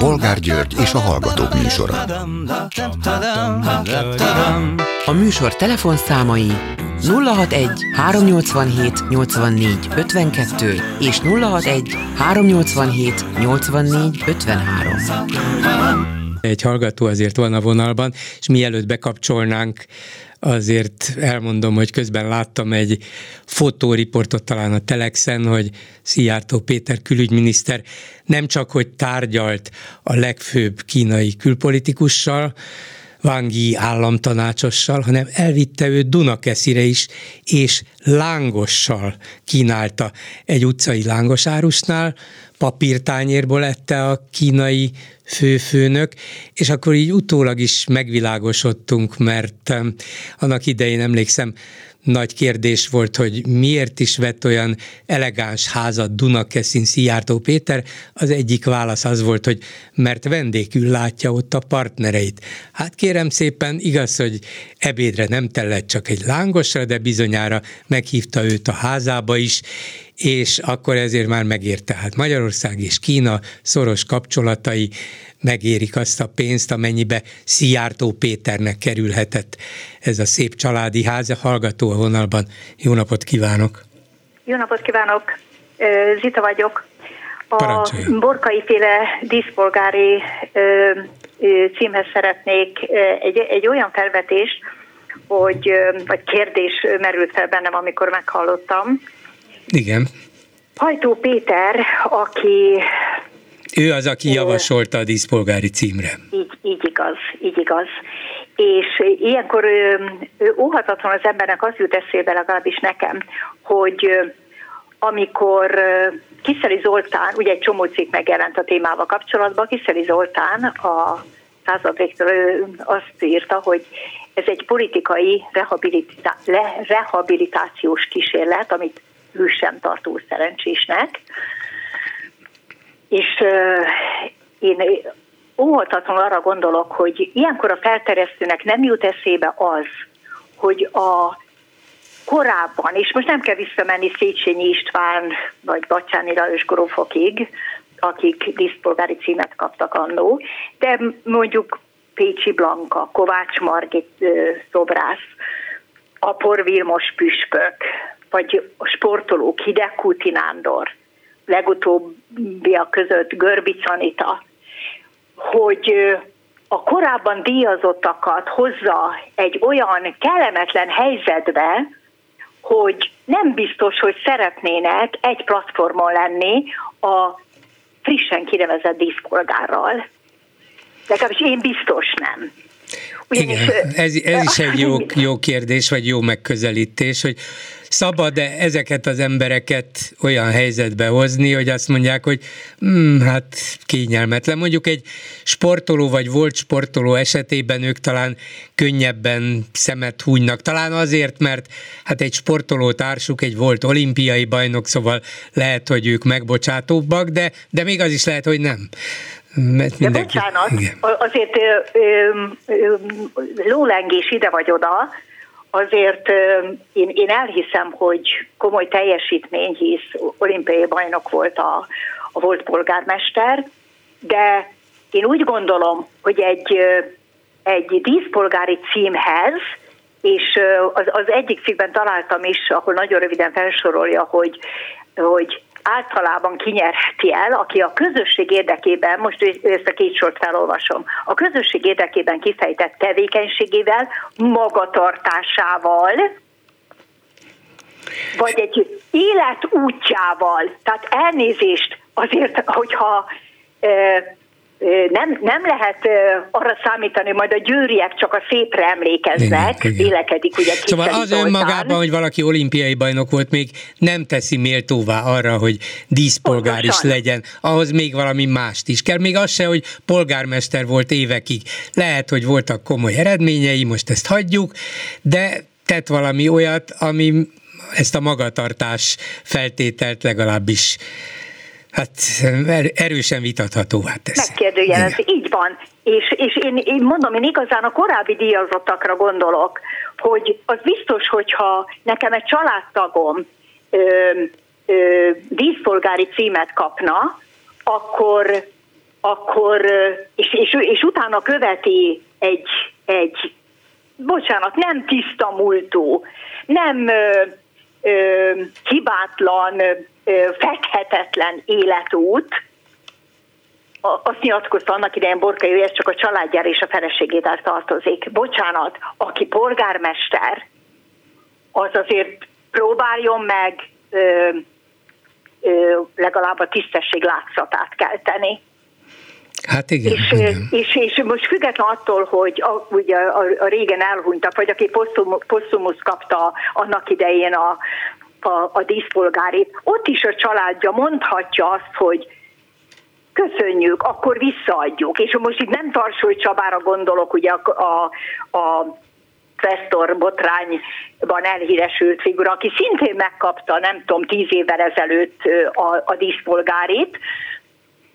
Bolgár 0.00 0.38
György 0.38 0.74
és 0.80 0.94
a 0.94 0.98
Hallgatók 0.98 1.54
műsora. 1.54 1.94
A 5.06 5.12
műsor 5.12 5.56
telefonszámai 5.56 6.50
061 7.24 7.70
387 7.94 9.08
84 9.08 9.88
52 9.96 10.74
és 11.00 11.20
061 11.20 11.96
387 12.16 13.24
84 13.38 14.22
53. 14.26 16.25
Egy 16.46 16.62
hallgató 16.62 17.06
azért 17.06 17.36
van 17.36 17.54
a 17.54 17.60
vonalban, 17.60 18.12
és 18.38 18.48
mielőtt 18.48 18.86
bekapcsolnánk 18.86 19.86
azért 20.38 21.16
elmondom, 21.20 21.74
hogy 21.74 21.90
közben 21.90 22.28
láttam 22.28 22.72
egy 22.72 22.98
fotóriportot 23.44 24.42
talán 24.42 24.72
a 24.72 24.78
Telexen, 24.78 25.46
hogy 25.46 25.70
Szijjártó 26.02 26.58
Péter 26.58 27.02
külügyminiszter 27.02 27.82
nem 28.24 28.46
csak, 28.46 28.70
hogy 28.70 28.88
tárgyalt 28.88 29.70
a 30.02 30.14
legfőbb 30.14 30.82
kínai 30.82 31.36
külpolitikussal, 31.36 32.54
Wang 33.22 33.52
Yi 33.52 33.76
államtanácsossal, 33.76 35.00
hanem 35.00 35.28
elvitte 35.32 35.88
őt 35.88 36.08
Dunakeszire 36.08 36.80
is, 36.80 37.06
és 37.44 37.82
lángossal 38.02 39.16
kínálta 39.44 40.12
egy 40.44 40.66
utcai 40.66 41.02
lángosárusnál, 41.02 42.14
papírtányérból 42.58 43.64
ette 43.64 44.08
a 44.08 44.26
kínai 44.30 44.90
főfőnök, 45.24 46.12
és 46.54 46.68
akkor 46.68 46.94
így 46.94 47.12
utólag 47.12 47.60
is 47.60 47.86
megvilágosodtunk, 47.86 49.18
mert 49.18 49.74
annak 50.38 50.66
idején 50.66 51.00
emlékszem, 51.00 51.54
nagy 52.06 52.34
kérdés 52.34 52.88
volt, 52.88 53.16
hogy 53.16 53.46
miért 53.46 54.00
is 54.00 54.16
vett 54.16 54.44
olyan 54.44 54.76
elegáns 55.06 55.68
házat 55.68 56.14
Dunakeszin 56.14 56.84
Szijjártó 56.84 57.38
Péter. 57.38 57.84
Az 58.12 58.30
egyik 58.30 58.64
válasz 58.64 59.04
az 59.04 59.22
volt, 59.22 59.44
hogy 59.44 59.58
mert 59.94 60.24
vendégül 60.24 60.90
látja 60.90 61.32
ott 61.32 61.54
a 61.54 61.58
partnereit. 61.58 62.44
Hát 62.72 62.94
kérem 62.94 63.28
szépen, 63.28 63.76
igaz, 63.78 64.16
hogy 64.16 64.38
ebédre 64.78 65.26
nem 65.28 65.48
tellett 65.48 65.86
csak 65.86 66.08
egy 66.08 66.22
lángosra, 66.26 66.84
de 66.84 66.98
bizonyára 66.98 67.62
meghívta 67.86 68.44
őt 68.44 68.68
a 68.68 68.72
házába 68.72 69.36
is, 69.36 69.60
és 70.16 70.58
akkor 70.58 70.96
ezért 70.96 71.28
már 71.28 71.44
megérte. 71.44 71.94
Hát 71.94 72.16
Magyarország 72.16 72.80
és 72.80 72.98
Kína 72.98 73.38
szoros 73.62 74.04
kapcsolatai 74.04 74.90
megérik 75.42 75.96
azt 75.96 76.20
a 76.20 76.28
pénzt, 76.34 76.72
amennyibe 76.72 77.22
Szijjártó 77.44 78.12
Péternek 78.18 78.78
kerülhetett 78.78 79.56
ez 80.00 80.18
a 80.18 80.24
szép 80.24 80.54
családi 80.54 81.04
ház. 81.04 81.40
Hallgató 81.42 81.90
a 81.90 81.96
vonalban. 81.96 82.44
Jó 82.76 82.94
napot 82.94 83.24
kívánok! 83.24 83.80
Jó 84.44 84.56
napot 84.56 84.82
kívánok! 84.82 85.38
Zita 86.20 86.40
vagyok. 86.40 86.84
A 87.48 87.90
borkai 88.20 88.62
féle 88.66 89.18
díszpolgári 89.22 90.22
címhez 91.78 92.06
szeretnék 92.12 92.78
egy, 93.20 93.38
egy 93.38 93.66
olyan 93.66 93.90
felvetést, 93.92 94.58
hogy, 95.26 95.72
vagy 96.06 96.24
kérdés 96.24 96.86
merült 97.00 97.30
fel 97.32 97.46
bennem, 97.46 97.74
amikor 97.74 98.08
meghallottam, 98.08 99.00
igen. 99.66 100.06
Hajtó 100.76 101.14
Péter, 101.14 101.84
aki... 102.08 102.82
Ő 103.76 103.92
az, 103.92 104.06
aki 104.06 104.32
javasolta 104.32 104.98
a 104.98 105.04
díszpolgári 105.04 105.68
címre. 105.68 106.10
Így, 106.30 106.58
így 106.62 106.84
igaz, 106.84 107.16
így 107.42 107.58
igaz. 107.58 107.86
És 108.56 109.02
ilyenkor 109.18 109.64
óhatatlan 110.58 111.12
az 111.12 111.20
embernek 111.22 111.62
az 111.62 111.74
jut 111.76 111.94
eszébe, 111.94 112.32
legalábbis 112.32 112.78
nekem, 112.78 113.18
hogy 113.62 114.10
amikor 114.98 115.80
Kiszeli 116.42 116.80
Zoltán, 116.82 117.34
ugye 117.36 117.50
egy 117.50 117.58
csomó 117.58 117.84
cikk 117.84 118.10
megjelent 118.10 118.58
a 118.58 118.64
témával 118.64 119.06
kapcsolatban, 119.06 119.66
Kiszeli 119.66 120.02
Zoltán 120.02 120.64
a 120.64 121.24
századvéktől 121.66 122.66
azt 122.84 123.14
írta, 123.20 123.60
hogy 123.64 123.86
ez 124.34 124.44
egy 124.46 124.64
politikai 124.66 125.42
rehabilitá- 125.52 126.50
rehabilitációs 126.86 128.04
kísérlet, 128.04 128.72
amit 128.72 129.00
ő 129.38 129.46
sem 129.46 129.80
tartó 129.80 130.20
szerencsésnek. 130.28 131.20
És 133.08 133.44
én 134.58 134.82
óhatatlanul 135.58 136.22
arra 136.22 136.40
gondolok, 136.40 136.92
hogy 136.92 137.30
ilyenkor 137.34 137.70
a 137.70 137.76
felteresztőnek 137.76 138.64
nem 138.64 138.82
jut 138.82 139.04
eszébe 139.04 139.54
az, 139.56 139.86
hogy 140.56 140.88
a 140.92 141.38
korábban, 142.24 142.94
és 142.94 143.12
most 143.12 143.26
nem 143.26 143.40
kell 143.40 143.54
visszamenni 143.54 144.10
Széchenyi 144.18 144.68
István 144.68 145.32
vagy 145.60 145.86
Bacsányi 145.88 146.34
Lajos 146.34 146.64
Grófokig, 146.64 147.48
akik 147.98 148.44
díszpolgári 148.56 149.16
címet 149.16 149.54
kaptak 149.56 149.94
annó, 149.94 150.40
de 150.78 151.00
mondjuk 151.22 151.78
Pécsi 152.14 152.52
Blanka, 152.52 153.08
Kovács 153.12 153.58
Margit 153.60 154.24
szobrász, 154.72 155.28
Apor 156.18 156.64
Vilmos 156.64 157.12
püspök, 157.16 157.76
vagy 158.30 158.70
a 158.76 158.86
sportolók, 158.86 159.60
Hidegkúti 159.60 160.30
Nándor, 160.30 160.90
legutóbbiak 161.46 162.90
között 162.90 163.32
Görbic 163.32 163.90
Anita, 163.90 164.42
hogy 165.34 165.94
a 166.68 166.82
korábban 166.82 167.42
díjazottakat 167.42 168.48
hozza 168.48 169.20
egy 169.34 169.58
olyan 169.60 170.16
kellemetlen 170.18 170.88
helyzetbe, 170.88 171.88
hogy 172.60 173.10
nem 173.24 173.54
biztos, 173.54 173.98
hogy 173.98 174.16
szeretnének 174.24 175.14
egy 175.20 175.44
platformon 175.44 176.12
lenni 176.12 176.64
a 177.00 177.40
frissen 178.02 178.44
kinevezett 178.44 178.98
díszpolgárral. 178.98 180.06
Legalábbis 181.08 181.40
én 181.40 181.58
biztos 181.60 182.14
nem. 182.20 182.52
Ugyanis, 183.30 183.62
Igen, 183.62 183.86
ez, 183.94 184.14
ez 184.24 184.42
is 184.42 184.58
egy 184.58 184.78
jó, 184.78 184.96
jó 185.26 185.38
kérdés, 185.38 185.90
vagy 185.90 186.06
jó 186.06 186.20
megközelítés, 186.20 187.22
hogy 187.22 187.36
szabad-e 187.88 188.54
ezeket 188.58 189.06
az 189.06 189.18
embereket 189.18 190.14
olyan 190.22 190.50
helyzetbe 190.50 191.06
hozni, 191.06 191.52
hogy 191.52 191.68
azt 191.68 191.88
mondják, 191.88 192.24
hogy 192.24 192.40
hmm, 192.78 193.20
hát 193.20 193.56
kényelmetlen. 193.86 194.58
Mondjuk 194.58 194.86
egy 194.86 195.02
sportoló 195.42 196.08
vagy 196.08 196.30
volt 196.30 196.54
sportoló 196.54 197.14
esetében 197.14 197.82
ők 197.82 197.98
talán 197.98 198.36
könnyebben 198.74 199.64
szemet 199.72 200.22
húnynak. 200.22 200.62
Talán 200.62 200.92
azért, 200.92 201.38
mert 201.38 201.66
hát 202.04 202.20
egy 202.20 202.32
sportoló 202.32 202.92
társuk 202.92 203.42
egy 203.42 203.56
volt 203.56 203.84
olimpiai 203.84 204.44
bajnok, 204.44 204.86
szóval 204.86 205.20
lehet, 205.52 205.88
hogy 205.88 206.06
ők 206.06 206.24
megbocsátóbbak, 206.24 207.28
de, 207.28 207.52
de 207.70 207.82
még 207.82 208.00
az 208.00 208.12
is 208.12 208.24
lehet, 208.24 208.44
hogy 208.44 208.60
nem. 208.60 208.88
Mert 209.54 209.98
mindenki... 209.98 210.38
De 210.38 210.42
bocsánat, 210.42 210.80
Igen. 210.80 210.98
azért 211.00 211.56
ö, 211.56 211.98
ö, 211.98 212.30
ö, 212.66 212.96
lólengés 213.68 214.30
ide 214.30 214.50
vagy 214.50 214.70
oda, 214.70 215.08
azért 215.76 216.28
én, 216.92 217.10
én 217.14 217.28
elhiszem, 217.28 217.90
hogy 217.90 218.46
komoly 218.56 218.88
teljesítmény, 218.88 219.74
hisz 219.74 220.22
olimpiai 220.38 220.86
bajnok 220.86 221.30
volt 221.30 221.58
a, 221.58 221.86
a 222.32 222.40
volt 222.40 222.62
polgármester, 222.62 223.64
de 224.20 224.72
én 225.10 225.24
úgy 225.24 225.44
gondolom, 225.44 226.06
hogy 226.22 226.40
egy, 226.40 226.78
egy 227.62 228.00
díszpolgári 228.00 228.78
címhez, 228.92 229.60
és 230.20 230.60
az, 230.94 231.04
az 231.06 231.30
egyik 231.30 231.64
cikkben 231.64 231.92
találtam 231.92 232.44
is, 232.44 232.58
ahol 232.68 232.94
nagyon 232.94 233.20
röviden 233.20 233.52
felsorolja, 233.52 234.22
hogy, 234.22 234.58
hogy 235.14 235.62
általában 235.94 236.56
kinyerheti 236.56 237.32
el, 237.32 237.52
aki 237.52 237.80
a 237.80 237.92
közösség 237.92 238.50
érdekében, 238.50 239.20
most 239.20 239.42
ezt 239.62 239.88
a 239.88 239.92
két 239.92 240.16
sort 240.16 240.36
felolvasom, 240.44 241.04
a 241.24 241.34
közösség 241.34 241.84
érdekében 241.86 242.40
kifejtett 242.40 242.94
tevékenységével, 242.98 244.08
magatartásával, 244.36 246.14
vagy 248.36 248.60
egy 248.60 249.00
életútjával, 249.10 250.76
tehát 250.82 251.06
elnézést 251.10 251.98
azért, 252.14 252.62
hogyha 252.64 253.28
nem, 255.10 255.38
nem 255.42 255.62
lehet 255.66 255.98
arra 256.50 256.76
számítani, 256.84 257.26
hogy 257.26 257.36
majd 257.36 257.52
a 257.52 257.58
győriek 257.64 258.14
csak 258.14 258.32
a 258.32 258.42
szépre 258.48 258.86
emlékeznek, 258.86 259.84
igen, 259.84 259.96
vélekedik 259.96 260.58
ugye 260.58 260.72
Szóval 260.72 261.08
az 261.08 261.30
önmagában, 261.30 261.96
hogy 261.96 262.10
valaki 262.10 262.42
olimpiai 262.42 262.94
bajnok 262.94 263.30
volt, 263.30 263.50
még 263.50 263.70
nem 263.98 264.24
teszi 264.24 264.56
méltóvá 264.56 265.20
arra, 265.20 265.58
hogy 265.58 265.76
díszpolgár 266.08 266.80
Pontosan. 266.80 267.10
is 267.10 267.16
legyen. 267.16 267.42
Ahhoz 267.60 267.90
még 267.90 268.14
valami 268.14 268.44
mást 268.44 268.88
is 268.88 269.02
kell. 269.02 269.18
Még 269.18 269.36
az 269.36 269.50
se, 269.50 269.66
hogy 269.66 269.82
polgármester 270.06 270.86
volt 270.86 271.10
évekig. 271.10 271.62
Lehet, 271.94 272.30
hogy 272.30 272.44
voltak 272.44 272.84
komoly 272.84 273.14
eredményei, 273.14 273.84
most 273.84 274.10
ezt 274.10 274.26
hagyjuk, 274.26 274.72
de 275.22 275.50
tett 275.86 276.06
valami 276.06 276.48
olyat, 276.48 276.90
ami 276.98 277.32
ezt 277.94 278.14
a 278.14 278.20
magatartás 278.20 279.16
feltételt 279.42 280.22
legalábbis 280.22 280.96
hát 281.96 282.10
erősen 282.94 283.40
vitathatóvá 283.40 284.12
teszi. 284.22 284.48
Megkérdőjelez, 284.48 285.14
így 285.26 285.50
van. 285.50 285.78
És, 286.02 286.34
és 286.36 286.56
én, 286.56 286.76
én 286.76 287.02
mondom, 287.02 287.34
én 287.34 287.42
igazán 287.42 287.84
a 287.84 287.92
korábbi 287.92 288.34
díjazottakra 288.34 289.16
gondolok, 289.16 289.80
hogy 290.18 290.60
az 290.66 290.78
biztos, 290.82 291.28
hogyha 291.28 291.90
nekem 292.02 292.32
egy 292.32 292.44
családtagom 292.44 293.46
ö, 293.90 294.30
ö, 294.86 295.30
díszpolgári 295.48 296.28
címet 296.34 296.72
kapna, 296.72 297.38
akkor, 297.84 298.66
akkor 299.20 299.84
és, 300.34 300.52
és, 300.52 300.76
és 300.80 301.02
utána 301.02 301.40
követi 301.40 302.22
egy, 302.38 302.68
egy, 303.04 303.52
bocsánat, 304.16 304.74
nem 304.74 305.04
tiszta 305.04 305.50
múltú, 305.56 306.24
nem 306.66 307.10
hibátlan, 308.84 309.82
fekhetetlen 310.58 311.62
életút, 311.64 312.62
azt 314.00 314.40
nyilatkozta 314.40 314.92
annak 314.92 315.16
idején 315.16 315.38
Borkai, 315.38 315.70
hogy 315.70 315.80
ez 315.80 315.92
csak 315.92 316.08
a 316.08 316.14
családjára 316.14 316.68
és 316.68 316.80
a 316.80 316.86
feleségével 316.86 317.60
tartozik. 317.62 318.32
Bocsánat, 318.32 318.98
aki 319.16 319.46
polgármester, 319.46 320.66
az 321.72 321.90
azért 321.92 322.46
próbáljon 322.70 323.40
meg 323.40 323.88
ö, 324.10 324.48
ö, 325.60 326.00
legalább 326.16 326.58
a 326.58 326.68
tisztesség 326.68 327.24
látszatát 327.24 327.94
kelteni. 327.94 328.60
Hát 329.66 329.90
igen. 329.90 330.12
És, 330.12 330.32
igen. 330.32 330.68
és, 330.70 330.96
és 330.96 331.22
most 331.24 331.46
független 331.46 331.86
attól, 331.86 332.24
hogy 332.24 332.62
a, 332.62 332.86
ugye 332.90 333.16
a, 333.16 333.44
a 333.58 333.66
régen 333.66 334.00
elhunytak, 334.00 334.56
vagy 334.56 334.70
aki 334.70 334.90
posztumusz 335.46 335.98
kapta 336.02 336.52
annak 336.72 337.10
idején 337.10 337.52
a, 337.52 337.78
a, 338.40 338.70
a 338.72 338.82
díszpolgárét, 338.86 339.80
ott 339.82 340.06
is 340.06 340.24
a 340.24 340.34
családja 340.34 340.90
mondhatja 340.90 341.70
azt, 341.70 341.94
hogy 341.94 342.26
köszönjük, 343.32 344.02
akkor 344.02 344.38
visszaadjuk. 344.38 345.18
És 345.18 345.36
most 345.38 345.60
itt 345.60 345.70
nem 345.70 345.90
Tarsoly 345.90 346.36
Csabára 346.36 346.78
gondolok, 346.78 347.32
ugye 347.32 347.50
a, 347.50 347.70
a, 347.70 348.10
a 348.58 348.96
Questor 349.60 350.16
botrányban 350.18 351.42
elhíresült 351.42 352.20
figura, 352.20 352.52
aki 352.52 352.72
szintén 352.76 353.14
megkapta, 353.16 353.78
nem 353.78 354.02
tudom, 354.06 354.22
tíz 354.22 354.46
évvel 354.50 354.80
ezelőtt 354.80 355.40
a, 355.72 356.02
a 356.04 356.16
díszpolgárét, 356.18 357.18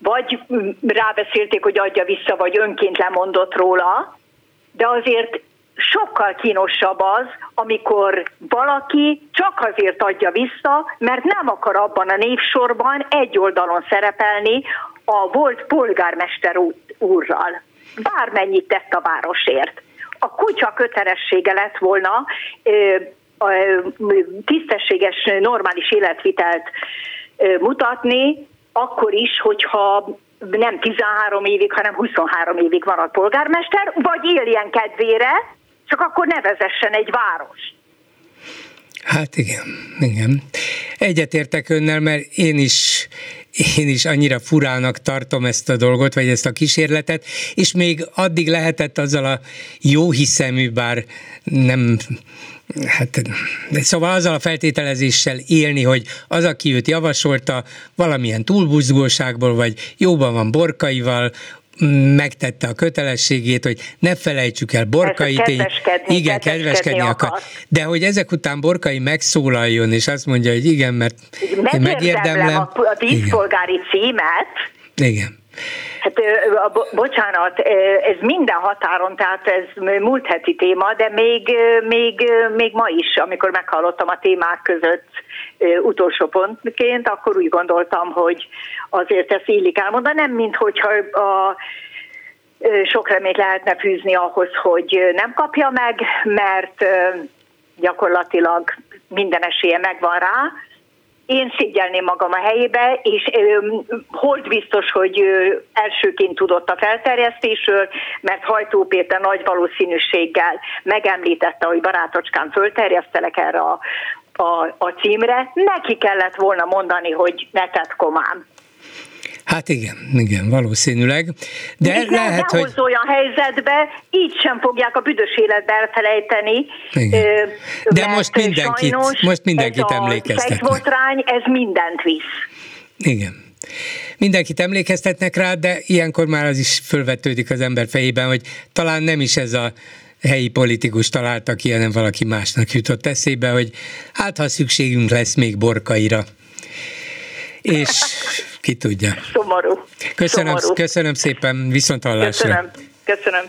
vagy 0.02 0.38
rábeszélték, 0.86 1.62
hogy 1.62 1.78
adja 1.78 2.04
vissza, 2.04 2.36
vagy 2.36 2.58
önként 2.58 2.98
lemondott 2.98 3.54
róla, 3.54 4.18
de 4.72 4.88
azért 4.88 5.40
sokkal 5.76 6.34
kínosabb 6.34 7.00
az, 7.00 7.26
amikor 7.54 8.22
valaki 8.38 9.28
csak 9.32 9.68
azért 9.72 10.02
adja 10.02 10.30
vissza, 10.30 10.96
mert 10.98 11.24
nem 11.24 11.48
akar 11.48 11.76
abban 11.76 12.08
a 12.08 12.16
névsorban 12.16 13.06
egy 13.08 13.38
oldalon 13.38 13.84
szerepelni 13.88 14.62
a 15.04 15.28
volt 15.32 15.64
polgármester 15.64 16.56
úrral. 16.98 17.60
Bármennyit 18.02 18.68
tett 18.68 18.92
a 18.92 19.00
városért. 19.00 19.82
A 20.18 20.28
kutya 20.28 20.72
kötelessége 20.74 21.52
lett 21.52 21.78
volna 21.78 22.24
tisztességes, 24.44 25.30
normális 25.40 25.92
életvitelt 25.92 26.70
mutatni, 27.60 28.46
akkor 28.72 29.14
is, 29.14 29.40
hogyha 29.40 30.18
nem 30.38 30.80
13 30.80 31.44
évig, 31.44 31.72
hanem 31.72 31.94
23 31.94 32.56
évig 32.56 32.84
van 32.84 32.98
a 32.98 33.06
polgármester, 33.06 33.92
vagy 33.94 34.24
éljen 34.24 34.70
kedvére, 34.70 35.32
csak 35.86 36.00
akkor 36.00 36.26
nevezessen 36.26 36.92
egy 36.92 37.10
város. 37.10 37.74
Hát 39.04 39.36
igen, 39.36 39.66
igen. 39.98 40.42
Egyetértek 40.98 41.68
önnel, 41.68 42.00
mert 42.00 42.22
én 42.34 42.58
is 42.58 43.08
én 43.76 43.88
is 43.88 44.04
annyira 44.04 44.40
furának 44.40 44.98
tartom 44.98 45.44
ezt 45.44 45.68
a 45.68 45.76
dolgot, 45.76 46.14
vagy 46.14 46.28
ezt 46.28 46.46
a 46.46 46.52
kísérletet, 46.52 47.24
és 47.54 47.72
még 47.72 48.08
addig 48.14 48.48
lehetett 48.48 48.98
azzal 48.98 49.24
a 49.24 49.40
jó 49.80 50.10
hiszemű, 50.10 50.70
bár 50.70 51.04
nem 51.44 51.98
Hát, 52.86 53.20
szóval 53.72 54.14
azzal 54.14 54.34
a 54.34 54.38
feltételezéssel 54.38 55.36
élni, 55.46 55.82
hogy 55.82 56.06
az, 56.28 56.44
aki 56.44 56.74
őt 56.74 56.88
javasolta, 56.88 57.64
valamilyen 57.94 58.44
túlbuzgóságból, 58.44 59.54
vagy 59.54 59.94
jóban 59.96 60.32
van 60.32 60.50
borkaival, 60.50 61.30
megtette 62.16 62.66
a 62.66 62.72
kötelességét, 62.72 63.64
hogy 63.64 63.80
ne 63.98 64.14
felejtsük 64.16 64.72
el 64.72 64.84
Borkai 64.84 65.40
tény. 65.44 65.66
Igen, 66.06 66.40
kedveskedni 66.40 67.00
akar. 67.00 67.28
akar. 67.28 67.40
De 67.68 67.82
hogy 67.82 68.02
ezek 68.02 68.32
után 68.32 68.60
Borkai 68.60 68.98
megszólaljon, 68.98 69.92
és 69.92 70.08
azt 70.08 70.26
mondja, 70.26 70.52
hogy 70.52 70.64
igen, 70.64 70.94
mert 70.94 71.14
én 71.72 71.80
megérdemlem. 71.80 72.56
A, 72.56 72.70
a 72.74 72.96
díszpolgári 72.98 73.80
címet. 73.90 74.46
Igen. 74.94 75.41
Hát 76.00 76.20
bocsánat, 76.92 77.58
ez 78.02 78.16
minden 78.20 78.56
határon, 78.56 79.16
tehát 79.16 79.46
ez 79.46 79.82
múlt 80.00 80.26
heti 80.26 80.54
téma, 80.54 80.94
de 80.94 81.08
még, 81.08 81.58
még, 81.88 82.32
még 82.56 82.72
ma 82.72 82.88
is, 82.88 83.16
amikor 83.16 83.50
meghallottam 83.50 84.08
a 84.08 84.18
témák 84.18 84.60
között 84.62 85.08
utolsó 85.82 86.26
pontként, 86.26 87.08
akkor 87.08 87.36
úgy 87.36 87.48
gondoltam, 87.48 88.12
hogy 88.12 88.48
azért 88.90 89.32
ezt 89.32 89.48
illik 89.48 89.78
elmondani, 89.78 90.20
nem 90.20 90.30
mint 90.30 90.56
hogyha 90.56 90.90
a 91.20 91.56
sok 92.84 93.08
reményt 93.08 93.36
lehetne 93.36 93.76
fűzni 93.76 94.14
ahhoz, 94.14 94.48
hogy 94.62 95.12
nem 95.14 95.32
kapja 95.34 95.70
meg, 95.70 96.00
mert 96.24 96.84
gyakorlatilag 97.76 98.70
minden 99.08 99.42
esélye 99.42 99.78
megvan 99.78 100.18
rá, 100.18 100.52
én 101.32 101.52
szégyelném 101.58 102.04
magam 102.04 102.32
a 102.32 102.36
helyébe, 102.36 103.00
és 103.02 103.30
hold 104.08 104.48
biztos, 104.48 104.90
hogy 104.90 105.22
elsőként 105.72 106.34
tudott 106.34 106.68
a 106.68 106.76
felterjesztésről, 106.78 107.88
mert 108.20 108.44
Hajtó 108.44 108.84
Péter 108.84 109.20
nagy 109.20 109.42
valószínűséggel 109.44 110.60
megemlítette, 110.82 111.66
hogy 111.66 111.80
barátocskán 111.80 112.50
fölterjesztelek 112.50 113.36
erre 113.36 113.58
a, 113.58 113.78
a, 114.32 114.74
a 114.78 114.88
címre, 115.00 115.50
neki 115.54 115.96
kellett 115.96 116.34
volna 116.34 116.64
mondani, 116.64 117.10
hogy 117.10 117.48
ne 117.52 117.70
tett 117.70 117.96
komám. 117.96 118.46
Hát 119.44 119.68
igen, 119.68 119.96
igen, 120.12 120.48
valószínűleg. 120.48 121.28
De 121.78 121.98
Még 121.98 122.10
lehet, 122.10 122.50
hogy... 122.50 122.72
olyan 122.76 123.06
helyzetbe, 123.06 123.88
így 124.10 124.34
sem 124.42 124.60
fogják 124.60 124.96
a 124.96 125.00
büdös 125.00 125.36
életbe 125.36 125.72
elfelejteni. 125.72 126.66
Igen. 126.92 127.48
De 127.90 128.06
most 128.06 128.36
mindenkit, 128.36 128.96
most 129.22 129.44
mindenkit 129.44 129.90
emlékeztetnek. 129.90 130.60
ez 131.24 131.42
mindent 131.52 132.02
visz. 132.02 132.22
Igen. 132.96 133.50
Mindenkit 134.18 134.60
emlékeztetnek 134.60 135.36
rá, 135.36 135.54
de 135.54 135.78
ilyenkor 135.86 136.26
már 136.26 136.46
az 136.46 136.58
is 136.58 136.80
fölvetődik 136.84 137.50
az 137.50 137.60
ember 137.60 137.86
fejében, 137.88 138.26
hogy 138.26 138.40
talán 138.72 139.02
nem 139.02 139.20
is 139.20 139.36
ez 139.36 139.52
a 139.52 139.72
helyi 140.22 140.48
politikus 140.48 141.08
találta 141.08 141.54
ki, 141.54 141.72
hanem 141.72 141.90
valaki 141.90 142.24
másnak 142.24 142.72
jutott 142.72 143.06
eszébe, 143.06 143.50
hogy 143.50 143.70
hát 144.12 144.38
ha 144.38 144.48
szükségünk 144.48 145.10
lesz 145.10 145.34
még 145.34 145.58
borkaira. 145.58 146.24
És 147.62 148.00
ki 148.60 148.74
tudja. 148.74 149.14
Szomorú. 149.32 149.84
Köszönöm, 150.14 150.56
Szomorú. 150.56 150.74
köszönöm 150.74 151.14
szépen, 151.14 151.68
viszont 151.68 152.04
hallásra. 152.04 152.48
Köszönöm. 152.48 152.70
Köszönöm. 153.04 153.44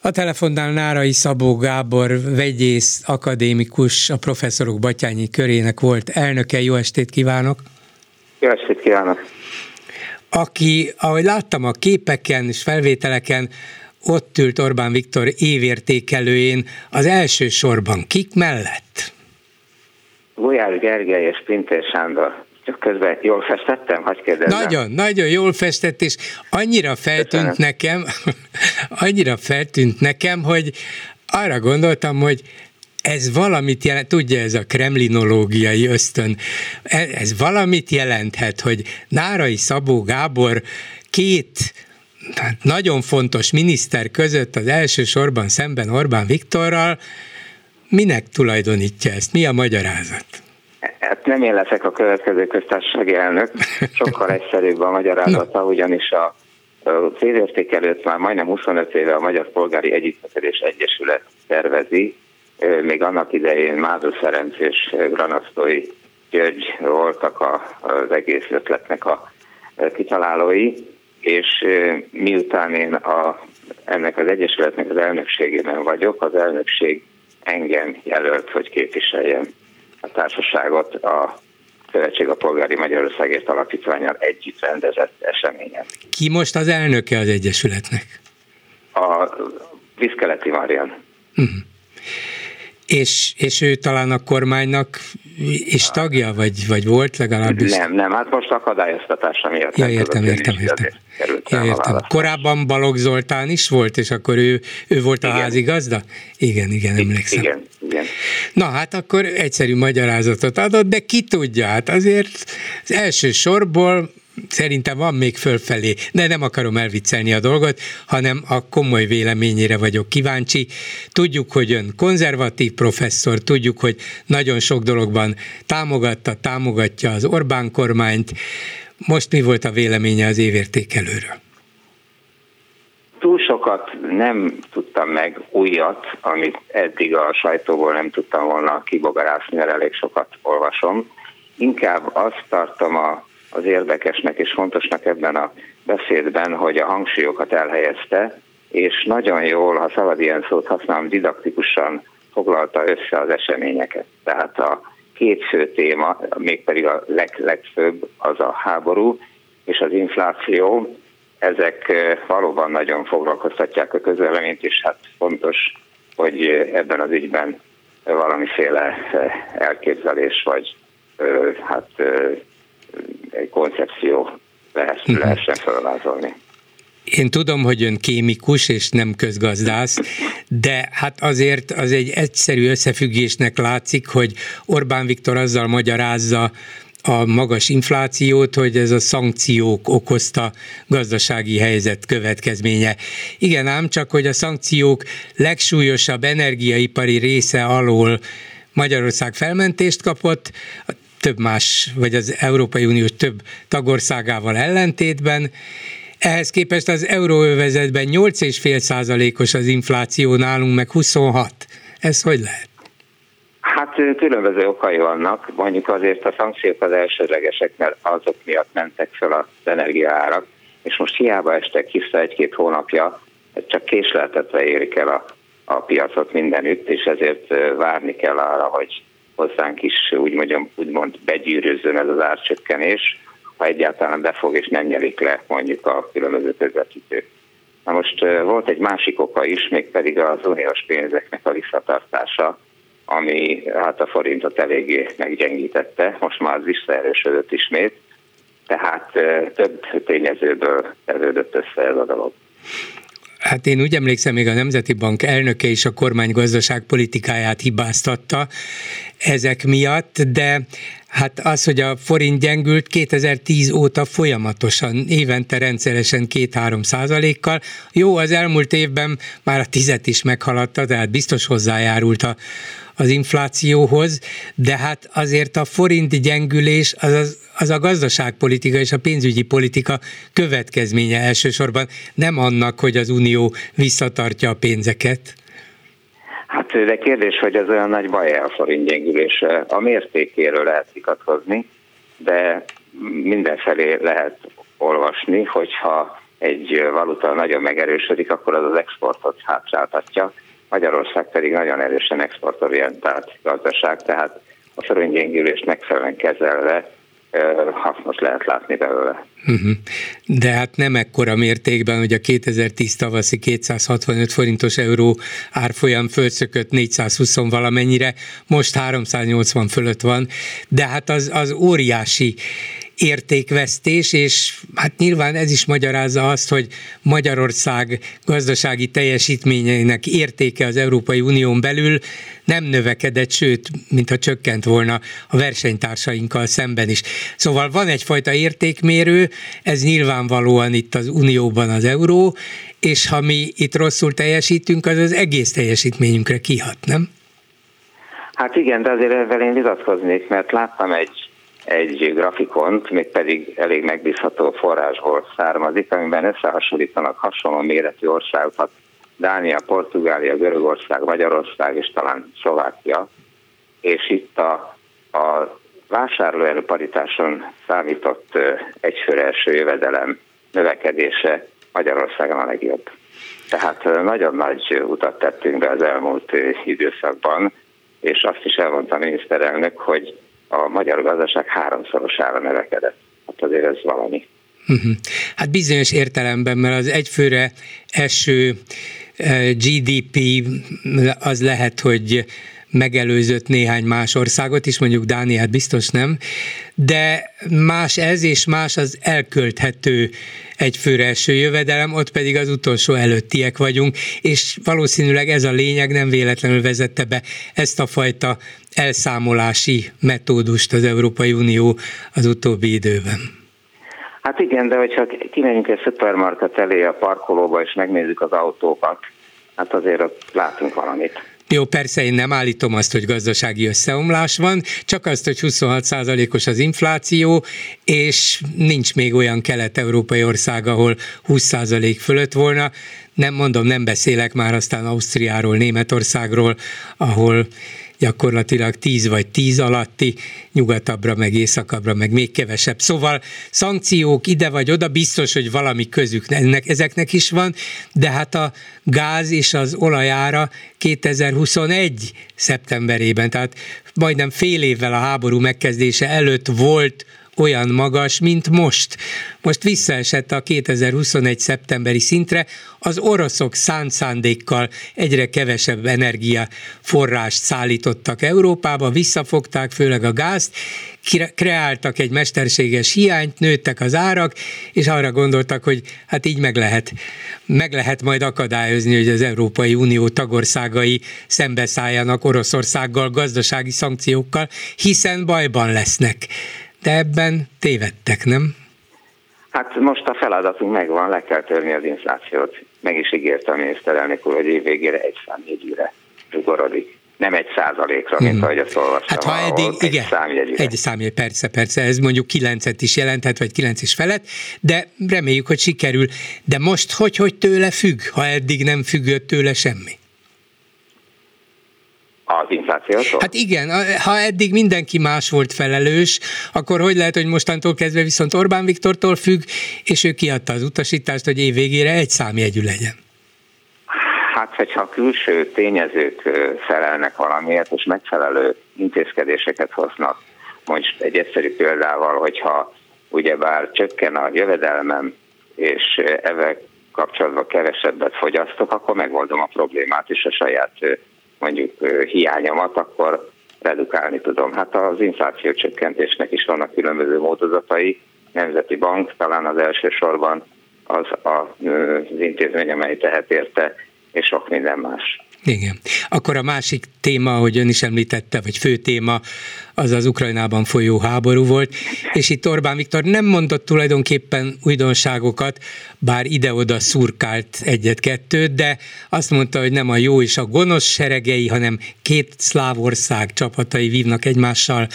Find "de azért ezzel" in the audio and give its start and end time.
348.82-349.40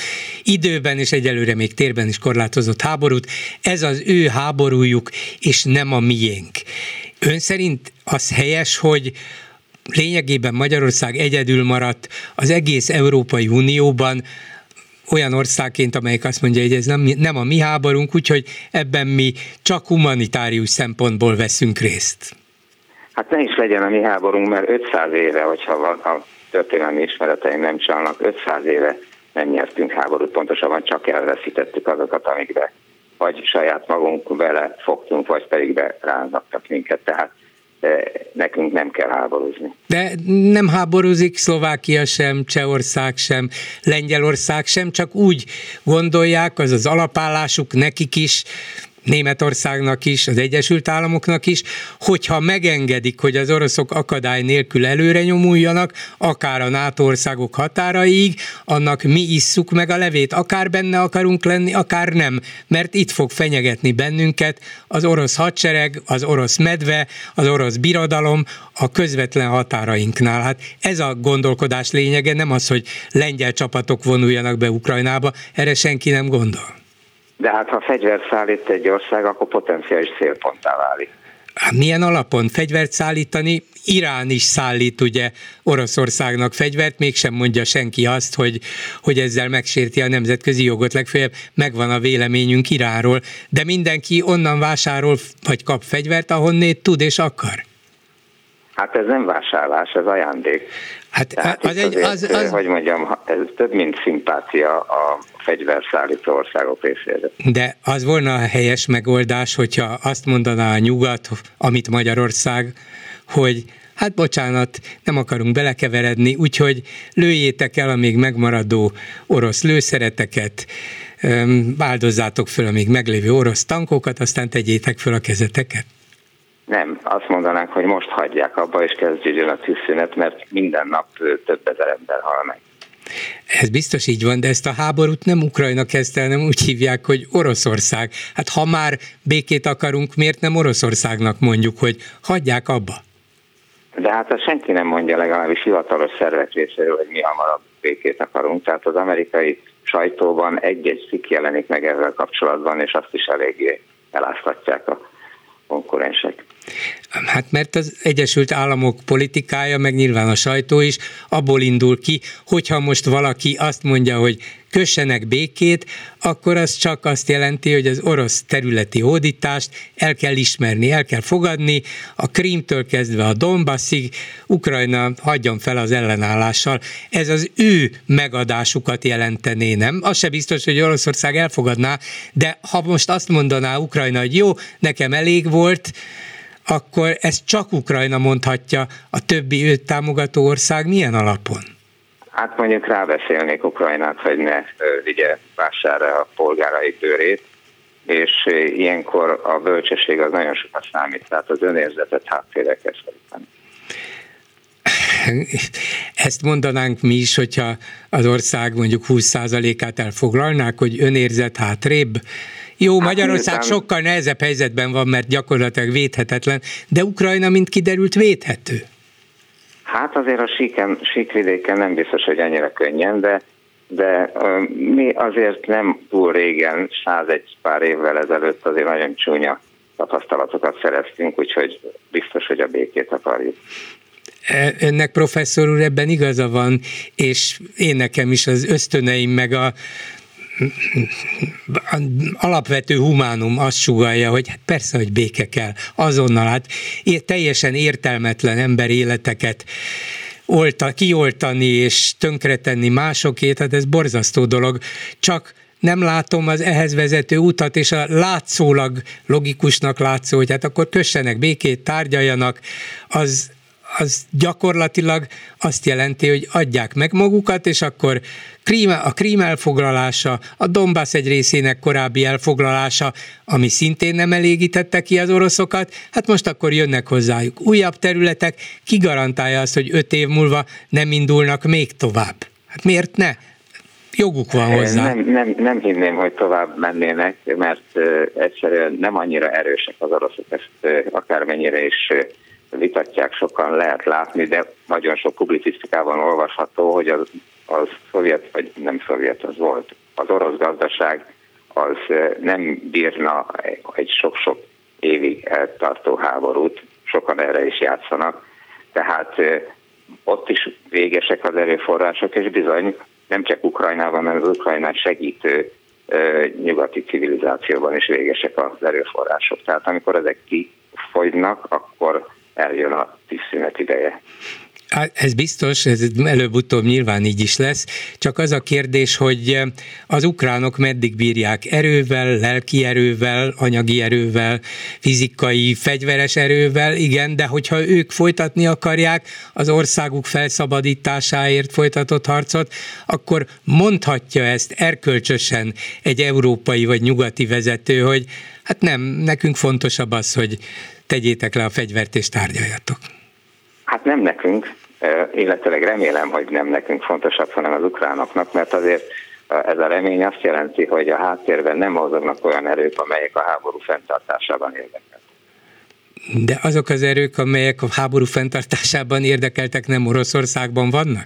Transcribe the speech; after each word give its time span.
időben, 0.44 1.00
és 1.00 1.12
egyelőre 1.12 1.56
még 1.56 1.74
térben 1.74 2.08
is 2.08 2.18
korlátozott 2.18 2.82
háborút. 2.82 3.28
Ez 3.62 3.82
az 3.82 4.02
ő 4.06 4.28
háborújuk, 4.28 5.10
és 5.40 5.64
nem 5.64 5.94
a 5.94 6.00
miénk. 6.00 6.58
Ön 7.20 7.40
szerint 7.40 7.92
az 8.04 8.32
helyes, 8.32 8.78
hogy 8.78 9.12
lényegében 9.96 10.54
Magyarország 10.54 11.16
egyedül 11.16 11.64
maradt 11.64 12.08
az 12.36 12.50
egész 12.50 12.90
Európai 12.90 13.48
Unióban, 13.48 14.22
olyan 15.12 15.34
országként, 15.34 15.96
amelyik 15.96 16.26
azt 16.26 16.42
mondja, 16.42 16.62
hogy 16.62 16.74
ez 16.74 16.86
nem, 16.86 17.02
nem 17.18 17.36
a 17.36 17.44
mi 17.44 17.60
háborunk, 17.60 18.16
úgyhogy 18.16 18.44
ebben 18.72 19.08
mi 19.08 19.32
csak 19.62 19.88
humanitárius 19.88 20.70
szempontból 20.70 21.36
veszünk 21.36 21.80
részt. 21.80 22.36
Hát 23.14 23.30
ne 23.30 23.40
is 23.40 23.56
legyen 23.56 23.84
a 23.84 23.90
mi 23.90 24.02
háborunk, 24.02 24.48
mert 24.48 24.70
500 24.70 25.14
éve, 25.14 25.42
hogyha 25.42 25.78
van, 25.78 26.00
a 26.00 26.26
történelmi 26.52 27.02
ismereteim 27.02 27.60
nem 27.60 27.78
csalnak, 27.78 28.16
500 28.20 28.66
éve 28.66 28.98
nem 29.34 29.50
nyertünk 29.50 29.92
háborút, 29.92 30.32
pontosabban 30.32 30.84
csak 30.84 31.08
elveszítettük 31.08 31.88
azokat, 31.88 32.26
amikbe 32.26 32.72
vagy 33.18 33.46
saját 33.46 33.88
magunk 33.88 34.36
bele 34.36 34.76
fogtunk, 34.80 35.28
vagy 35.28 35.48
pedig 35.48 35.74
be 35.74 35.98
rázaktak 36.02 36.68
minket. 36.68 37.00
Tehát 37.00 37.32
nekünk 38.34 38.72
nem 38.72 38.90
kell 38.90 39.10
háborúzni. 39.10 39.74
De 39.88 40.12
nem 40.52 40.68
háborúzik 40.68 41.38
Szlovákia 41.38 42.06
sem, 42.06 42.44
Csehország 42.46 43.18
sem, 43.18 43.50
Lengyelország 43.84 44.66
sem, 44.66 44.92
csak 44.92 45.16
úgy 45.16 45.46
gondolják, 45.84 46.60
az 46.60 46.72
az 46.72 46.86
alapállásuk 46.86 47.74
nekik 47.74 48.16
is, 48.16 48.44
Németországnak 49.08 50.06
is, 50.06 50.28
az 50.28 50.38
Egyesült 50.38 50.88
Államoknak 50.88 51.46
is, 51.46 51.62
hogyha 52.00 52.40
megengedik, 52.40 53.20
hogy 53.20 53.36
az 53.36 53.50
oroszok 53.50 53.92
akadály 53.92 54.42
nélkül 54.42 54.86
előre 54.86 55.24
nyomuljanak, 55.24 55.94
akár 56.18 56.62
a 56.62 56.70
NATO 56.70 57.04
országok 57.04 57.56
határaig, 57.56 58.40
annak 58.66 59.04
mi 59.04 59.22
isszuk 59.22 59.72
meg 59.72 59.90
a 59.90 59.98
levét, 59.98 60.34
akár 60.34 60.70
benne 60.70 61.02
akarunk 61.02 61.46
lenni, 61.46 61.74
akár 61.74 62.10
nem, 62.10 62.40
mert 62.68 62.94
itt 62.94 63.12
fog 63.12 63.32
fenyegetni 63.32 63.92
bennünket 63.92 64.60
az 64.88 65.06
orosz 65.06 65.36
hadsereg, 65.36 66.02
az 66.06 66.24
orosz 66.24 66.58
medve, 66.58 67.08
az 67.36 67.48
orosz 67.48 67.76
birodalom 67.76 68.46
a 68.74 68.92
közvetlen 68.92 69.48
határainknál. 69.48 70.42
Hát 70.42 70.62
ez 70.80 71.00
a 71.00 71.16
gondolkodás 71.16 71.92
lényege, 71.92 72.34
nem 72.34 72.52
az, 72.52 72.68
hogy 72.68 72.88
lengyel 73.12 73.54
csapatok 73.54 74.04
vonuljanak 74.04 74.58
be 74.58 74.72
Ukrajnába, 74.72 75.32
erre 75.54 75.74
senki 75.74 76.10
nem 76.10 76.28
gondol. 76.28 76.86
De 77.38 77.50
hát 77.50 77.70
ha 77.70 77.82
fegyvert 77.82 78.30
szállít 78.30 78.70
egy 78.70 78.90
ország, 78.90 79.26
akkor 79.26 79.48
potenciális 79.48 80.10
célponttá 80.20 80.78
válik. 80.78 81.10
Hát 81.54 81.72
milyen 81.72 82.02
alapon 82.02 82.48
fegyvert 82.48 82.92
szállítani? 82.92 83.64
Irán 83.86 84.30
is 84.30 84.42
szállít 84.42 85.02
ugye 85.02 85.32
Oroszországnak 85.64 86.54
fegyvert, 86.54 87.00
mégsem 87.00 87.34
mondja 87.34 87.64
senki 87.64 88.06
azt, 88.06 88.36
hogy, 88.36 88.60
hogy 89.04 89.20
ezzel 89.20 89.50
megsérti 89.50 90.02
a 90.02 90.08
nemzetközi 90.08 90.64
jogot, 90.64 90.94
legfeljebb 90.94 91.32
megvan 91.54 91.92
a 91.92 92.00
véleményünk 92.00 92.70
Iránról, 92.70 93.20
de 93.50 93.64
mindenki 93.64 94.22
onnan 94.26 94.60
vásárol 94.60 95.16
vagy 95.48 95.64
kap 95.64 95.82
fegyvert, 95.84 96.32
ahonnét 96.32 96.84
tud 96.84 97.02
és 97.02 97.20
akar. 97.20 97.66
Hát 98.76 98.96
ez 98.96 99.06
nem 99.06 99.26
vásárlás, 99.26 99.92
ez 99.92 100.06
ajándék. 100.06 100.70
Hát 101.10 101.28
Tehát 101.28 101.66
az 101.66 101.78
egy, 101.78 101.96
az, 101.96 102.24
az, 102.24 102.50
hogy 102.50 102.66
mondjam, 102.66 103.18
ez 103.26 103.38
több, 103.56 103.74
mint 103.74 104.02
szimpátia 104.04 104.80
a 104.80 105.20
fegyverszállító 105.48 106.34
országok 106.34 106.84
részéről. 106.84 107.32
De 107.52 107.78
az 107.84 108.06
volna 108.06 108.34
a 108.34 108.48
helyes 108.48 108.88
megoldás, 108.88 109.56
hogyha 109.56 109.98
azt 110.04 110.26
mondaná 110.26 110.74
a 110.74 110.80
nyugat, 110.80 111.30
amit 111.58 111.90
Magyarország, 111.90 112.74
hogy 113.28 113.64
hát 113.96 114.14
bocsánat, 114.14 114.80
nem 115.04 115.18
akarunk 115.18 115.54
belekeveredni, 115.54 116.36
úgyhogy 116.36 116.82
lőjétek 117.14 117.78
el 117.78 117.90
a 117.90 117.96
még 117.96 118.16
megmaradó 118.18 118.92
orosz 119.28 119.64
lőszereteket, 119.64 120.66
áldozzátok 121.80 122.48
föl 122.48 122.66
a 122.68 122.72
még 122.72 122.90
meglévő 122.90 123.32
orosz 123.34 123.66
tankokat, 123.66 124.20
aztán 124.20 124.50
tegyétek 124.50 124.98
föl 124.98 125.14
a 125.14 125.20
kezeteket. 125.20 125.86
Nem, 126.66 127.00
azt 127.04 127.28
mondanánk, 127.28 127.70
hogy 127.70 127.86
most 127.86 128.10
hagyják 128.10 128.58
abba, 128.58 128.84
és 128.84 128.92
kezdődjön 128.98 129.50
a 129.50 129.58
tűzszünet, 129.58 130.16
mert 130.16 130.52
minden 130.52 130.88
nap 130.88 131.08
több 131.46 131.62
ezer 131.64 131.88
ember 131.88 132.20
hal 132.22 132.44
meg. 132.46 132.60
Ez 133.62 133.70
biztos 133.70 134.08
így 134.08 134.24
van, 134.24 134.40
de 134.40 134.48
ezt 134.48 134.66
a 134.66 134.74
háborút 134.74 135.26
nem 135.26 135.42
Ukrajna 135.42 135.86
kezdte, 135.86 136.22
hanem 136.22 136.46
úgy 136.46 136.60
hívják, 136.60 137.06
hogy 137.06 137.28
Oroszország. 137.32 138.12
Hát 138.34 138.50
ha 138.50 138.66
már 138.66 138.98
békét 139.24 139.66
akarunk, 139.66 140.16
miért 140.16 140.40
nem 140.42 140.56
Oroszországnak 140.56 141.40
mondjuk, 141.40 141.80
hogy 141.80 141.96
hagyják 142.22 142.70
abba? 142.70 142.94
De 143.96 144.12
hát 144.12 144.32
azt 144.32 144.44
senki 144.44 144.72
nem 144.72 144.88
mondja 144.88 145.18
legalábbis 145.18 145.64
hivatalos 145.64 146.12
szervek 146.20 146.54
részéről, 146.54 146.98
hogy 146.98 147.08
mi 147.10 147.22
hamarabb 147.22 147.62
békét 147.82 148.22
akarunk. 148.22 148.64
Tehát 148.64 148.86
az 148.86 148.96
amerikai 148.96 149.62
sajtóban 149.84 150.60
egy-egy 150.60 151.06
cikk 151.10 151.28
jelenik 151.28 151.68
meg 151.68 151.86
ezzel 151.86 152.14
kapcsolatban, 152.14 152.80
és 152.82 152.92
azt 152.92 153.10
is 153.14 153.26
eléggé 153.26 153.82
eláztatják 154.12 154.88
a 154.88 155.10
konkurensek. 155.68 156.46
Hát 157.10 157.52
mert 157.52 157.76
az 157.76 157.98
Egyesült 158.04 158.52
Államok 158.52 159.00
politikája, 159.06 159.78
meg 159.78 159.96
nyilván 159.96 160.30
a 160.30 160.36
sajtó 160.36 160.80
is 160.80 160.98
abból 161.30 161.62
indul 161.62 162.00
ki, 162.00 162.22
hogyha 162.46 162.80
most 162.80 163.06
valaki 163.06 163.56
azt 163.60 163.84
mondja, 163.84 164.18
hogy 164.18 164.38
kössenek 164.70 165.28
békét, 165.28 165.86
akkor 166.22 166.58
az 166.58 166.76
csak 166.76 167.06
azt 167.06 167.30
jelenti, 167.30 167.74
hogy 167.74 167.88
az 167.88 168.00
orosz 168.00 168.44
területi 168.48 169.00
hódítást 169.00 169.70
el 169.96 170.16
kell 170.16 170.36
ismerni, 170.36 170.92
el 170.92 171.06
kell 171.06 171.22
fogadni, 171.22 171.82
a 172.16 172.28
Krímtől 172.28 172.86
kezdve 172.86 173.26
a 173.26 173.34
Donbassig, 173.34 174.14
Ukrajna 174.48 175.12
hagyjon 175.18 175.60
fel 175.60 175.78
az 175.78 175.92
ellenállással. 175.92 176.80
Ez 177.10 177.30
az 177.30 177.50
ő 177.56 177.92
megadásukat 178.06 179.04
jelentené, 179.04 179.74
nem? 179.74 180.00
Az 180.04 180.18
se 180.18 180.30
biztos, 180.30 180.64
hogy 180.64 180.80
Oroszország 180.80 181.36
elfogadná, 181.36 182.00
de 182.34 182.58
ha 182.62 182.82
most 182.82 183.10
azt 183.10 183.28
mondaná 183.28 183.78
Ukrajna, 183.78 184.20
hogy 184.20 184.36
jó, 184.36 184.54
nekem 184.80 185.14
elég 185.14 185.50
volt, 185.50 185.94
akkor 186.68 187.18
ezt 187.20 187.46
csak 187.46 187.72
Ukrajna 187.72 188.18
mondhatja, 188.18 188.86
a 189.10 189.26
többi 189.26 189.64
őt 189.64 189.86
támogató 189.86 190.46
ország 190.46 190.88
milyen 190.88 191.14
alapon? 191.14 191.62
Hát 192.32 192.58
mondjuk 192.58 192.88
rábeszélnék 192.88 193.64
Ukrajnát, 193.64 194.20
hogy 194.20 194.38
ne 194.38 194.64
vigye 195.04 195.38
vásárra 195.56 196.20
a 196.20 196.28
polgárai 196.36 196.98
bőrét, 197.00 197.42
és 198.06 198.32
ilyenkor 198.76 199.42
a 199.44 199.60
bölcsesség 199.60 200.20
az 200.20 200.32
nagyon 200.32 200.56
sokat 200.56 200.88
számít, 200.92 201.26
tehát 201.30 201.50
az 201.50 201.62
önérzetet 201.62 202.22
háttérre 202.26 202.78
kell 202.84 202.94
Ezt 206.16 206.42
mondanánk 206.42 207.02
mi 207.02 207.14
is, 207.14 207.36
hogyha 207.36 207.78
az 208.10 208.26
ország 208.26 208.76
mondjuk 208.76 209.04
20%-át 209.08 210.00
elfoglalnák, 210.00 210.78
hogy 210.78 211.02
önérzet 211.02 211.58
hátrébb, 211.58 212.16
jó, 212.78 213.00
hát 213.00 213.08
Magyarország 213.08 213.58
miután... 213.58 213.78
sokkal 213.78 214.00
nehezebb 214.00 214.42
helyzetben 214.42 214.92
van, 214.92 215.08
mert 215.08 215.28
gyakorlatilag 215.28 215.92
védhetetlen, 215.92 216.62
de 216.88 217.04
Ukrajna, 217.04 217.50
mint 217.50 217.70
kiderült, 217.70 218.14
védhető. 218.14 218.82
Hát 219.84 220.16
azért 220.16 220.40
a 220.40 220.48
síken, 220.58 220.98
síkvidéken 221.02 221.78
nem 221.78 221.94
biztos, 221.94 222.24
hogy 222.24 222.40
annyira 222.40 222.72
könnyen, 222.74 223.20
de, 223.20 223.42
de 223.88 224.32
mi 224.78 225.10
azért 225.10 225.68
nem 225.68 226.00
túl 226.10 226.32
régen, 226.32 226.90
százegy 227.04 227.58
pár 227.62 227.82
évvel 227.82 228.18
ezelőtt 228.18 228.66
azért 228.66 228.88
nagyon 228.88 229.16
csúnya 229.16 229.60
tapasztalatokat 229.96 230.80
szereztünk, 230.82 231.40
úgyhogy 231.40 231.80
biztos, 232.12 232.46
hogy 232.46 232.60
a 232.60 232.68
békét 232.68 233.12
akarjuk. 233.12 233.56
E, 234.48 234.74
önnek 234.80 235.12
professzor 235.12 235.70
úr 235.70 235.82
ebben 235.82 236.10
igaza 236.10 236.50
van, 236.50 236.80
és 237.16 237.60
én 237.78 237.96
nekem 237.96 238.32
is 238.32 238.48
az 238.48 238.66
ösztöneim 238.70 239.30
meg 239.30 239.52
a 239.52 239.74
alapvető 242.34 242.98
humánum 242.98 243.58
azt 243.58 243.78
sugalja, 243.78 244.30
hogy 244.30 244.48
hát 244.48 244.60
persze, 244.66 244.98
hogy 244.98 245.12
béke 245.12 245.50
kell, 245.50 245.72
azonnal, 245.96 246.46
hát 246.46 246.68
teljesen 247.26 247.76
értelmetlen 247.76 248.58
ember 248.58 248.90
életeket 248.90 249.66
olta, 250.46 250.92
kioltani 250.92 251.66
és 251.66 252.14
tönkretenni 252.18 252.90
másokét, 252.90 253.60
hát 253.60 253.74
ez 253.74 253.86
borzasztó 253.86 254.46
dolog, 254.46 254.78
csak 255.20 255.54
nem 255.80 256.02
látom 256.02 256.48
az 256.48 256.62
ehhez 256.62 256.94
vezető 256.94 257.38
utat, 257.38 257.76
és 257.76 257.92
a 257.92 258.06
látszólag 258.08 259.02
logikusnak 259.26 260.00
látszó, 260.00 260.38
hogy 260.38 260.50
hát 260.50 260.64
akkor 260.64 260.90
kössenek 260.90 261.40
békét, 261.40 261.80
tárgyaljanak, 261.80 262.60
az 263.08 263.50
az 263.98 264.26
gyakorlatilag 264.32 265.26
azt 265.60 265.86
jelenti, 265.86 266.30
hogy 266.30 266.48
adják 266.52 266.94
meg 266.94 267.14
magukat, 267.14 267.66
és 267.66 267.82
akkor 267.82 268.22
a 269.04 269.14
Krím 269.14 269.40
elfoglalása, 269.40 270.40
a 270.58 270.68
Donbass 270.68 271.14
egy 271.14 271.28
részének 271.28 271.80
korábbi 271.80 272.26
elfoglalása, 272.26 273.14
ami 273.46 273.68
szintén 273.68 274.16
nem 274.16 274.34
elégítette 274.34 275.02
ki 275.02 275.20
az 275.20 275.30
oroszokat, 275.30 275.94
hát 276.12 276.28
most 276.28 276.48
akkor 276.48 276.74
jönnek 276.74 277.08
hozzájuk 277.08 277.62
újabb 277.62 277.96
területek, 277.96 278.56
ki 278.86 278.98
garantálja 278.98 279.62
azt, 279.62 279.74
hogy 279.74 279.90
öt 279.92 280.14
év 280.14 280.28
múlva 280.28 280.66
nem 280.90 281.12
indulnak 281.12 281.64
még 281.64 281.92
tovább? 281.92 282.36
Hát 282.66 282.84
miért 282.84 283.18
ne? 283.18 283.32
Joguk 284.14 284.52
van 284.52 284.76
hozzá. 284.76 285.14
Nem, 285.14 285.32
nem, 285.32 285.56
nem 285.58 285.80
hinném, 285.80 286.16
hogy 286.16 286.34
tovább 286.34 286.80
mennének, 286.80 287.36
mert 287.58 287.98
egyszerűen 288.38 288.98
nem 289.00 289.16
annyira 289.18 289.50
erősek 289.50 289.96
az 289.98 290.12
oroszok, 290.12 290.46
ezt 290.50 291.06
akármennyire 291.12 291.86
is 291.86 292.12
vitatják, 292.70 293.34
sokan 293.34 293.76
lehet 293.76 294.06
látni, 294.06 294.46
de 294.46 294.74
nagyon 294.88 295.16
sok 295.16 295.36
publicisztikában 295.36 296.20
olvasható, 296.20 296.94
hogy 296.94 297.08
az, 297.08 297.30
az 297.66 297.88
szovjet, 298.12 298.52
vagy 298.52 298.72
nem 298.76 299.02
szovjet, 299.08 299.44
az 299.44 299.58
volt, 299.58 299.96
az 300.16 300.30
orosz 300.30 300.58
gazdaság 300.58 301.26
az 301.78 301.98
eh, 302.08 302.30
nem 302.40 302.82
bírna 302.92 303.46
egy 303.94 304.10
sok-sok 304.10 304.58
évig 305.00 305.46
eltartó 305.46 306.16
háborút, 306.16 306.82
sokan 307.04 307.42
erre 307.42 307.66
is 307.66 307.80
játszanak, 307.80 308.46
tehát 308.92 309.40
eh, 309.40 309.62
ott 310.24 310.50
is 310.50 310.70
végesek 310.90 311.44
az 311.44 311.56
erőforrások, 311.56 312.36
és 312.36 312.52
bizony 312.52 312.96
nem 313.28 313.44
csak 313.44 313.64
Ukrajnában, 313.64 314.26
hanem 314.26 314.42
az 314.42 314.58
Ukrajnát 314.58 315.00
segítő 315.02 315.72
eh, 316.08 316.52
nyugati 316.64 317.04
civilizációban 317.04 317.96
is 317.96 318.08
végesek 318.08 318.58
az 318.58 318.86
erőforrások. 318.88 319.64
Tehát 319.64 319.88
amikor 319.88 320.16
ezek 320.16 320.38
kifogynak, 320.46 321.66
akkor 321.70 322.28
eljön 322.58 322.92
a 322.92 323.18
tűzszünet 323.28 323.80
ideje. 323.80 324.22
Ez 325.14 325.34
biztos, 325.34 325.86
ez 325.86 326.02
előbb-utóbb 326.26 326.84
nyilván 326.84 327.26
így 327.26 327.40
is 327.40 327.58
lesz, 327.58 327.86
csak 328.18 328.38
az 328.38 328.52
a 328.52 328.60
kérdés, 328.60 329.16
hogy 329.16 329.60
az 330.08 330.24
ukránok 330.24 330.78
meddig 330.78 331.16
bírják 331.16 331.66
erővel, 331.72 332.38
lelki 332.38 332.86
erővel, 332.86 333.54
anyagi 333.58 334.02
erővel, 334.02 334.60
fizikai, 335.00 335.74
fegyveres 335.74 336.36
erővel, 336.36 336.96
igen, 336.96 337.36
de 337.36 337.46
hogyha 337.46 337.88
ők 337.88 338.12
folytatni 338.12 338.68
akarják 338.68 339.28
az 339.54 339.70
országuk 339.70 340.26
felszabadításáért 340.26 341.72
folytatott 341.72 342.26
harcot, 342.26 342.74
akkor 343.06 343.46
mondhatja 343.64 344.44
ezt 344.44 344.72
erkölcsösen 344.72 345.74
egy 346.04 346.22
európai 346.22 346.86
vagy 346.86 347.02
nyugati 347.02 347.46
vezető, 347.46 348.00
hogy 348.00 348.26
hát 348.64 348.82
nem, 348.82 349.02
nekünk 349.02 349.56
fontosabb 349.56 350.12
az, 350.12 350.34
hogy 350.34 350.58
tegyétek 351.08 351.56
le 351.56 351.64
a 351.64 351.70
fegyvert 351.70 352.16
és 352.16 352.30
tárgyaljatok. 352.30 352.98
Hát 353.84 354.04
nem 354.04 354.20
nekünk, 354.20 354.74
illetőleg 355.34 355.84
remélem, 355.84 356.30
hogy 356.30 356.48
nem 356.50 356.68
nekünk 356.68 357.04
fontosabb, 357.04 357.50
hanem 357.50 357.74
az 357.74 357.84
ukránoknak, 357.84 358.54
mert 358.54 358.74
azért 358.74 359.04
ez 359.48 359.78
a 359.78 359.88
remény 359.88 360.24
azt 360.24 360.42
jelenti, 360.42 360.86
hogy 360.86 361.10
a 361.10 361.18
háttérben 361.18 361.78
nem 361.78 361.92
mozognak 361.92 362.46
olyan 362.46 362.68
erők, 362.68 362.94
amelyek 363.02 363.36
a 363.36 363.44
háború 363.48 363.80
fenntartásában 363.80 364.76
érdekeltek. 364.76 365.20
De 366.46 366.60
azok 366.62 366.90
az 366.90 367.04
erők, 367.04 367.38
amelyek 367.38 367.82
a 367.82 367.88
háború 367.92 368.26
fenntartásában 368.26 369.24
érdekeltek, 369.24 369.88
nem 369.88 370.06
Oroszországban 370.08 370.90
vannak? 370.90 371.26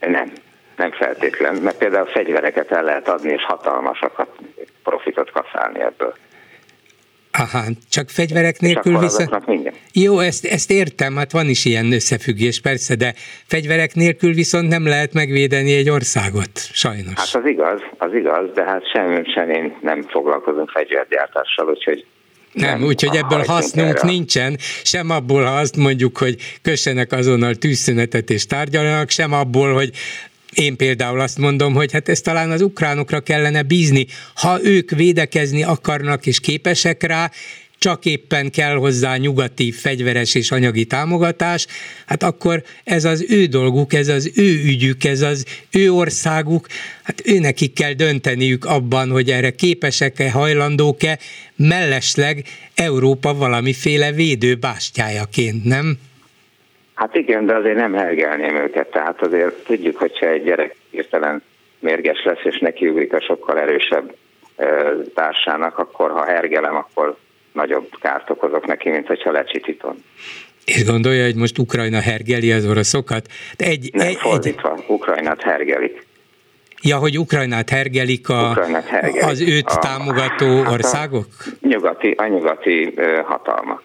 Nem, 0.00 0.32
nem 0.76 0.92
feltétlen, 0.92 1.54
mert 1.54 1.78
például 1.78 2.06
fegyvereket 2.06 2.70
el 2.70 2.82
lehet 2.82 3.08
adni, 3.08 3.32
és 3.32 3.44
hatalmasakat 3.44 4.28
profitot 4.82 5.30
kaszálni 5.30 5.80
ebből. 5.80 6.14
Aha, 7.38 7.62
csak 7.90 8.08
fegyverek 8.08 8.60
nélkül 8.60 8.98
viszont... 8.98 9.30
Jó, 9.92 10.18
ezt, 10.18 10.44
ezt 10.44 10.70
értem, 10.70 11.16
hát 11.16 11.32
van 11.32 11.46
is 11.48 11.64
ilyen 11.64 11.92
összefüggés, 11.92 12.60
persze, 12.60 12.94
de 12.94 13.12
fegyverek 13.46 13.94
nélkül 13.94 14.32
viszont 14.32 14.68
nem 14.68 14.86
lehet 14.86 15.12
megvédeni 15.12 15.74
egy 15.74 15.90
országot, 15.90 16.50
sajnos. 16.72 17.14
Hát 17.14 17.34
az 17.34 17.46
igaz, 17.46 17.80
az 17.98 18.14
igaz, 18.14 18.50
de 18.54 18.64
hát 18.64 18.90
sem, 18.92 19.24
sem 19.34 19.50
én 19.50 19.76
nem 19.80 20.02
foglalkozom 20.02 20.66
fegyvergyártással, 20.66 21.68
úgyhogy 21.68 22.06
nem, 22.52 22.78
nem 22.78 22.88
úgyhogy 22.88 23.16
ebből 23.16 23.44
hasznunk 23.46 23.88
erre. 23.88 24.08
nincsen, 24.08 24.56
sem 24.82 25.10
abból, 25.10 25.42
ha 25.42 25.56
azt 25.56 25.76
mondjuk, 25.76 26.18
hogy 26.18 26.36
kössenek 26.62 27.12
azonnal 27.12 27.54
tűzszünetet 27.54 28.30
és 28.30 28.46
tárgyalnak, 28.46 29.10
sem 29.10 29.32
abból, 29.32 29.72
hogy 29.72 29.90
én 30.54 30.76
például 30.76 31.20
azt 31.20 31.38
mondom, 31.38 31.74
hogy 31.74 31.92
hát 31.92 32.08
ezt 32.08 32.24
talán 32.24 32.50
az 32.50 32.62
ukránokra 32.62 33.20
kellene 33.20 33.62
bízni. 33.62 34.06
Ha 34.34 34.58
ők 34.62 34.90
védekezni 34.90 35.62
akarnak 35.62 36.26
és 36.26 36.40
képesek 36.40 37.02
rá, 37.02 37.30
csak 37.78 38.04
éppen 38.04 38.50
kell 38.50 38.74
hozzá 38.74 39.16
nyugati 39.16 39.72
fegyveres 39.72 40.34
és 40.34 40.50
anyagi 40.50 40.84
támogatás, 40.84 41.66
hát 42.06 42.22
akkor 42.22 42.62
ez 42.84 43.04
az 43.04 43.24
ő 43.28 43.46
dolguk, 43.46 43.94
ez 43.94 44.08
az 44.08 44.30
ő 44.34 44.62
ügyük, 44.64 45.04
ez 45.04 45.20
az 45.20 45.44
ő 45.70 45.92
országuk, 45.92 46.66
hát 47.02 47.22
őnekik 47.24 47.72
kell 47.72 47.92
dönteniük 47.92 48.64
abban, 48.64 49.10
hogy 49.10 49.30
erre 49.30 49.50
képesek-e, 49.50 50.30
hajlandók-e, 50.30 51.18
mellesleg 51.56 52.44
Európa 52.74 53.34
valamiféle 53.34 54.12
védőbástyájaként, 54.12 55.64
nem? 55.64 55.98
Hát 56.98 57.14
igen, 57.14 57.46
de 57.46 57.54
azért 57.54 57.76
nem 57.76 57.92
hergelném 57.92 58.56
őket, 58.56 58.90
tehát 58.90 59.22
azért 59.22 59.64
tudjuk, 59.64 59.96
hogyha 59.96 60.26
egy 60.26 60.42
gyerek 60.42 60.76
hirtelen 60.90 61.42
mérges 61.78 62.24
lesz, 62.24 62.44
és 62.44 62.58
nekiugrik 62.58 63.12
a 63.12 63.20
sokkal 63.20 63.58
erősebb 63.58 64.14
társának, 65.14 65.78
akkor 65.78 66.10
ha 66.10 66.24
hergelem, 66.24 66.76
akkor 66.76 67.16
nagyobb 67.52 67.88
kárt 68.00 68.30
okozok 68.30 68.66
neki, 68.66 68.88
mint 68.88 69.06
hogyha 69.06 69.30
lecsitítom. 69.30 70.04
És 70.64 70.84
gondolja, 70.84 71.24
hogy 71.24 71.34
most 71.34 71.58
Ukrajna 71.58 72.00
hergeli 72.00 72.52
az 72.52 72.66
oroszokat? 72.66 73.26
De 73.56 73.64
egy, 73.64 73.90
nem, 73.92 74.06
egy, 74.06 74.16
fordítva, 74.16 74.74
egy... 74.76 74.84
Ukrajnát 74.86 75.42
hergelik. 75.42 76.06
Ja, 76.82 76.96
hogy 76.96 77.18
Ukrajnát 77.18 77.70
hergelik, 77.70 78.28
a, 78.28 78.48
Ukrajnát 78.50 78.86
hergelik. 78.86 79.24
az 79.24 79.40
őt 79.40 79.66
a, 79.66 79.78
támogató 79.78 80.62
hát 80.62 80.72
országok? 80.72 81.26
A 81.44 81.66
nyugati, 81.68 82.10
a 82.10 82.26
nyugati 82.26 82.94
hatalmak. 83.24 83.82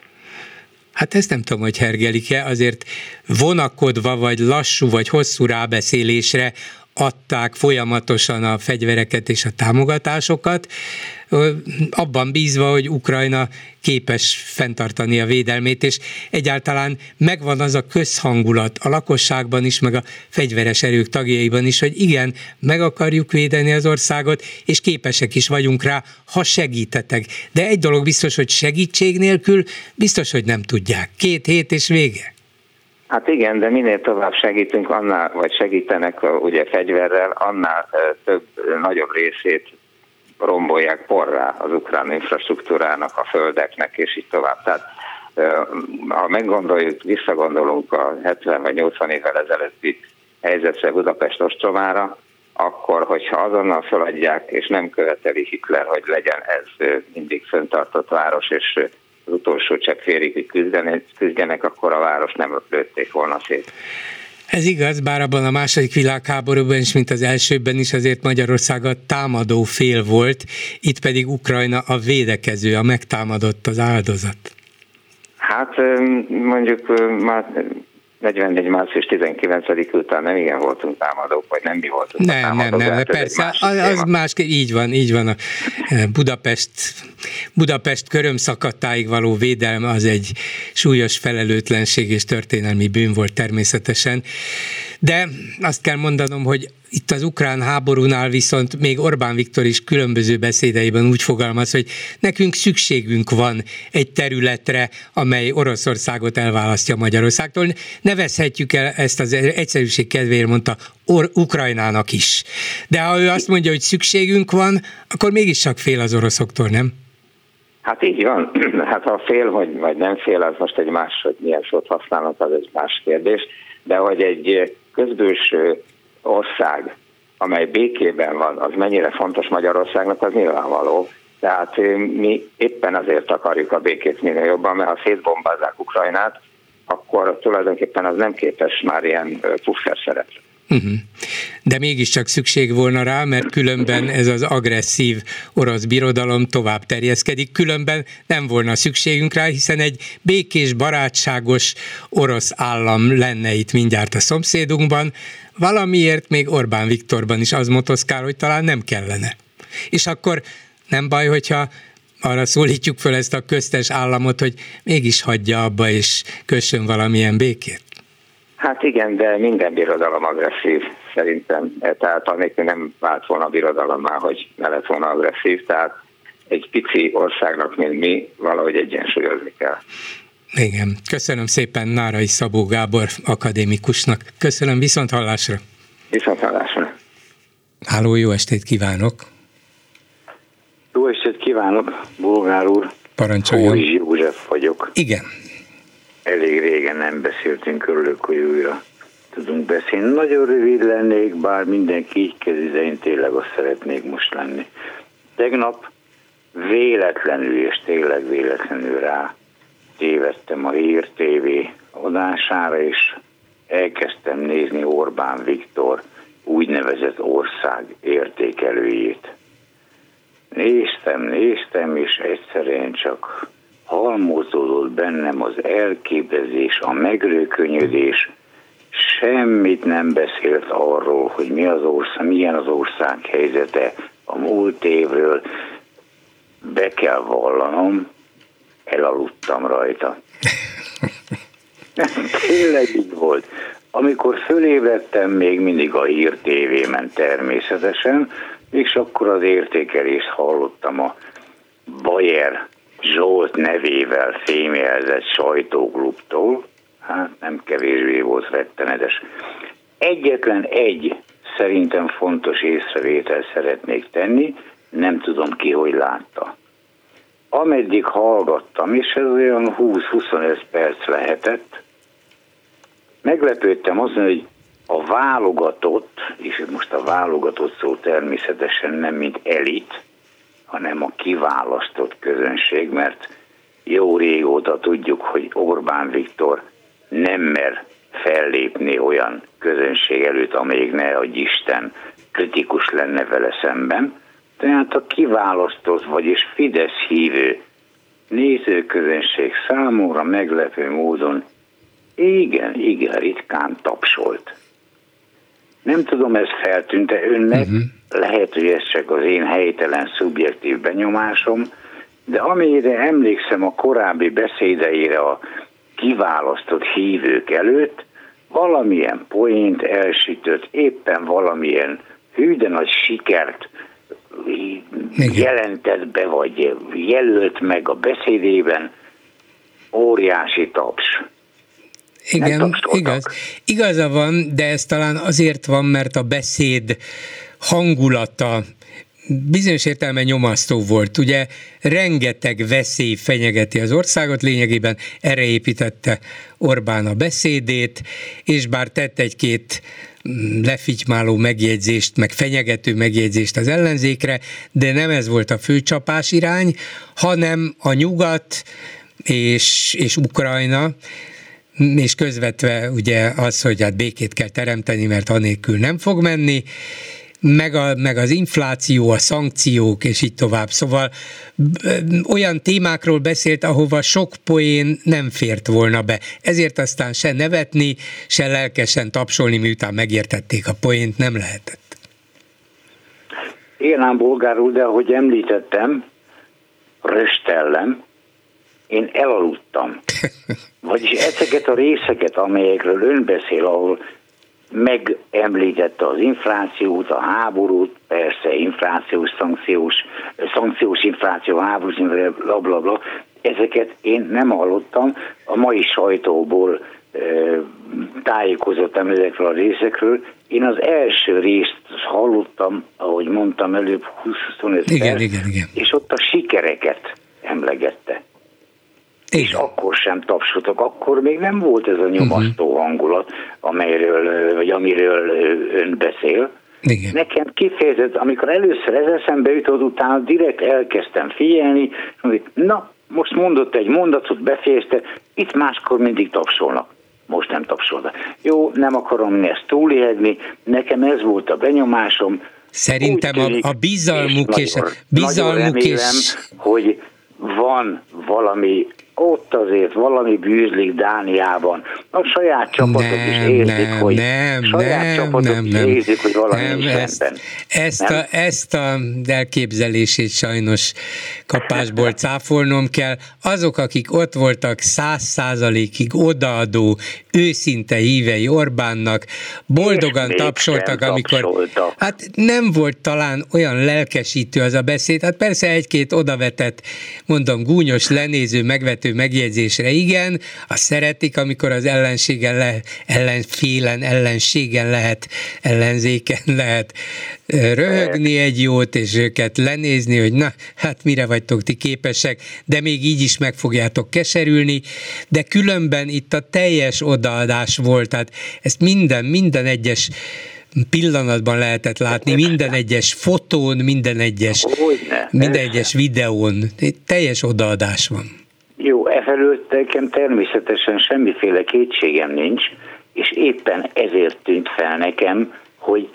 Hát 0.93 1.15
ezt 1.15 1.29
nem 1.29 1.41
tudom, 1.41 1.61
hogy 1.61 1.77
hergelik-e, 1.77 2.45
azért 2.45 2.85
vonakodva, 3.27 4.15
vagy 4.15 4.39
lassú, 4.39 4.89
vagy 4.89 5.09
hosszú 5.09 5.45
rábeszélésre 5.45 6.53
adták 6.93 7.55
folyamatosan 7.55 8.43
a 8.43 8.57
fegyvereket 8.57 9.29
és 9.29 9.45
a 9.45 9.49
támogatásokat, 9.49 10.67
abban 11.89 12.31
bízva, 12.31 12.71
hogy 12.71 12.89
Ukrajna 12.89 13.49
képes 13.81 14.43
fenntartani 14.45 15.19
a 15.19 15.25
védelmét, 15.25 15.83
és 15.83 15.99
egyáltalán 16.29 16.97
megvan 17.17 17.59
az 17.59 17.75
a 17.75 17.87
közhangulat 17.87 18.77
a 18.77 18.89
lakosságban 18.89 19.65
is, 19.65 19.79
meg 19.79 19.95
a 19.95 20.03
fegyveres 20.29 20.83
erők 20.83 21.09
tagjaiban 21.09 21.65
is, 21.65 21.79
hogy 21.79 22.01
igen, 22.01 22.33
meg 22.59 22.81
akarjuk 22.81 23.31
védeni 23.31 23.71
az 23.71 23.85
országot, 23.85 24.43
és 24.65 24.81
képesek 24.81 25.35
is 25.35 25.47
vagyunk 25.47 25.83
rá, 25.83 26.03
ha 26.25 26.43
segítetek. 26.43 27.25
De 27.51 27.67
egy 27.67 27.79
dolog 27.79 28.03
biztos, 28.03 28.35
hogy 28.35 28.49
segítség 28.49 29.17
nélkül 29.17 29.63
biztos, 29.95 30.31
hogy 30.31 30.45
nem 30.45 30.61
tudják. 30.61 31.09
Két 31.17 31.45
hét 31.45 31.71
és 31.71 31.87
vége. 31.87 32.32
Hát 33.13 33.27
igen, 33.27 33.59
de 33.59 33.69
minél 33.69 34.01
tovább 34.01 34.33
segítünk, 34.33 34.89
annál, 34.89 35.31
vagy 35.33 35.53
segítenek 35.53 36.41
ugye 36.43 36.65
fegyverrel, 36.65 37.31
annál 37.31 37.89
több, 38.23 38.47
nagyobb 38.81 39.13
részét 39.13 39.69
rombolják 40.39 41.05
porrá 41.05 41.55
az 41.59 41.71
ukrán 41.71 42.11
infrastruktúrának, 42.11 43.11
a 43.15 43.25
földeknek, 43.25 43.97
és 43.97 44.17
így 44.17 44.27
tovább. 44.29 44.63
Tehát 44.63 44.81
ha 46.09 46.27
meggondoljuk, 46.27 47.03
visszagondolunk 47.03 47.93
a 47.93 48.17
70 48.23 48.61
vagy 48.61 48.73
80 48.73 49.09
évvel 49.09 49.37
ezelőtti 49.37 49.99
helyzetre 50.41 50.91
Budapest 50.91 51.41
ostromára, 51.41 52.17
akkor, 52.53 53.03
hogyha 53.03 53.41
azonnal 53.41 53.81
feladják, 53.81 54.51
és 54.51 54.67
nem 54.67 54.89
követeli 54.89 55.47
Hitler, 55.49 55.85
hogy 55.85 56.03
legyen 56.05 56.41
ez 56.45 56.87
mindig 57.13 57.45
föntartott 57.45 58.09
város, 58.09 58.49
és 58.49 58.79
az 59.25 59.33
utolsó 59.33 59.77
csepp 59.77 59.99
hogy 60.03 60.45
küzdenek, 60.45 61.03
küzdjenek, 61.17 61.63
akkor 61.63 61.93
a 61.93 61.99
város 61.99 62.33
nem 62.33 62.61
lőtték 62.69 63.11
volna 63.11 63.39
szét. 63.47 63.71
Ez 64.47 64.65
igaz, 64.65 64.99
bár 64.99 65.21
abban 65.21 65.45
a 65.45 65.51
második 65.51 65.93
világháborúban 65.93 66.77
is, 66.77 66.93
mint 66.93 67.09
az 67.09 67.21
elsőben 67.21 67.75
is 67.75 67.93
azért 67.93 68.23
Magyarország 68.23 68.85
a 68.85 69.05
támadó 69.07 69.63
fél 69.63 70.03
volt, 70.03 70.43
itt 70.79 70.99
pedig 70.99 71.27
Ukrajna 71.27 71.79
a 71.87 71.97
védekező, 71.97 72.75
a 72.75 72.83
megtámadott, 72.83 73.67
az 73.67 73.79
áldozat. 73.79 74.37
Hát 75.37 75.75
mondjuk 76.27 76.87
már 77.21 77.65
44. 78.23 78.67
március 78.67 79.05
19 79.05 79.65
után 79.91 80.23
nem 80.23 80.37
igen 80.37 80.59
voltunk 80.59 80.97
támadók, 80.97 81.45
vagy 81.49 81.61
nem 81.63 81.77
mi 81.77 81.89
voltunk 81.89 82.25
Nem, 82.25 82.41
támadók, 82.41 82.79
nem, 82.79 82.93
nem, 82.93 83.03
persze, 83.03 83.55
az, 83.59 83.77
az 83.77 84.03
más, 84.03 84.33
így 84.37 84.73
van, 84.73 84.93
így 84.93 85.11
van. 85.11 85.27
A 85.27 85.35
e, 85.87 86.07
Budapest, 86.07 86.71
Budapest 87.53 88.09
körömszakadtáig 88.09 89.07
való 89.07 89.35
védelme 89.35 89.89
az 89.89 90.05
egy 90.05 90.31
súlyos 90.73 91.17
felelőtlenség 91.17 92.11
és 92.11 92.25
történelmi 92.25 92.87
bűn 92.87 93.13
volt 93.13 93.33
természetesen. 93.33 94.23
De 94.99 95.27
azt 95.61 95.81
kell 95.81 95.97
mondanom, 95.97 96.43
hogy 96.43 96.67
itt 96.97 97.11
az 97.11 97.23
ukrán 97.23 97.61
háborúnál 97.61 98.29
viszont 98.29 98.79
még 98.79 98.99
Orbán 98.99 99.35
Viktor 99.35 99.65
is 99.65 99.83
különböző 99.83 100.37
beszédeiben 100.37 101.05
úgy 101.05 101.21
fogalmaz, 101.21 101.71
hogy 101.71 101.85
nekünk 102.19 102.53
szükségünk 102.53 103.29
van 103.29 103.55
egy 103.91 104.11
területre, 104.11 104.89
amely 105.13 105.51
Oroszországot 105.51 106.37
elválasztja 106.37 106.95
Magyarországtól. 106.95 107.65
Nevezhetjük 108.01 108.73
el 108.73 108.91
ezt 108.95 109.19
az 109.19 109.33
egyszerűség 109.33 110.07
kedvéért 110.07 110.47
mondta 110.47 110.75
Or- 111.05 111.31
Ukrajnának 111.37 112.11
is. 112.11 112.43
De 112.89 113.01
ha 113.01 113.19
ő 113.19 113.29
azt 113.29 113.47
mondja, 113.47 113.71
hogy 113.71 113.79
szükségünk 113.79 114.51
van, 114.51 114.79
akkor 115.13 115.31
mégiscsak 115.31 115.77
fél 115.77 115.99
az 115.99 116.13
oroszoktól, 116.15 116.67
nem? 116.67 116.87
Hát 117.81 118.03
így 118.03 118.23
van. 118.23 118.51
Hát 118.91 119.03
ha 119.03 119.21
fél 119.25 119.51
vagy, 119.51 119.77
vagy 119.77 119.97
nem 119.97 120.17
fél, 120.17 120.41
az 120.41 120.55
most 120.57 120.77
egy 120.77 120.89
más, 120.89 121.13
hogy 121.23 121.35
milyen 121.39 121.65
szót 121.69 121.87
használnak, 121.87 122.35
az 122.37 122.51
egy 122.51 122.69
más 122.73 123.01
kérdés. 123.05 123.41
De 123.83 123.95
hogy 123.95 124.21
egy 124.21 124.73
közbőső 124.93 125.81
ország, 126.23 126.95
amely 127.37 127.65
békében 127.65 128.37
van, 128.37 128.57
az 128.57 128.71
mennyire 128.75 129.11
fontos 129.11 129.47
Magyarországnak, 129.47 130.21
az 130.21 130.33
nyilvánvaló. 130.33 131.07
Tehát 131.39 131.77
mi 131.97 132.49
éppen 132.57 132.95
azért 132.95 133.31
akarjuk 133.31 133.71
a 133.71 133.79
békét 133.79 134.21
minél 134.21 134.43
jobban, 134.43 134.75
mert 134.75 134.89
ha 134.89 134.99
szétbombázzák 135.03 135.79
Ukrajnát, 135.79 136.39
akkor 136.85 137.37
tulajdonképpen 137.41 138.05
az 138.05 138.15
nem 138.15 138.33
képes 138.33 138.81
már 138.81 139.03
ilyen 139.03 139.39
puffer 139.63 139.97
szerepre. 140.05 140.39
Uh-huh. 140.73 140.93
De 141.63 141.79
mégiscsak 141.79 142.27
szükség 142.27 142.73
volna 142.73 143.03
rá, 143.03 143.23
mert 143.23 143.49
különben 143.49 144.09
ez 144.09 144.27
az 144.27 144.41
agresszív 144.41 145.23
orosz 145.53 145.83
birodalom 145.85 146.45
tovább 146.47 146.85
terjeszkedik, 146.85 147.51
különben 147.51 148.05
nem 148.27 148.47
volna 148.47 148.75
szükségünk 148.75 149.33
rá, 149.33 149.45
hiszen 149.45 149.79
egy 149.79 150.01
békés, 150.21 150.73
barátságos 150.73 151.73
orosz 152.09 152.51
állam 152.55 153.17
lenne 153.17 153.53
itt 153.53 153.71
mindjárt 153.71 154.15
a 154.15 154.19
szomszédunkban, 154.19 155.13
valamiért 155.57 156.29
még 156.29 156.49
Orbán 156.49 156.87
Viktorban 156.87 157.39
is 157.39 157.51
az 157.51 157.67
motoszkál, 157.67 158.23
hogy 158.23 158.35
talán 158.35 158.63
nem 158.63 158.81
kellene. 158.81 159.35
És 159.89 160.07
akkor 160.07 160.41
nem 160.89 161.09
baj, 161.09 161.27
hogyha 161.27 161.69
arra 162.19 162.45
szólítjuk 162.45 162.99
föl 162.99 163.15
ezt 163.15 163.33
a 163.33 163.45
köztes 163.45 163.89
államot, 163.89 164.39
hogy 164.39 164.53
mégis 164.83 165.21
hagyja 165.21 165.63
abba 165.63 165.89
és 165.89 166.23
kössön 166.45 166.85
valamilyen 166.85 167.37
békét. 167.37 167.92
Hát 168.63 168.83
igen, 168.83 169.15
de 169.15 169.37
minden 169.37 169.73
birodalom 169.73 170.23
agresszív 170.23 170.81
szerintem. 171.15 171.73
Tehát 171.99 172.27
anélkül 172.27 172.63
nem 172.63 172.93
vált 172.99 173.25
volna 173.25 173.47
birodalommá, 173.47 174.17
hogy 174.19 174.47
ne 174.55 174.67
lett 174.67 174.85
volna 174.85 175.07
agresszív. 175.07 175.65
Tehát 175.65 176.01
egy 176.47 176.69
pici 176.71 177.11
országnak, 177.13 177.75
mint 177.75 177.99
mi, 177.99 178.29
valahogy 178.37 178.75
egyensúlyozni 178.75 179.53
kell. 179.57 179.77
Igen, 180.53 180.97
köszönöm 181.09 181.45
szépen 181.45 181.87
Nárai 181.87 182.25
Szabó 182.25 182.65
Gábor 182.65 183.07
akadémikusnak. 183.25 184.21
Köszönöm, 184.39 184.79
viszont 184.79 185.09
hallásra. 185.09 185.55
Viszont 186.09 186.39
hallásra. 186.39 186.93
Háló, 187.85 188.15
jó 188.15 188.31
estét 188.31 188.63
kívánok. 188.63 189.13
Jó 190.93 191.07
estét 191.07 191.37
kívánok, 191.37 192.01
Bolgár 192.19 192.67
úr. 192.67 192.91
Parancsoljon. 193.15 193.77
Hózs 193.77 193.91
József 193.91 194.47
vagyok. 194.47 194.91
Igen. 194.93 195.23
Elég 196.23 196.59
régen 196.59 196.95
nem 196.95 197.21
beszéltünk, 197.21 197.87
örülök, 197.87 198.25
hogy 198.25 198.37
újra 198.37 198.83
tudunk 199.33 199.65
beszélni. 199.65 200.13
Nagyon 200.13 200.45
rövid 200.45 200.83
lennék, 200.83 201.35
bár 201.35 201.65
mindenki 201.65 202.19
így 202.19 202.37
kezdi, 202.37 202.69
de 202.69 202.83
én 202.83 202.99
tényleg 202.99 203.31
azt 203.31 203.53
szeretnék 203.55 204.03
most 204.03 204.33
lenni. 204.33 204.65
Tegnap 205.35 205.91
véletlenül, 206.51 207.65
és 207.65 207.81
tényleg 207.85 208.29
véletlenül 208.29 208.99
rá 208.99 209.35
tévedtem 209.97 210.65
a 210.65 210.71
Hír 210.71 211.09
TV 211.15 211.47
adására, 211.91 212.81
és 212.81 213.15
elkezdtem 213.67 214.39
nézni 214.39 214.83
Orbán 214.83 215.43
Viktor 215.43 216.01
úgynevezett 216.43 217.21
ország 217.21 217.95
értékelőjét. 218.01 219.33
Néztem, 220.49 221.21
néztem, 221.21 221.95
és 221.95 222.15
egyszerűen 222.15 222.91
csak 222.91 223.47
halmozódott 223.93 224.91
bennem 224.91 225.41
az 225.41 225.63
elképezés, 225.63 226.79
a 226.79 226.91
megrőkönyödés, 226.91 228.29
semmit 228.89 229.85
nem 229.85 230.13
beszélt 230.13 230.69
arról, 230.69 231.31
hogy 231.35 231.47
mi 231.47 231.65
az 231.65 231.83
ország, 231.83 232.27
milyen 232.27 232.55
az 232.55 232.67
ország 232.67 233.25
helyzete 233.25 233.93
a 234.23 234.37
múlt 234.37 234.83
évről. 234.83 235.41
Be 236.73 236.87
kell 236.87 237.19
vallanom, 237.19 238.07
elaludtam 238.83 239.67
rajta. 239.67 240.17
Tényleg 242.47 242.87
így 242.95 243.13
volt. 243.13 243.47
Amikor 243.91 244.39
fölébredtem, 244.39 245.31
még 245.31 245.59
mindig 245.59 245.93
a 245.93 246.03
hír 246.03 246.37
tévében 246.41 247.11
természetesen, 247.13 248.31
és 248.71 248.95
akkor 248.95 249.27
az 249.27 249.41
értékelést 249.41 250.27
hallottam 250.27 250.99
a 250.99 251.15
Bayer 252.01 252.67
Zsolt 253.03 253.55
nevével 253.55 254.39
fémjelzett 254.43 255.23
sajtóklubtól, 255.23 256.65
hát 256.99 257.29
nem 257.39 257.61
kevésbé 257.63 258.21
volt 258.21 258.49
rettenetes. 258.49 259.21
Egyetlen 259.97 260.63
egy 260.63 261.15
szerintem 261.57 262.07
fontos 262.07 262.61
észrevétel 262.61 263.45
szeretnék 263.53 264.09
tenni, 264.09 264.55
nem 264.89 265.19
tudom 265.19 265.51
ki, 265.51 265.71
hogy 265.71 265.93
látta. 265.93 266.55
Ameddig 267.49 268.05
hallgattam, 268.05 268.93
és 268.93 269.13
ez 269.13 269.25
olyan 269.25 269.75
20-25 269.79 270.61
perc 270.71 271.07
lehetett, 271.07 271.81
meglepődtem 273.21 273.99
azon, 273.99 274.23
hogy 274.23 274.47
a 274.87 275.03
válogatott, 275.03 276.19
és 276.37 276.63
most 276.71 276.93
a 276.93 277.03
válogatott 277.03 277.77
szó 277.79 277.95
természetesen 277.95 278.93
nem 278.93 279.15
mint 279.15 279.39
elit, 279.43 280.01
hanem 280.73 281.03
a 281.03 281.11
kiválasztott 281.15 282.15
közönség, 282.19 282.89
mert 282.89 283.37
jó 283.83 284.17
régóta 284.17 284.79
tudjuk, 284.79 285.21
hogy 285.21 285.49
Orbán 285.53 286.09
Viktor 286.09 286.61
nem 287.09 287.41
mer 287.41 287.83
fellépni 288.11 288.99
olyan 288.99 289.41
közönség 289.59 290.23
előtt, 290.23 290.53
amelyik 290.53 290.91
ne, 290.91 291.11
hogy 291.11 291.35
Isten 291.35 291.93
kritikus 292.31 292.89
lenne 292.89 293.25
vele 293.25 293.55
szemben. 293.61 294.13
Tehát 294.57 294.93
a 294.93 295.05
kiválasztott, 295.07 296.05
vagyis 296.05 296.47
Fidesz 296.53 297.07
hívő 297.07 297.61
nézőközönség 298.27 299.51
számomra 299.67 300.23
meglepő 300.23 300.91
módon 300.91 301.43
igen, 302.15 302.73
igen, 302.79 303.19
ritkán 303.19 303.77
tapsolt. 303.81 304.53
Nem 305.83 306.03
tudom, 306.03 306.35
ez 306.35 306.47
feltűnte 306.63 307.27
önnek, 307.27 307.61
uh-huh. 307.61 307.81
Lehet, 308.13 308.53
hogy 308.53 308.67
ez 308.67 308.89
csak 308.91 309.11
az 309.11 309.23
én 309.23 309.45
helytelen 309.45 310.09
szubjektív 310.17 310.79
benyomásom, 310.79 311.63
de 312.25 312.39
amire 312.39 312.99
emlékszem 312.99 313.63
a 313.63 313.73
korábbi 313.73 314.29
beszédeire 314.29 315.17
a 315.17 315.39
kiválasztott 315.95 316.83
hívők 316.83 317.51
előtt, 317.51 318.05
valamilyen 318.47 319.25
poént 319.27 319.81
elsütött, 319.81 320.67
éppen 320.71 321.25
valamilyen 321.25 321.99
hű, 322.33 322.55
de 322.55 322.67
nagy 322.67 322.89
sikert 322.89 323.69
jelentett 325.15 326.07
be, 326.07 326.25
vagy 326.25 326.75
jelölt 326.93 327.59
meg 327.59 327.89
a 327.89 327.93
beszédében, 327.93 328.91
óriási 329.91 330.69
taps. 330.69 331.23
Igen, 332.31 332.75
igaz. 332.91 333.23
Igaza 333.65 334.09
van, 334.09 334.55
de 334.55 334.65
ez 334.65 334.85
talán 334.85 335.15
azért 335.15 335.65
van, 335.65 335.85
mert 335.85 336.15
a 336.15 336.23
beszéd 336.23 336.97
hangulata 337.57 338.65
bizonyos 339.27 339.85
értelme 339.85 340.23
nyomasztó 340.23 340.81
volt. 340.81 341.17
Ugye 341.17 341.47
rengeteg 341.81 342.67
veszély 342.67 343.15
fenyegeti 343.15 343.79
az 343.79 343.91
országot, 343.91 344.41
lényegében 344.41 344.97
erre 345.21 345.41
építette 345.41 346.19
Orbán 346.57 347.05
a 347.05 347.13
beszédét, 347.13 348.03
és 348.43 348.67
bár 348.67 348.87
tett 348.87 349.19
egy-két 349.19 349.81
mm, 350.29 350.63
lefitymáló 350.63 351.35
megjegyzést, 351.35 352.17
meg 352.17 352.31
fenyegető 352.31 352.95
megjegyzést 352.95 353.57
az 353.57 353.67
ellenzékre, 353.67 354.39
de 354.71 354.91
nem 354.91 355.09
ez 355.09 355.27
volt 355.27 355.51
a 355.51 355.57
főcsapás 355.57 356.31
irány, 356.31 356.75
hanem 357.15 357.75
a 357.77 357.93
nyugat 357.93 358.63
és, 359.23 359.93
és 359.93 360.17
Ukrajna, 360.17 360.95
és 361.77 362.15
közvetve 362.15 362.89
ugye 362.89 363.31
az, 363.37 363.61
hogy 363.61 363.81
hát 363.81 363.95
békét 363.95 364.33
kell 364.33 364.49
teremteni, 364.49 365.05
mert 365.05 365.29
anélkül 365.29 365.77
nem 365.77 365.97
fog 365.97 366.21
menni, 366.21 366.63
meg, 367.43 367.75
a, 367.75 367.95
meg 367.95 368.17
az 368.17 368.29
infláció, 368.29 369.09
a 369.09 369.17
szankciók, 369.17 370.03
és 370.03 370.21
így 370.21 370.35
tovább. 370.35 370.69
Szóval 370.69 371.09
olyan 372.29 372.61
témákról 372.61 373.19
beszélt, 373.19 373.63
ahova 373.63 374.01
sok 374.01 374.31
poén 374.43 374.99
nem 375.03 375.29
fért 375.29 375.67
volna 375.67 376.01
be. 376.01 376.19
Ezért 376.41 376.79
aztán 376.79 377.13
se 377.13 377.33
nevetni, 377.33 377.95
se 378.27 378.47
lelkesen 378.47 379.11
tapsolni, 379.11 379.57
miután 379.57 379.93
megértették 379.93 380.67
a 380.67 380.73
poént, 380.81 381.17
nem 381.17 381.37
lehetett. 381.37 381.97
Igen 383.77 384.01
ám, 384.01 384.17
bolgár 384.17 384.59
úr, 384.59 384.71
de 384.71 384.83
ahogy 384.83 385.11
említettem, 385.11 386.03
röstellem, 387.01 388.03
én 388.87 389.09
elaludtam. 389.13 389.99
Vagyis 390.83 391.11
ezeket 391.11 391.67
a 391.67 391.73
részeket, 391.73 392.37
amelyekről 392.37 393.01
ön 393.01 393.25
beszél, 393.25 393.65
ahol 393.65 393.99
megemlítette 394.71 396.07
az 396.07 396.17
inflációt, 396.17 397.09
a 397.09 397.19
háborút, 397.19 397.95
persze 398.07 398.53
inflációs, 398.53 399.29
szankciós, 399.39 399.95
szankciós 400.53 401.03
infláció, 401.03 401.57
háborús, 401.57 401.95
bla, 402.37 402.59
bla, 402.59 402.79
bla, 402.79 402.99
ezeket 403.41 403.95
én 404.01 404.27
nem 404.31 404.49
hallottam, 404.49 405.13
a 405.45 405.55
mai 405.55 405.81
sajtóból 405.81 406.79
e, 407.11 407.19
tájékozottam 408.23 409.07
ezekről 409.07 409.47
a 409.47 409.51
részekről. 409.51 410.25
Én 410.47 410.63
az 410.63 410.81
első 410.81 411.39
részt 411.39 411.81
hallottam, 412.07 412.83
ahogy 412.97 413.27
mondtam 413.27 413.75
előbb, 413.75 414.05
20-25 414.61 414.83
igen, 414.85 415.19
igen, 415.19 415.47
igen. 415.47 415.67
és 415.73 415.93
ott 415.93 416.11
a 416.11 416.21
sikereket 416.31 417.13
emlegette. 417.41 418.21
Igen. 419.33 419.45
és 419.45 419.53
akkor 419.53 419.95
sem 419.95 420.21
tapsoltak, 420.21 420.79
akkor 420.79 421.21
még 421.21 421.39
nem 421.39 421.59
volt 421.59 421.87
ez 421.87 421.97
a 421.97 422.09
nyomasztó 422.09 422.65
uh-huh. 422.65 422.81
hangulat, 422.81 423.31
amelyről, 423.59 424.53
vagy 424.55 424.69
amiről 424.69 425.29
ön 425.75 425.95
beszél. 425.97 426.51
Igen. 426.81 427.11
Nekem 427.13 427.45
kifejezett, 427.53 428.15
amikor 428.15 428.49
először 428.49 428.93
ez 428.93 429.21
eszembe 429.21 429.51
jutott, 429.51 429.81
utána 429.81 430.19
direkt 430.19 430.61
elkezdtem 430.61 431.29
figyelni, 431.29 431.89
hogy 432.21 432.41
na, 432.53 432.91
most 433.07 433.35
mondott 433.35 433.75
egy 433.75 433.87
mondatot, 433.87 434.41
befejezte, 434.41 435.01
itt 435.33 435.53
máskor 435.53 435.99
mindig 435.99 436.29
tapsolnak. 436.29 436.87
Most 437.25 437.51
nem 437.51 437.63
tapsolnak. 437.63 438.15
Jó, 438.41 438.71
nem 438.73 438.95
akarom 438.95 439.43
ezt 439.43 439.63
túlélni, 439.67 440.37
nekem 440.63 441.03
ez 441.03 441.21
volt 441.21 441.49
a 441.49 441.57
benyomásom. 441.57 442.41
Szerintem 442.69 443.31
tűnik, 443.31 443.65
a, 443.65 443.67
a 443.67 443.73
bizalmuk 443.79 444.57
és, 444.57 444.63
és, 444.63 444.73
nagyon, 444.73 444.91
bizalmuk 445.09 445.55
nagyon 445.55 445.71
remélem, 445.71 446.15
és... 446.19 446.37
hogy 446.55 447.01
van 447.39 448.01
valami 448.25 448.87
ott 449.15 449.53
azért 449.53 449.93
valami 449.93 450.37
bűzlik 450.37 450.93
Dániában. 450.93 451.83
A 452.11 452.23
saját 452.23 452.71
csapatok 452.71 453.01
nem, 453.01 453.29
is 453.29 453.47
érzik, 453.47 453.87
nem, 453.87 453.99
hogy 453.99 454.15
nem, 454.15 454.63
saját 454.63 455.03
nem, 455.03 455.15
csapatok 455.15 455.53
nem, 455.53 455.65
is 455.65 455.71
nem, 455.71 455.87
érzik, 455.87 456.21
hogy 456.21 456.33
valami 456.33 456.61
nem, 456.61 456.79
is 456.79 456.85
ezt, 456.85 457.33
ezt, 457.67 458.07
nem? 458.09 458.17
A, 458.17 458.35
ezt 458.35 458.73
a 458.73 458.99
elképzelését 459.25 460.29
sajnos 460.29 460.93
kapásból 461.45 462.11
cáfolnom 462.21 462.87
kell. 462.89 463.15
Azok, 463.41 463.77
akik 463.77 464.13
ott 464.13 464.33
voltak 464.33 464.79
száz 464.79 465.23
százalékig 465.23 466.15
odaadó, 466.15 466.97
őszinte 467.31 467.95
hívei 467.95 468.47
Orbánnak, 468.47 469.25
boldogan 469.65 470.29
tapsoltak, 470.29 471.01
amikor... 471.01 471.41
Tapsoltak. 471.41 471.93
Hát 471.97 472.29
nem 472.35 472.71
volt 472.71 472.97
talán 472.97 473.45
olyan 473.51 473.83
lelkesítő 473.83 474.61
az 474.61 474.73
a 474.73 474.81
beszéd, 474.81 475.21
hát 475.21 475.35
persze 475.35 475.69
egy-két 475.69 476.13
odavetett, 476.13 476.81
mondom, 477.25 477.63
gúnyos, 477.63 478.09
lenéző, 478.09 478.63
megvető 479.03 479.13
megjegyzésre 479.13 479.89
igen, 479.89 480.39
azt 480.67 480.83
szeretik, 480.83 481.37
amikor 481.37 481.71
az 481.71 481.85
ellenségen 481.85 482.57
le, 482.57 482.81
ellenfélen, 483.05 484.01
ellenségen 484.01 484.89
lehet, 484.89 485.29
ellenzéken 485.61 486.41
lehet 486.61 486.93
röhögni 487.45 488.37
egy 488.37 488.61
jót, 488.61 488.95
és 488.95 489.15
őket 489.15 489.57
lenézni, 489.57 490.17
hogy 490.17 490.33
na, 490.33 490.53
hát 490.75 491.03
mire 491.03 491.25
vagytok 491.25 491.63
ti 491.63 491.73
képesek, 491.73 492.41
de 492.65 492.81
még 492.81 493.05
így 493.05 493.21
is 493.21 493.37
meg 493.37 493.53
fogjátok 493.53 494.09
keserülni, 494.09 494.81
de 495.29 495.41
különben 495.41 496.09
itt 496.09 496.33
a 496.33 496.39
teljes 496.39 497.01
odaadás 497.01 497.77
volt, 497.77 498.09
tehát 498.09 498.31
ezt 498.61 498.79
minden, 498.79 499.25
minden 499.25 499.65
egyes 499.65 500.09
pillanatban 500.89 501.57
lehetett 501.57 501.97
látni, 501.97 502.33
minden 502.33 502.71
egyes 502.73 503.13
fotón, 503.13 503.77
minden 503.77 504.19
egyes, 504.19 504.65
minden 505.31 505.61
egyes 505.61 505.93
videón, 505.93 506.71
teljes 507.05 507.43
odaadás 507.43 508.07
van. 508.07 508.42
Jó, 508.85 509.07
efelől 509.07 509.65
nekem 509.69 510.09
természetesen 510.09 510.97
semmiféle 510.97 511.63
kétségem 511.63 512.31
nincs, 512.31 512.63
és 513.13 513.31
éppen 513.31 513.89
ezért 513.93 514.37
tűnt 514.43 514.69
fel 514.69 514.97
nekem, 514.97 515.53
hogy 515.77 516.09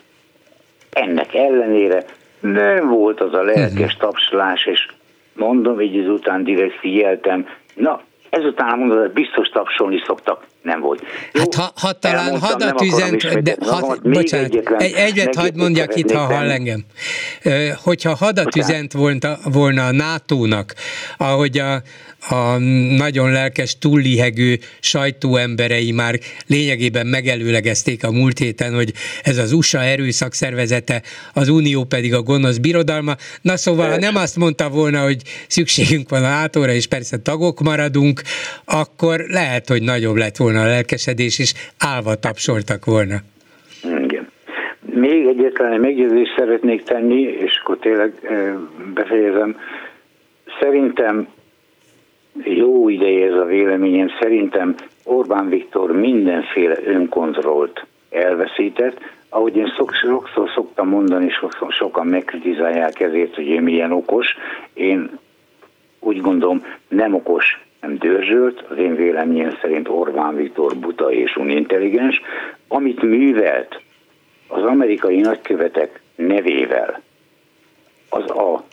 ennek 0.90 1.35
ellenére 1.35 2.05
nem 2.40 2.89
volt 2.89 3.20
az 3.20 3.35
a 3.35 3.43
lelkes 3.43 3.97
tapsolás, 3.97 4.66
és 4.66 4.89
mondom, 5.35 5.81
így 5.81 5.99
ezután 5.99 6.45
direkt 6.45 6.78
figyeltem, 6.78 7.47
na, 7.74 8.03
ezután 8.31 8.78
mondod, 8.78 8.99
hogy 8.99 9.11
biztos 9.11 9.49
tapsolni 9.49 10.03
szoktak, 10.07 10.47
nem 10.62 10.81
volt. 10.81 11.03
Jó, 11.32 11.40
hát 11.40 11.55
ha, 11.55 11.73
ha 11.81 11.93
talán 11.93 12.39
hadatüzent, 12.39 13.43
de 13.43 13.57
ha, 13.61 13.97
bocsánat, 14.03 14.55
egy, 14.78 14.93
egyet 14.93 15.35
hagyd 15.35 15.57
mondjak 15.57 15.97
itt, 15.97 16.11
ha 16.11 16.35
hall 16.35 16.51
engem. 16.51 16.85
Hogyha 17.85 18.15
hadatüzent 18.15 18.93
volna, 18.93 19.36
volna 19.45 19.86
a 19.86 19.93
NATO-nak, 19.93 20.74
ahogy 21.16 21.59
a, 21.59 21.82
a 22.28 22.59
nagyon 22.96 23.32
lelkes, 23.32 23.78
túllihegő 23.78 24.59
sajtóemberei 24.80 25.92
már 25.92 26.18
lényegében 26.46 27.06
megelőlegezték 27.06 28.05
a 28.05 28.12
múlt 28.12 28.38
héten, 28.38 28.74
hogy 28.74 28.92
ez 29.22 29.38
az 29.38 29.52
USA 29.52 29.82
erőszakszervezete, 29.82 31.02
az 31.34 31.48
Unió 31.48 31.84
pedig 31.84 32.14
a 32.14 32.22
gonosz 32.22 32.56
birodalma. 32.56 33.14
Na 33.42 33.56
szóval, 33.56 33.90
ha 33.90 33.96
nem 33.96 34.16
azt 34.16 34.36
mondta 34.36 34.68
volna, 34.68 35.02
hogy 35.02 35.22
szükségünk 35.46 36.09
van 36.09 36.24
a 36.24 36.26
átóra, 36.26 36.72
és 36.72 36.86
persze 36.86 37.18
tagok 37.18 37.60
maradunk, 37.60 38.22
akkor 38.64 39.24
lehet, 39.28 39.68
hogy 39.68 39.82
nagyobb 39.82 40.16
lett 40.16 40.36
volna 40.36 40.60
a 40.62 40.66
lelkesedés, 40.66 41.38
és 41.38 41.55
állva 41.78 42.14
tapsoltak 42.14 42.84
volna. 42.84 43.16
Igen. 43.82 44.28
Még 44.94 45.26
egyetlen 45.26 45.80
megjegyzést 45.80 46.34
szeretnék 46.38 46.82
tenni, 46.82 47.20
és 47.20 47.60
akkor 47.62 47.78
tényleg 47.78 48.12
befejezem. 48.94 49.56
Szerintem 50.60 51.28
jó 52.44 52.89
ideje 52.89 53.27
ez 53.27 53.35
a 53.35 53.44
véleményem, 53.44 54.09
szerintem 54.20 54.74
Orbán 55.05 55.48
Viktor 55.48 55.93
mindenféle 55.93 56.77
önkontrollt 56.85 57.86
elveszített, 58.10 59.01
ahogy 59.28 59.56
én 59.56 59.73
sokszor 59.77 60.51
szoktam 60.55 60.89
mondani, 60.89 61.31
sokszor 61.31 61.73
sokan 61.73 62.06
megkritizálják 62.06 63.01
ezért, 63.01 63.35
hogy 63.35 63.47
én 63.47 63.62
milyen 63.62 63.93
okos, 63.93 64.36
én 64.73 65.19
úgy 66.01 66.20
gondolom 66.20 66.65
nem 66.89 67.15
okos, 67.15 67.66
nem 67.81 67.97
dörzsölt, 67.98 68.65
az 68.69 68.77
én 68.78 68.94
véleményem 68.94 69.56
szerint 69.60 69.89
Orbán 69.89 70.36
Viktor 70.36 70.77
buta 70.77 71.12
és 71.12 71.36
unintelligens, 71.36 72.20
amit 72.69 73.02
művelt 73.02 73.81
az 74.48 74.62
amerikai 74.62 75.20
nagykövetek 75.20 76.01
nevével, 76.15 77.01
az 78.09 78.31
a 78.31 78.65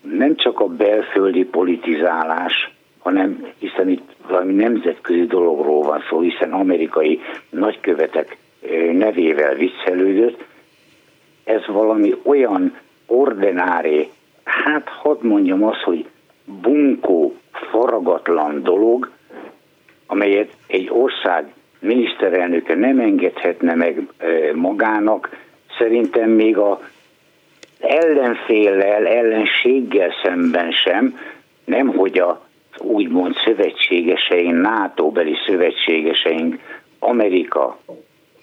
nem 0.00 0.36
csak 0.36 0.60
a 0.60 0.66
belföldi 0.66 1.44
politizálás, 1.44 2.70
hanem 3.00 3.46
hiszen 3.58 3.88
itt 3.88 4.08
valami 4.28 4.52
nemzetközi 4.52 5.26
dologról 5.26 5.82
van 5.82 6.02
szó, 6.08 6.20
hiszen 6.20 6.52
amerikai 6.52 7.20
nagykövetek 7.50 8.36
nevével 8.92 9.54
viccelődött, 9.54 10.44
ez 11.44 11.66
valami 11.66 12.14
olyan 12.22 12.76
ordinári, 13.06 14.08
hát 14.44 14.88
hadd 14.88 15.18
mondjam 15.22 15.64
azt, 15.64 15.80
hogy 15.80 16.06
bunkó, 16.44 17.34
faragatlan 17.52 18.62
dolog, 18.62 19.10
amelyet 20.06 20.52
egy 20.66 20.90
ország 20.90 21.52
miniszterelnöke 21.78 22.74
nem 22.74 22.98
engedhetne 22.98 23.74
meg 23.74 24.06
magának, 24.54 25.36
szerintem 25.78 26.30
még 26.30 26.56
a 26.56 26.80
ellenféllel, 27.80 29.06
ellenséggel 29.06 30.10
szemben 30.22 30.70
sem, 30.70 31.18
hogy 31.96 32.18
a 32.18 32.48
úgymond 32.80 33.34
szövetségeseink, 33.44 34.60
NATO-beli 34.60 35.36
szövetségeseink 35.46 36.58
Amerika 36.98 37.78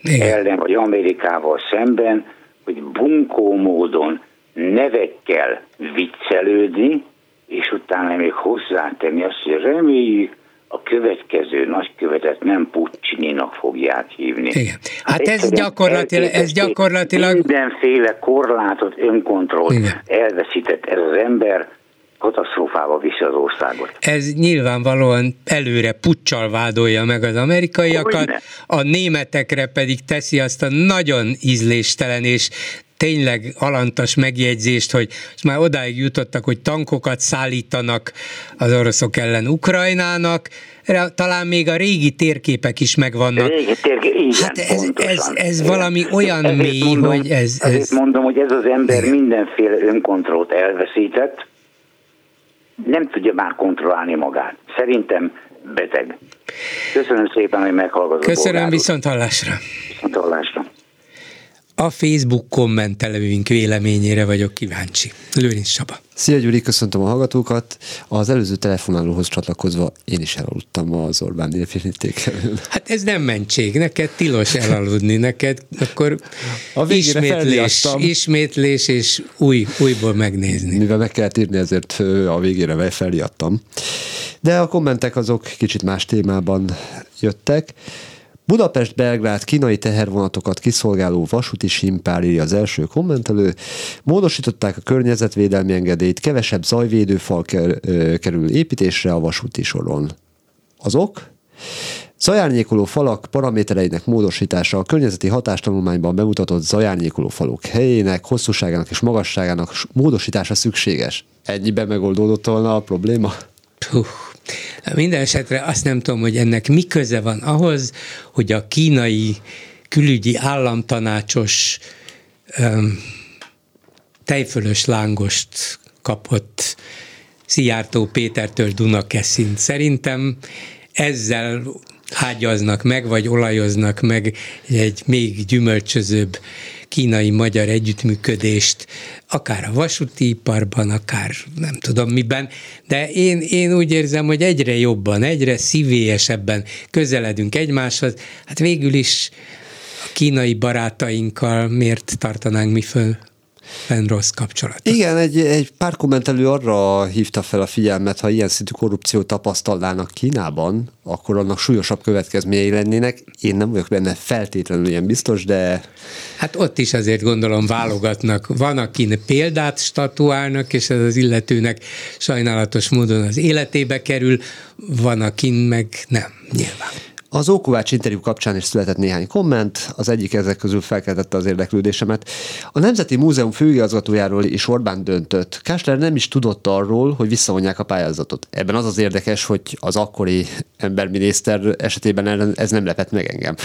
Igen. 0.02 0.38
ellen, 0.38 0.58
vagy 0.58 0.74
Amerikával 0.74 1.60
szemben, 1.72 2.26
hogy 2.64 2.84
bunkó 2.84 3.56
módon 3.56 4.22
nevekkel 4.54 5.62
viccelődni, 5.94 7.04
és 7.48 7.72
utána 7.72 8.16
még 8.16 8.34
hozzátenni 8.34 9.24
azt, 9.24 9.42
hogy 9.44 9.62
reméljük, 9.62 10.36
a 10.68 10.84
következő 10.84 11.66
nagykövetet 11.66 12.44
nem 12.44 12.70
Puccininak 12.72 13.54
fogják 13.54 14.10
hívni. 14.10 14.50
Igen. 14.54 14.76
Hát, 15.04 15.28
hát 15.28 15.28
ez 15.28 15.50
gyakorlatilag, 15.52 16.30
ez 16.34 16.52
gyakorlatilag... 16.52 17.34
Mindenféle 17.34 18.20
korlátot, 18.20 18.94
önkontrollt 18.98 20.02
elveszített 20.06 20.86
ez 20.86 20.98
az 21.12 21.18
ember, 21.18 21.70
katasztrófába 22.18 22.98
viszi 22.98 23.24
az 23.24 23.34
országot. 23.34 23.92
Ez 24.00 24.34
nyilvánvalóan 24.34 25.36
előre 25.46 25.92
puccsal 25.92 26.50
vádolja 26.50 27.04
meg 27.04 27.24
az 27.24 27.36
amerikaiakat, 27.36 28.32
a 28.68 28.82
németekre 28.82 29.66
pedig 29.66 30.06
teszi 30.06 30.40
azt 30.40 30.64
a 30.64 30.70
nagyon 30.70 31.28
ízléstelen 31.42 32.24
és 32.24 32.50
tényleg 32.98 33.54
alantas 33.60 34.16
megjegyzést, 34.16 34.92
hogy 34.92 35.08
már 35.44 35.58
odáig 35.58 35.98
jutottak, 35.98 36.44
hogy 36.44 36.60
tankokat 36.60 37.20
szállítanak 37.20 38.12
az 38.58 38.74
oroszok 38.74 39.18
ellen 39.18 39.48
Ukrajnának, 39.48 40.50
talán 41.16 41.48
még 41.48 41.70
a 41.70 41.76
régi 41.76 42.12
térképek 42.12 42.80
is 42.80 42.96
megvannak. 42.96 43.48
Régi 43.48 43.74
térkép, 43.82 44.14
igen, 44.16 44.32
hát 44.42 44.58
ez, 44.58 44.90
ez, 44.96 45.32
ez 45.36 45.68
valami 45.68 46.06
olyan 46.12 46.46
ezért 46.46 46.62
mély, 46.62 46.84
mondom, 46.84 47.16
hogy 47.16 47.30
ez, 47.30 47.58
ez... 47.60 47.90
mondom, 47.90 48.24
hogy 48.24 48.38
ez 48.38 48.52
az 48.52 48.66
ember 48.66 49.04
igen. 49.04 49.16
mindenféle 49.16 49.78
önkontrollt 49.86 50.52
elveszített, 50.52 51.46
nem 52.86 53.10
tudja 53.10 53.34
már 53.34 53.56
kontrollálni 53.56 54.16
magát. 54.16 54.56
Szerintem 54.78 55.32
beteg. 55.74 56.18
Köszönöm 56.94 57.28
szépen, 57.34 57.62
hogy 57.62 57.74
meghallgatott. 57.74 58.26
Köszönöm, 58.26 58.70
viszont 58.70 59.06
hallásra. 59.06 59.54
Viszont 59.88 60.16
hallásra. 60.16 60.62
A 61.80 61.90
Facebook 61.90 62.50
kommentelőink 62.50 63.48
véleményére 63.48 64.26
vagyok 64.26 64.54
kíváncsi. 64.54 65.12
Lőrinc 65.34 65.68
Saba. 65.68 66.00
Szia 66.14 66.38
Gyuri, 66.38 66.62
köszöntöm 66.62 67.02
a 67.02 67.08
hallgatókat. 67.08 67.78
Az 68.08 68.30
előző 68.30 68.56
telefonálóhoz 68.56 69.28
csatlakozva 69.28 69.92
én 70.06 70.22
is 70.22 70.36
elaludtam 70.36 70.94
az 70.94 71.22
Orbán 71.22 71.50
népvirítékelőn. 71.50 72.60
Hát 72.70 72.90
ez 72.90 73.04
nem 73.04 73.22
mentség, 73.22 73.78
neked 73.78 74.10
tilos 74.10 74.56
elaludni, 74.56 75.16
neked 75.16 75.66
akkor 75.80 76.20
a 76.74 76.94
ismétlés, 76.94 77.88
ismétlés 77.98 78.88
és 78.88 79.24
új, 79.38 79.68
újból 79.80 80.14
megnézni. 80.14 80.78
Mivel 80.78 80.98
meg 80.98 81.12
kellett 81.12 81.38
írni, 81.38 81.58
ezért 81.58 82.00
a 82.28 82.40
végére 82.40 82.90
feliadtam. 82.90 83.62
De 84.40 84.60
a 84.60 84.68
kommentek 84.68 85.16
azok 85.16 85.44
kicsit 85.58 85.84
más 85.84 86.06
témában 86.06 86.76
jöttek. 87.20 87.74
Budapest-Belgrád 88.48 89.44
kínai 89.44 89.78
tehervonatokat 89.78 90.60
kiszolgáló 90.60 91.28
vasúti 91.30 91.68
simpár 91.68 92.24
írja 92.24 92.44
az 92.44 92.54
első 92.54 92.84
kommentelő. 92.84 93.54
Módosították 94.04 94.78
a 94.78 94.82
környezetvédelmi 94.82 95.74
engedélyt, 95.74 96.20
kevesebb 96.20 96.66
zajvédőfal 96.66 97.44
kerül 98.20 98.50
építésre 98.50 99.14
a 99.14 99.20
vasúti 99.20 99.64
soron. 99.64 100.12
Azok? 100.78 101.30
Zajárnyékoló 102.20 102.86
falak 102.86 103.26
paramétereinek 103.32 104.06
módosítása 104.06 104.78
a 104.78 104.84
környezeti 104.84 105.28
hatástanulmányban 105.28 106.16
bemutatott 106.16 106.62
zajárnyékoló 106.62 107.28
falok 107.28 107.66
helyének, 107.66 108.26
hosszúságának 108.26 108.90
és 108.90 109.00
magasságának 109.00 109.72
módosítása 109.94 110.56
szükséges. 110.56 111.26
Ennyiben 111.44 111.88
megoldódott 111.88 112.46
volna 112.46 112.76
a 112.76 112.82
probléma? 112.82 113.34
Puh. 113.92 114.06
Minden 114.94 115.22
esetre 115.22 115.62
azt 115.62 115.84
nem 115.84 116.00
tudom, 116.00 116.20
hogy 116.20 116.38
ennek 116.38 116.68
mi 116.68 116.84
köze 116.84 117.22
van 117.22 117.40
ahhoz, 117.40 117.92
hogy 118.34 118.52
a 118.52 118.68
kínai 118.68 119.36
külügyi 119.90 120.36
államtanácsos 120.36 121.80
um, 122.60 123.00
tejfölös 124.26 124.86
lángost 124.86 125.80
kapott 126.02 126.76
Szijjártó 127.46 128.06
Pétertől 128.06 128.70
Dunakeszin. 128.70 129.54
Szerintem 129.56 130.38
ezzel 130.94 131.64
ágyaznak 132.14 132.84
meg, 132.84 133.08
vagy 133.08 133.28
olajoznak 133.28 134.02
meg 134.02 134.38
egy 134.68 135.02
még 135.06 135.46
gyümölcsözőbb 135.46 136.40
kínai-magyar 136.88 137.70
együttműködést, 137.70 138.88
akár 139.28 139.64
a 139.64 139.74
vasúti 139.74 140.28
iparban, 140.28 140.90
akár 140.90 141.32
nem 141.56 141.74
tudom 141.74 142.10
miben, 142.10 142.50
de 142.88 143.10
én, 143.12 143.40
én 143.40 143.74
úgy 143.76 143.92
érzem, 143.92 144.26
hogy 144.26 144.42
egyre 144.42 144.76
jobban, 144.76 145.24
egyre 145.24 145.58
szívélyesebben 145.58 146.64
közeledünk 146.90 147.56
egymáshoz. 147.56 148.14
Hát 148.46 148.60
végül 148.60 148.94
is 148.94 149.30
a 150.06 150.10
kínai 150.14 150.54
barátainkkal 150.54 151.68
miért 151.68 152.16
tartanánk 152.18 152.72
mi 152.72 152.82
föl 152.82 153.18
fenn 153.68 154.06
rossz 154.06 154.30
kapcsolat. 154.30 154.80
Igen, 154.84 155.18
egy, 155.18 155.40
egy 155.40 155.72
pár 155.78 155.96
kommentelő 155.96 156.50
arra 156.50 157.06
hívta 157.06 157.42
fel 157.42 157.62
a 157.62 157.66
figyelmet, 157.66 158.20
ha 158.20 158.30
ilyen 158.30 158.48
szintű 158.48 158.72
korrupciót 158.72 159.28
tapasztalnának 159.28 160.12
Kínában, 160.14 160.90
akkor 161.04 161.38
annak 161.38 161.60
súlyosabb 161.60 162.02
következményei 162.02 162.70
lennének. 162.70 163.24
Én 163.42 163.56
nem 163.56 163.72
vagyok 163.72 163.88
benne 163.88 164.16
feltétlenül 164.16 164.88
ilyen 164.88 165.06
biztos, 165.06 165.46
de... 165.46 165.82
Hát 166.38 166.56
ott 166.56 166.78
is 166.78 166.94
azért 166.94 167.22
gondolom 167.22 167.66
válogatnak. 167.66 168.48
Van, 168.48 168.78
akin 168.78 169.22
példát 169.26 169.80
statuálnak, 169.80 170.74
és 170.74 170.90
ez 170.90 171.02
az 171.02 171.16
illetőnek 171.16 171.80
sajnálatos 172.18 172.90
módon 172.90 173.22
az 173.22 173.38
életébe 173.38 174.02
kerül, 174.02 174.40
van, 174.76 175.22
akin 175.22 175.54
meg 175.54 175.88
nem, 176.08 176.32
nyilván. 176.52 176.92
Az 177.38 177.50
Ókovács 177.50 177.92
interjú 177.92 178.20
kapcsán 178.20 178.56
is 178.56 178.64
született 178.64 178.98
néhány 178.98 179.28
komment, 179.28 179.94
az 179.96 180.10
egyik 180.10 180.34
ezek 180.34 180.58
közül 180.58 180.82
felkeltette 180.82 181.38
az 181.38 181.46
érdeklődésemet. 181.46 182.30
A 182.72 182.80
Nemzeti 182.80 183.16
Múzeum 183.16 183.52
főigazgatójáról 183.52 184.44
is 184.44 184.68
Orbán 184.68 185.04
döntött. 185.04 185.60
Kásler 185.64 185.98
nem 185.98 186.16
is 186.16 186.28
tudott 186.28 186.68
arról, 186.68 187.14
hogy 187.14 187.30
visszavonják 187.30 187.80
a 187.80 187.84
pályázatot. 187.84 188.48
Ebben 188.50 188.76
az 188.76 188.86
az 188.86 188.98
érdekes, 188.98 189.46
hogy 189.46 189.62
az 189.80 189.96
akkori 189.96 190.46
emberminiszter 190.78 191.76
esetében 191.78 192.54
ez 192.56 192.72
nem 192.72 192.86
lepett 192.86 193.12
meg 193.12 193.26
engem. 193.26 193.56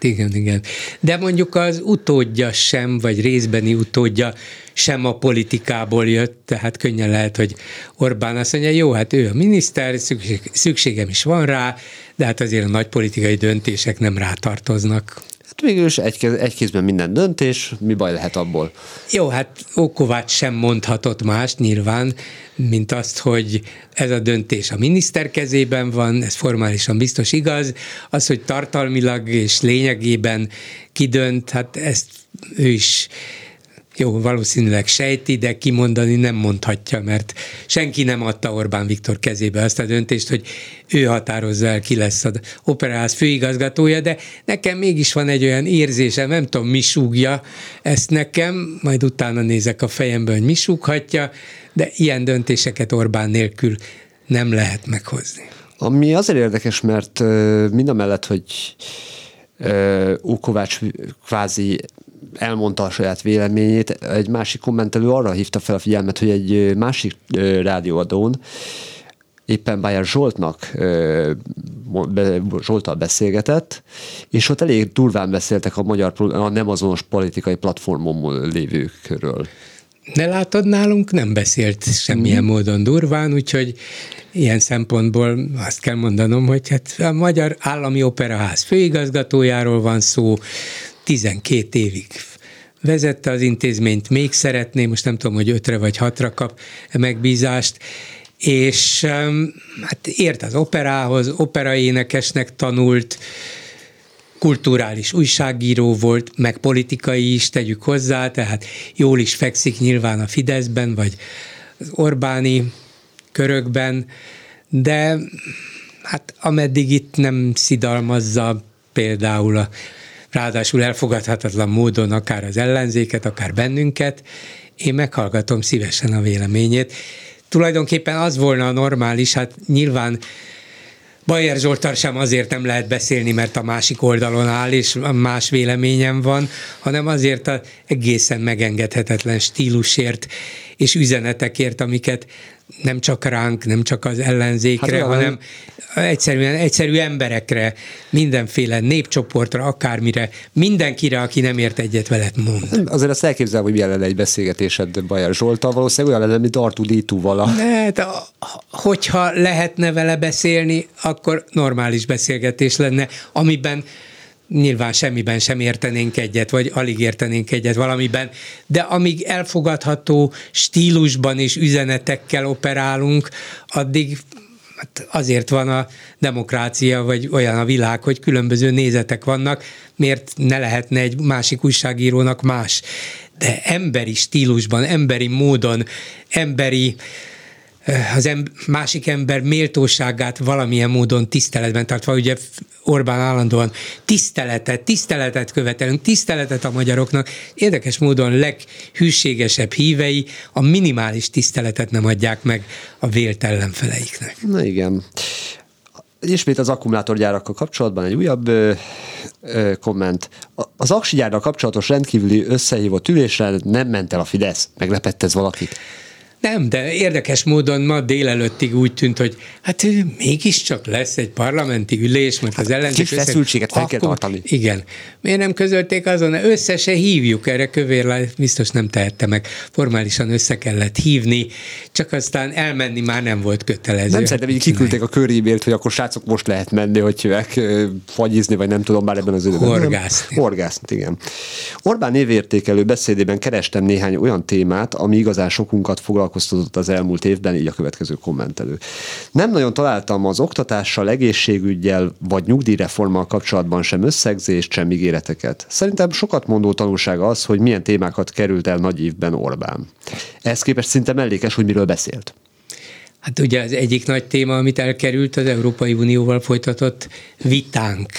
Igen, 0.00 0.30
igen. 0.32 0.62
De 1.00 1.16
mondjuk 1.16 1.54
az 1.54 1.80
utódja 1.84 2.52
sem, 2.52 2.98
vagy 2.98 3.20
részbeni 3.20 3.74
utódja 3.74 4.32
sem 4.74 5.04
a 5.04 5.18
politikából 5.18 6.08
jött, 6.08 6.42
tehát 6.44 6.76
könnyen 6.76 7.10
lehet, 7.10 7.36
hogy 7.36 7.54
Orbán 7.96 8.36
azt 8.36 8.52
mondja, 8.52 8.70
jó, 8.70 8.92
hát 8.92 9.12
ő 9.12 9.28
a 9.28 9.34
miniszter, 9.34 9.98
szükség, 9.98 10.40
szükségem 10.52 11.08
is 11.08 11.22
van 11.22 11.46
rá, 11.46 11.76
de 12.16 12.24
hát 12.24 12.40
azért 12.40 12.64
a 12.64 12.68
nagy 12.68 12.86
politikai 12.86 13.34
döntések 13.34 13.98
nem 13.98 14.18
rátartoznak. 14.18 15.22
Hát 15.44 15.60
végül 15.60 15.84
is 15.86 15.98
egy, 15.98 16.24
egy 16.24 16.54
kézben 16.54 16.84
minden 16.84 17.12
döntés, 17.12 17.74
mi 17.78 17.94
baj 17.94 18.12
lehet 18.12 18.36
abból? 18.36 18.72
Jó, 19.10 19.28
hát 19.28 19.64
Ókovács 19.76 20.30
sem 20.30 20.54
mondhatott 20.54 21.22
más 21.22 21.54
nyilván, 21.56 22.14
mint 22.54 22.92
azt, 22.92 23.18
hogy 23.18 23.60
ez 23.92 24.10
a 24.10 24.18
döntés 24.18 24.70
a 24.70 24.78
miniszter 24.78 25.30
kezében 25.30 25.90
van, 25.90 26.22
ez 26.22 26.34
formálisan 26.34 26.98
biztos 26.98 27.32
igaz, 27.32 27.72
az, 28.10 28.26
hogy 28.26 28.40
tartalmilag 28.44 29.28
és 29.28 29.60
lényegében 29.60 30.48
kidönt, 30.92 31.50
hát 31.50 31.76
ezt 31.76 32.06
ő 32.56 32.68
is 32.68 33.08
jó, 33.96 34.20
valószínűleg 34.20 34.86
sejti, 34.86 35.36
de 35.36 35.58
kimondani 35.58 36.14
nem 36.14 36.34
mondhatja, 36.34 37.00
mert 37.00 37.32
senki 37.66 38.02
nem 38.02 38.22
adta 38.22 38.52
Orbán 38.52 38.86
Viktor 38.86 39.18
kezébe 39.18 39.62
azt 39.62 39.78
a 39.78 39.84
döntést, 39.84 40.28
hogy 40.28 40.46
ő 40.88 41.04
határozza 41.04 41.66
el, 41.66 41.80
ki 41.80 41.96
lesz 41.96 42.24
az 42.24 42.40
operáz 42.64 43.12
főigazgatója, 43.12 44.00
de 44.00 44.16
nekem 44.44 44.78
mégis 44.78 45.12
van 45.12 45.28
egy 45.28 45.44
olyan 45.44 45.66
érzésem, 45.66 46.28
nem 46.28 46.46
tudom, 46.46 46.66
mi 46.66 46.80
súgja 46.80 47.42
ezt 47.82 48.10
nekem, 48.10 48.78
majd 48.82 49.04
utána 49.04 49.40
nézek 49.40 49.82
a 49.82 49.88
fejembe, 49.88 50.32
hogy 50.32 50.44
mi 50.44 50.54
súghatja, 50.54 51.30
de 51.72 51.90
ilyen 51.96 52.24
döntéseket 52.24 52.92
Orbán 52.92 53.30
nélkül 53.30 53.74
nem 54.26 54.52
lehet 54.52 54.86
meghozni. 54.86 55.42
Ami 55.78 56.14
azért 56.14 56.38
érdekes, 56.38 56.80
mert 56.80 57.20
mind 57.70 57.88
a 57.88 57.92
mellett, 57.92 58.26
hogy 58.26 58.76
Ukovács 60.22 60.78
kvázi 61.26 61.80
elmondta 62.34 62.82
a 62.82 62.90
saját 62.90 63.22
véleményét. 63.22 63.90
Egy 63.90 64.28
másik 64.28 64.60
kommentelő 64.60 65.10
arra 65.10 65.30
hívta 65.30 65.58
fel 65.58 65.74
a 65.74 65.78
figyelmet, 65.78 66.18
hogy 66.18 66.30
egy 66.30 66.76
másik 66.76 67.16
rádióadón 67.62 68.40
éppen 69.44 69.80
Bayer 69.80 70.04
Zsoltnak 70.04 70.70
Zsoltal 72.60 72.94
beszélgetett, 72.94 73.82
és 74.30 74.48
ott 74.48 74.60
elég 74.60 74.92
durván 74.92 75.30
beszéltek 75.30 75.76
a 75.76 75.82
magyar, 75.82 76.12
a 76.16 76.48
nem 76.48 76.68
azonos 76.68 77.02
politikai 77.02 77.54
platformon 77.54 78.48
lévőkről. 78.48 79.46
Ne 80.14 80.26
látod, 80.26 80.66
nálunk 80.66 81.10
nem 81.10 81.32
beszélt 81.32 81.84
semmilyen 81.84 82.42
mm. 82.42 82.46
módon 82.46 82.82
durván, 82.82 83.32
úgyhogy 83.32 83.74
ilyen 84.32 84.58
szempontból 84.58 85.38
azt 85.56 85.80
kell 85.80 85.94
mondanom, 85.94 86.46
hogy 86.46 86.68
hát 86.68 86.94
a 86.98 87.12
Magyar 87.12 87.56
Állami 87.58 88.02
Operaház 88.02 88.62
főigazgatójáról 88.62 89.80
van 89.80 90.00
szó, 90.00 90.34
12 91.04 91.78
évig 91.78 92.06
vezette 92.80 93.30
az 93.30 93.40
intézményt, 93.40 94.10
még 94.10 94.32
szeretné, 94.32 94.86
most 94.86 95.04
nem 95.04 95.16
tudom, 95.16 95.36
hogy 95.36 95.50
ötre 95.50 95.76
vagy 95.76 95.96
hatra 95.96 96.34
kap 96.34 96.58
megbízást, 96.92 97.78
és 98.38 99.04
hát 99.82 100.06
ért 100.06 100.42
az 100.42 100.54
operához, 100.54 101.32
operaénekesnek 101.36 102.56
tanult, 102.56 103.18
kulturális 104.38 105.12
újságíró 105.12 105.94
volt, 105.94 106.30
meg 106.36 106.58
politikai 106.58 107.34
is, 107.34 107.50
tegyük 107.50 107.82
hozzá, 107.82 108.30
tehát 108.30 108.64
jól 108.96 109.18
is 109.18 109.34
fekszik 109.34 109.78
nyilván 109.78 110.20
a 110.20 110.26
Fideszben, 110.26 110.94
vagy 110.94 111.16
az 111.78 111.90
Orbáni 111.90 112.72
körökben, 113.32 114.06
de 114.68 115.18
hát 116.02 116.34
ameddig 116.40 116.90
itt 116.90 117.16
nem 117.16 117.52
szidalmazza 117.54 118.64
például 118.92 119.56
a 119.56 119.68
ráadásul 120.34 120.82
elfogadhatatlan 120.82 121.68
módon 121.68 122.12
akár 122.12 122.44
az 122.44 122.56
ellenzéket, 122.56 123.26
akár 123.26 123.54
bennünket, 123.54 124.22
én 124.76 124.94
meghallgatom 124.94 125.60
szívesen 125.60 126.12
a 126.12 126.20
véleményét. 126.20 126.92
Tulajdonképpen 127.48 128.16
az 128.16 128.36
volna 128.36 128.68
a 128.68 128.72
normális, 128.72 129.32
hát 129.32 129.52
nyilván 129.66 130.18
Bajer 131.26 131.56
Zsoltar 131.56 131.96
sem 131.96 132.16
azért 132.16 132.50
nem 132.50 132.64
lehet 132.64 132.88
beszélni, 132.88 133.32
mert 133.32 133.56
a 133.56 133.62
másik 133.62 134.02
oldalon 134.02 134.48
áll, 134.48 134.72
és 134.72 134.98
más 135.12 135.50
véleményem 135.50 136.20
van, 136.20 136.48
hanem 136.78 137.06
azért 137.06 137.46
a 137.46 137.60
egészen 137.86 138.40
megengedhetetlen 138.40 139.38
stílusért 139.38 140.26
és 140.76 140.94
üzenetekért, 140.94 141.80
amiket 141.80 142.26
nem 142.82 143.00
csak 143.00 143.24
ránk, 143.24 143.64
nem 143.64 143.82
csak 143.82 144.04
az 144.04 144.18
ellenzékre, 144.18 144.96
hát, 144.96 145.06
hanem 145.06 145.38
egyszerűen 145.94 146.54
egyszerű 146.54 146.98
emberekre, 146.98 147.74
mindenféle 148.10 148.80
népcsoportra, 148.80 149.64
akármire, 149.64 150.30
mindenkire, 150.52 151.20
aki 151.20 151.40
nem 151.40 151.58
ért 151.58 151.78
egyet 151.78 152.08
veled 152.08 152.32
mond. 152.44 152.88
Azért 152.88 153.10
azt 153.10 153.24
elképzelem, 153.24 153.64
hogy 153.64 153.78
lenne 153.78 154.04
egy 154.04 154.16
beszélgetésed 154.16 155.02
Bajer 155.02 155.34
Zsoltal, 155.34 155.72
valószínűleg 155.72 156.16
olyan 156.16 156.28
lenne, 156.28 156.40
mint 156.40 156.56
Artur 156.56 156.86
Ditúval. 156.86 157.46
Hát, 157.46 158.06
hogyha 158.70 159.32
lehetne 159.32 159.92
vele 159.92 160.16
beszélni, 160.16 160.88
akkor 161.02 161.44
normális 161.50 162.06
beszélgetés 162.06 162.76
lenne, 162.76 163.08
amiben 163.32 163.84
nyilván 164.48 164.92
semmiben 164.92 165.38
sem 165.38 165.60
értenénk 165.60 166.16
egyet, 166.16 166.50
vagy 166.50 166.70
alig 166.74 166.98
értenénk 166.98 167.50
egyet 167.50 167.74
valamiben, 167.74 168.30
de 168.66 168.80
amíg 168.80 169.22
elfogadható 169.22 170.32
stílusban 170.50 171.38
és 171.38 171.56
üzenetekkel 171.56 172.46
operálunk, 172.46 173.28
addig 173.66 174.18
hát 174.76 175.06
azért 175.10 175.48
van 175.48 175.68
a 175.68 175.86
demokrácia, 176.18 177.02
vagy 177.02 177.28
olyan 177.32 177.58
a 177.58 177.64
világ, 177.64 178.02
hogy 178.02 178.20
különböző 178.20 178.70
nézetek 178.70 179.24
vannak, 179.24 179.64
miért 179.96 180.32
ne 180.36 180.58
lehetne 180.58 181.00
egy 181.00 181.20
másik 181.20 181.64
újságírónak 181.64 182.42
más. 182.42 182.82
De 183.38 183.62
emberi 183.62 184.14
stílusban, 184.14 184.84
emberi 184.84 185.26
módon, 185.26 185.84
emberi 186.28 186.96
az 188.16 188.26
em- 188.26 188.50
másik 188.66 189.06
ember 189.06 189.40
méltóságát 189.40 190.38
valamilyen 190.38 190.90
módon 190.90 191.28
tiszteletben 191.28 191.86
tartva, 191.86 192.14
ugye 192.14 192.36
Orbán 192.82 193.20
állandóan 193.20 193.72
tiszteletet, 194.04 194.80
tiszteletet 194.80 195.52
követelünk, 195.52 196.02
tiszteletet 196.02 196.64
a 196.64 196.70
magyaroknak. 196.70 197.28
Érdekes 197.54 197.98
módon 197.98 198.32
leghűségesebb 198.32 199.72
hívei 199.72 200.26
a 200.52 200.60
minimális 200.60 201.30
tiszteletet 201.30 201.90
nem 201.90 202.04
adják 202.04 202.42
meg 202.42 202.64
a 202.98 203.08
vélt 203.08 203.44
ellenfeleiknek. 203.44 204.36
Na 204.42 204.64
igen. 204.64 205.04
Ismét 206.20 206.58
az 206.58 206.68
akkumulátorgyárakkal 206.68 207.54
kapcsolatban 207.54 208.04
egy 208.04 208.14
újabb 208.14 208.48
ö, 208.48 208.72
ö, 209.40 209.72
komment. 209.80 210.30
Az 210.76 210.90
aksi 210.90 211.24
kapcsolatos 211.30 211.88
rendkívüli 211.88 212.44
összehívott 212.44 213.08
ülésre 213.08 213.58
nem 213.64 213.88
ment 213.88 214.12
el 214.12 214.20
a 214.20 214.24
Fidesz. 214.24 214.68
Meglepett 214.78 215.22
ez 215.22 215.34
valakit? 215.34 215.78
Nem, 216.44 216.68
de 216.68 216.92
érdekes 216.92 217.44
módon 217.44 217.80
ma 217.80 218.00
délelőttig 218.00 218.76
úgy 218.76 218.94
tűnt, 218.94 219.18
hogy 219.18 219.36
hát 219.62 219.86
mégiscsak 220.18 220.86
lesz 220.86 221.16
egy 221.16 221.28
parlamenti 221.28 222.00
ülés, 222.02 222.40
mert 222.40 222.58
az 222.58 222.70
ellenzék... 222.70 223.06
Kis 223.06 223.18
feszültséget 223.18 223.72
fel 223.72 223.86
kell 223.86 224.00
tartani. 224.00 224.40
Igen. 224.42 224.84
Miért 225.20 225.38
nem 225.38 225.52
közölték 225.52 226.06
azon, 226.06 226.34
össze 226.34 226.76
se 226.76 226.92
hívjuk 226.92 227.46
erre 227.46 227.66
kövér, 227.66 228.28
biztos 228.38 228.70
nem 228.70 228.88
tehette 228.88 229.26
meg. 229.26 229.46
Formálisan 229.72 230.30
össze 230.30 230.58
kellett 230.58 230.96
hívni, 230.96 231.46
csak 231.92 232.12
aztán 232.12 232.52
elmenni 232.52 233.00
már 233.00 233.22
nem 233.22 233.40
volt 233.40 233.64
kötelező. 233.64 234.10
Nem 234.10 234.24
szerintem 234.24 234.48
így 234.48 234.62
kiküldték 234.62 235.02
a 235.02 235.08
körémélt, 235.08 235.64
hogy 235.64 235.72
akkor 235.72 235.90
srácok 235.90 236.24
most 236.24 236.46
lehet 236.46 236.70
menni, 236.70 236.98
hogy 236.98 237.20
hívják, 237.20 237.60
fagyizni, 238.06 238.56
vagy 238.56 238.68
nem 238.68 238.82
tudom 238.82 239.04
már 239.04 239.16
ebben 239.16 239.34
az 239.34 239.46
időben. 239.46 239.68
Horgászni. 239.68 240.36
Horgászni, 240.36 240.96
igen. 240.96 241.18
Orbán 241.82 242.14
évértékelő 242.14 242.82
beszédében 242.82 243.38
kerestem 243.38 243.84
néhány 243.84 244.16
olyan 244.16 244.46
témát, 244.46 244.94
ami 244.94 245.16
igazán 245.16 245.48
sokunkat 245.48 246.00
foglalkoztatott 246.34 246.76
az 246.76 246.88
elmúlt 246.88 247.24
évben, 247.24 247.54
így 247.54 247.66
a 247.66 247.72
következő 247.72 248.14
kommentelő. 248.14 248.78
Nem 249.32 249.50
nagyon 249.50 249.74
találtam 249.74 250.26
az 250.26 250.40
oktatással, 250.40 251.08
egészségügyel 251.08 252.14
vagy 252.28 252.44
nyugdíjreformmal 252.46 253.26
kapcsolatban 253.26 253.82
sem 253.82 254.02
összegzést, 254.02 254.72
sem 254.72 254.90
ígéreteket. 254.90 255.66
Szerintem 255.68 256.10
sokat 256.10 256.46
mondó 256.46 256.72
tanulsága 256.72 257.26
az, 257.26 257.44
hogy 257.44 257.60
milyen 257.60 257.82
témákat 257.82 258.30
került 258.30 258.66
el 258.66 258.76
nagy 258.76 259.00
évben 259.00 259.34
Orbán. 259.34 259.86
Ehhez 260.42 260.62
képest 260.62 260.88
szinte 260.88 261.12
mellékes, 261.12 261.54
hogy 261.54 261.64
miről 261.64 261.84
beszélt. 261.84 262.34
Hát 263.20 263.38
ugye 263.38 263.62
az 263.62 263.72
egyik 263.72 264.06
nagy 264.06 264.24
téma, 264.24 264.56
amit 264.56 264.78
elkerült, 264.78 265.36
az 265.36 265.46
Európai 265.46 265.92
Unióval 265.92 266.40
folytatott 266.40 267.08
vitánk. 267.42 268.12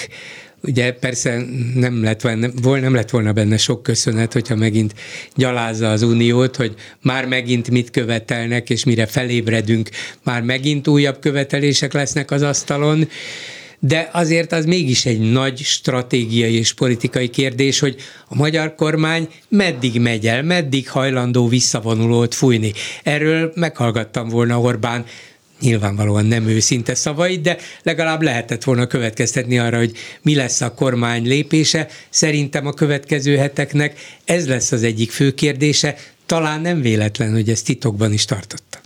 Ugye 0.66 0.92
persze 0.92 1.42
nem 1.74 2.02
lett, 2.02 2.22
benne, 2.22 2.50
nem 2.62 2.94
lett 2.94 3.10
volna 3.10 3.32
benne 3.32 3.56
sok 3.56 3.82
köszönet, 3.82 4.32
hogyha 4.32 4.54
megint 4.54 4.94
gyalázza 5.34 5.90
az 5.90 6.02
uniót, 6.02 6.56
hogy 6.56 6.74
már 7.02 7.26
megint 7.26 7.70
mit 7.70 7.90
követelnek, 7.90 8.70
és 8.70 8.84
mire 8.84 9.06
felébredünk, 9.06 9.88
már 10.22 10.42
megint 10.42 10.88
újabb 10.88 11.18
követelések 11.18 11.92
lesznek 11.92 12.30
az 12.30 12.42
asztalon 12.42 13.08
de 13.78 14.08
azért 14.12 14.52
az 14.52 14.64
mégis 14.64 15.06
egy 15.06 15.32
nagy 15.32 15.58
stratégiai 15.58 16.54
és 16.54 16.72
politikai 16.72 17.28
kérdés, 17.28 17.78
hogy 17.78 17.96
a 18.28 18.34
magyar 18.34 18.74
kormány 18.74 19.28
meddig 19.48 20.00
megy 20.00 20.26
el, 20.26 20.42
meddig 20.42 20.90
hajlandó 20.90 21.48
visszavonulót 21.48 22.34
fújni. 22.34 22.72
Erről 23.02 23.52
meghallgattam 23.54 24.28
volna 24.28 24.60
Orbán 24.60 25.04
nyilvánvalóan 25.60 26.26
nem 26.26 26.48
őszinte 26.48 26.94
szavait, 26.94 27.40
de 27.40 27.56
legalább 27.82 28.22
lehetett 28.22 28.64
volna 28.64 28.86
következtetni 28.86 29.58
arra, 29.58 29.78
hogy 29.78 29.92
mi 30.22 30.34
lesz 30.34 30.60
a 30.60 30.74
kormány 30.74 31.26
lépése. 31.26 31.88
Szerintem 32.10 32.66
a 32.66 32.72
következő 32.72 33.36
heteknek 33.36 33.98
ez 34.24 34.48
lesz 34.48 34.72
az 34.72 34.82
egyik 34.82 35.10
fő 35.10 35.34
kérdése, 35.34 35.96
talán 36.26 36.60
nem 36.60 36.80
véletlen, 36.80 37.32
hogy 37.32 37.48
ezt 37.48 37.64
titokban 37.64 38.12
is 38.12 38.24
tartotta. 38.24 38.80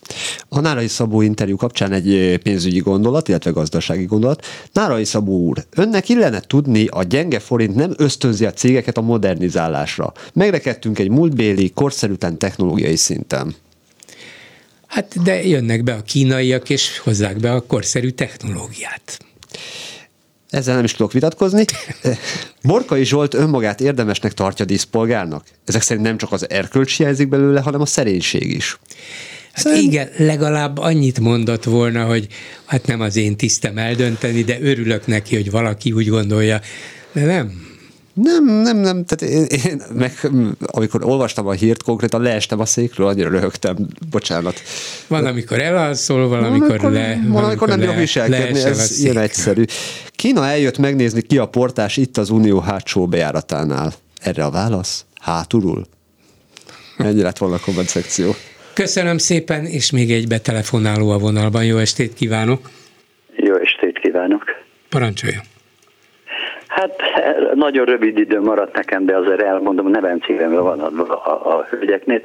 A 0.49 0.61
Nárai 0.61 0.87
Szabó 0.87 1.21
interjú 1.21 1.57
kapcsán 1.57 1.93
egy 1.93 2.39
pénzügyi 2.43 2.79
gondolat, 2.79 3.29
illetve 3.29 3.51
gazdasági 3.51 4.05
gondolat. 4.05 4.47
Nárai 4.73 5.05
Szabó 5.05 5.39
úr, 5.39 5.65
önnek 5.71 6.09
illene 6.09 6.41
tudni, 6.41 6.87
a 6.87 7.03
gyenge 7.03 7.39
forint 7.39 7.75
nem 7.75 7.93
ösztönzi 7.97 8.45
a 8.45 8.53
cégeket 8.53 8.97
a 8.97 9.01
modernizálásra. 9.01 10.13
Megrekedtünk 10.33 10.99
egy 10.99 11.11
múltbéli, 11.11 11.71
korszerűtlen 11.71 12.39
technológiai 12.39 12.97
szinten. 12.97 13.55
Hát 14.91 15.23
de 15.23 15.45
jönnek 15.45 15.85
be 15.85 15.93
a 15.95 16.03
kínaiak, 16.03 16.71
és 16.71 16.99
hozzák 16.99 17.37
be 17.37 17.53
a 17.53 17.61
korszerű 17.61 18.09
technológiát. 18.09 19.19
Ezzel 20.49 20.75
nem 20.75 20.85
is 20.85 20.93
tudok 20.93 21.13
vitatkozni. 21.13 21.65
Borkai 22.63 23.05
Zsolt 23.05 23.35
önmagát 23.35 23.81
érdemesnek 23.81 24.33
tartja 24.33 24.65
díszpolgárnak. 24.65 25.45
Ezek 25.65 25.83
szerint 25.83 26.07
nem 26.07 26.17
csak 26.17 26.33
az 26.33 26.51
erkölcs 26.51 26.97
hiányzik 26.97 27.29
belőle, 27.29 27.61
hanem 27.61 27.81
a 27.81 27.87
szerénység 27.87 28.55
is. 28.55 28.79
Hát 29.53 29.65
Szerint... 29.65 29.83
igen, 29.83 30.11
legalább 30.17 30.79
annyit 30.79 31.21
mondott 31.21 31.65
volna, 31.65 32.05
hogy 32.05 32.27
hát 32.65 32.87
nem 32.87 33.01
az 33.01 33.17
én 33.17 33.37
tisztem 33.37 33.79
eldönteni, 33.79 34.43
de 34.43 34.61
örülök 34.61 35.07
neki, 35.07 35.35
hogy 35.35 35.51
valaki 35.51 35.93
úgy 35.93 36.09
gondolja. 36.09 36.61
De 37.13 37.25
nem, 37.25 37.70
nem, 38.15 38.45
nem, 38.45 38.77
nem, 38.77 39.05
tehát 39.05 39.35
én, 39.35 39.45
én 39.65 39.83
meg, 39.95 40.13
amikor 40.67 41.05
olvastam 41.05 41.47
a 41.47 41.53
hírt, 41.53 41.83
konkrétan 41.83 42.23
leestem 42.23 42.61
a 42.61 42.65
székről, 42.65 43.07
annyira 43.07 43.29
röhögtem, 43.29 43.77
bocsánat. 44.11 44.61
Van, 45.07 45.27
amikor 45.27 45.61
elalszol, 45.61 46.29
valamikor 46.29 46.81
van, 46.81 46.93
le. 46.93 47.21
Van, 47.29 47.45
amikor 47.45 47.69
nem 47.69 47.79
bírok 47.79 47.97
viselkedni, 47.97 48.61
ez 48.61 48.99
ilyen 48.99 49.19
egyszerű. 49.19 49.65
Kína 50.11 50.47
eljött 50.47 50.79
megnézni 50.79 51.23
ki 51.23 51.39
a 51.39 51.47
portás 51.47 51.97
itt 51.97 52.17
az 52.17 52.31
Unió 52.31 52.59
hátsó 52.59 53.07
bejáratánál. 53.07 53.93
Erre 54.21 54.45
a 54.45 54.51
válasz? 54.51 55.05
Hátulul? 55.21 55.87
Ennyi 56.99 57.23
lett 57.23 57.39
volna 57.39 57.55
a 57.55 57.61
komment 57.65 57.89
szekció. 57.89 58.35
Köszönöm 58.75 59.19
szépen, 59.19 59.65
és 59.65 59.91
még 59.91 60.13
egy 60.13 60.29
betelefonáló 60.29 61.11
a 61.11 61.19
vonalban. 61.19 61.65
Jó 61.65 61.77
estét 61.77 62.15
kívánok! 62.15 62.71
Jó 63.37 63.55
estét 63.55 63.99
kívánok! 63.99 64.45
Parancsoljon! 64.89 65.43
Hát 66.71 67.03
nagyon 67.55 67.85
rövid 67.85 68.19
idő 68.19 68.41
maradt 68.41 68.75
nekem, 68.75 69.05
de 69.05 69.17
azért 69.17 69.43
elmondom, 69.43 69.93
címemre 70.21 70.61
van 70.61 70.81
a, 70.81 71.13
a, 71.13 71.57
a 71.57 71.67
hölgyeknél. 71.71 72.21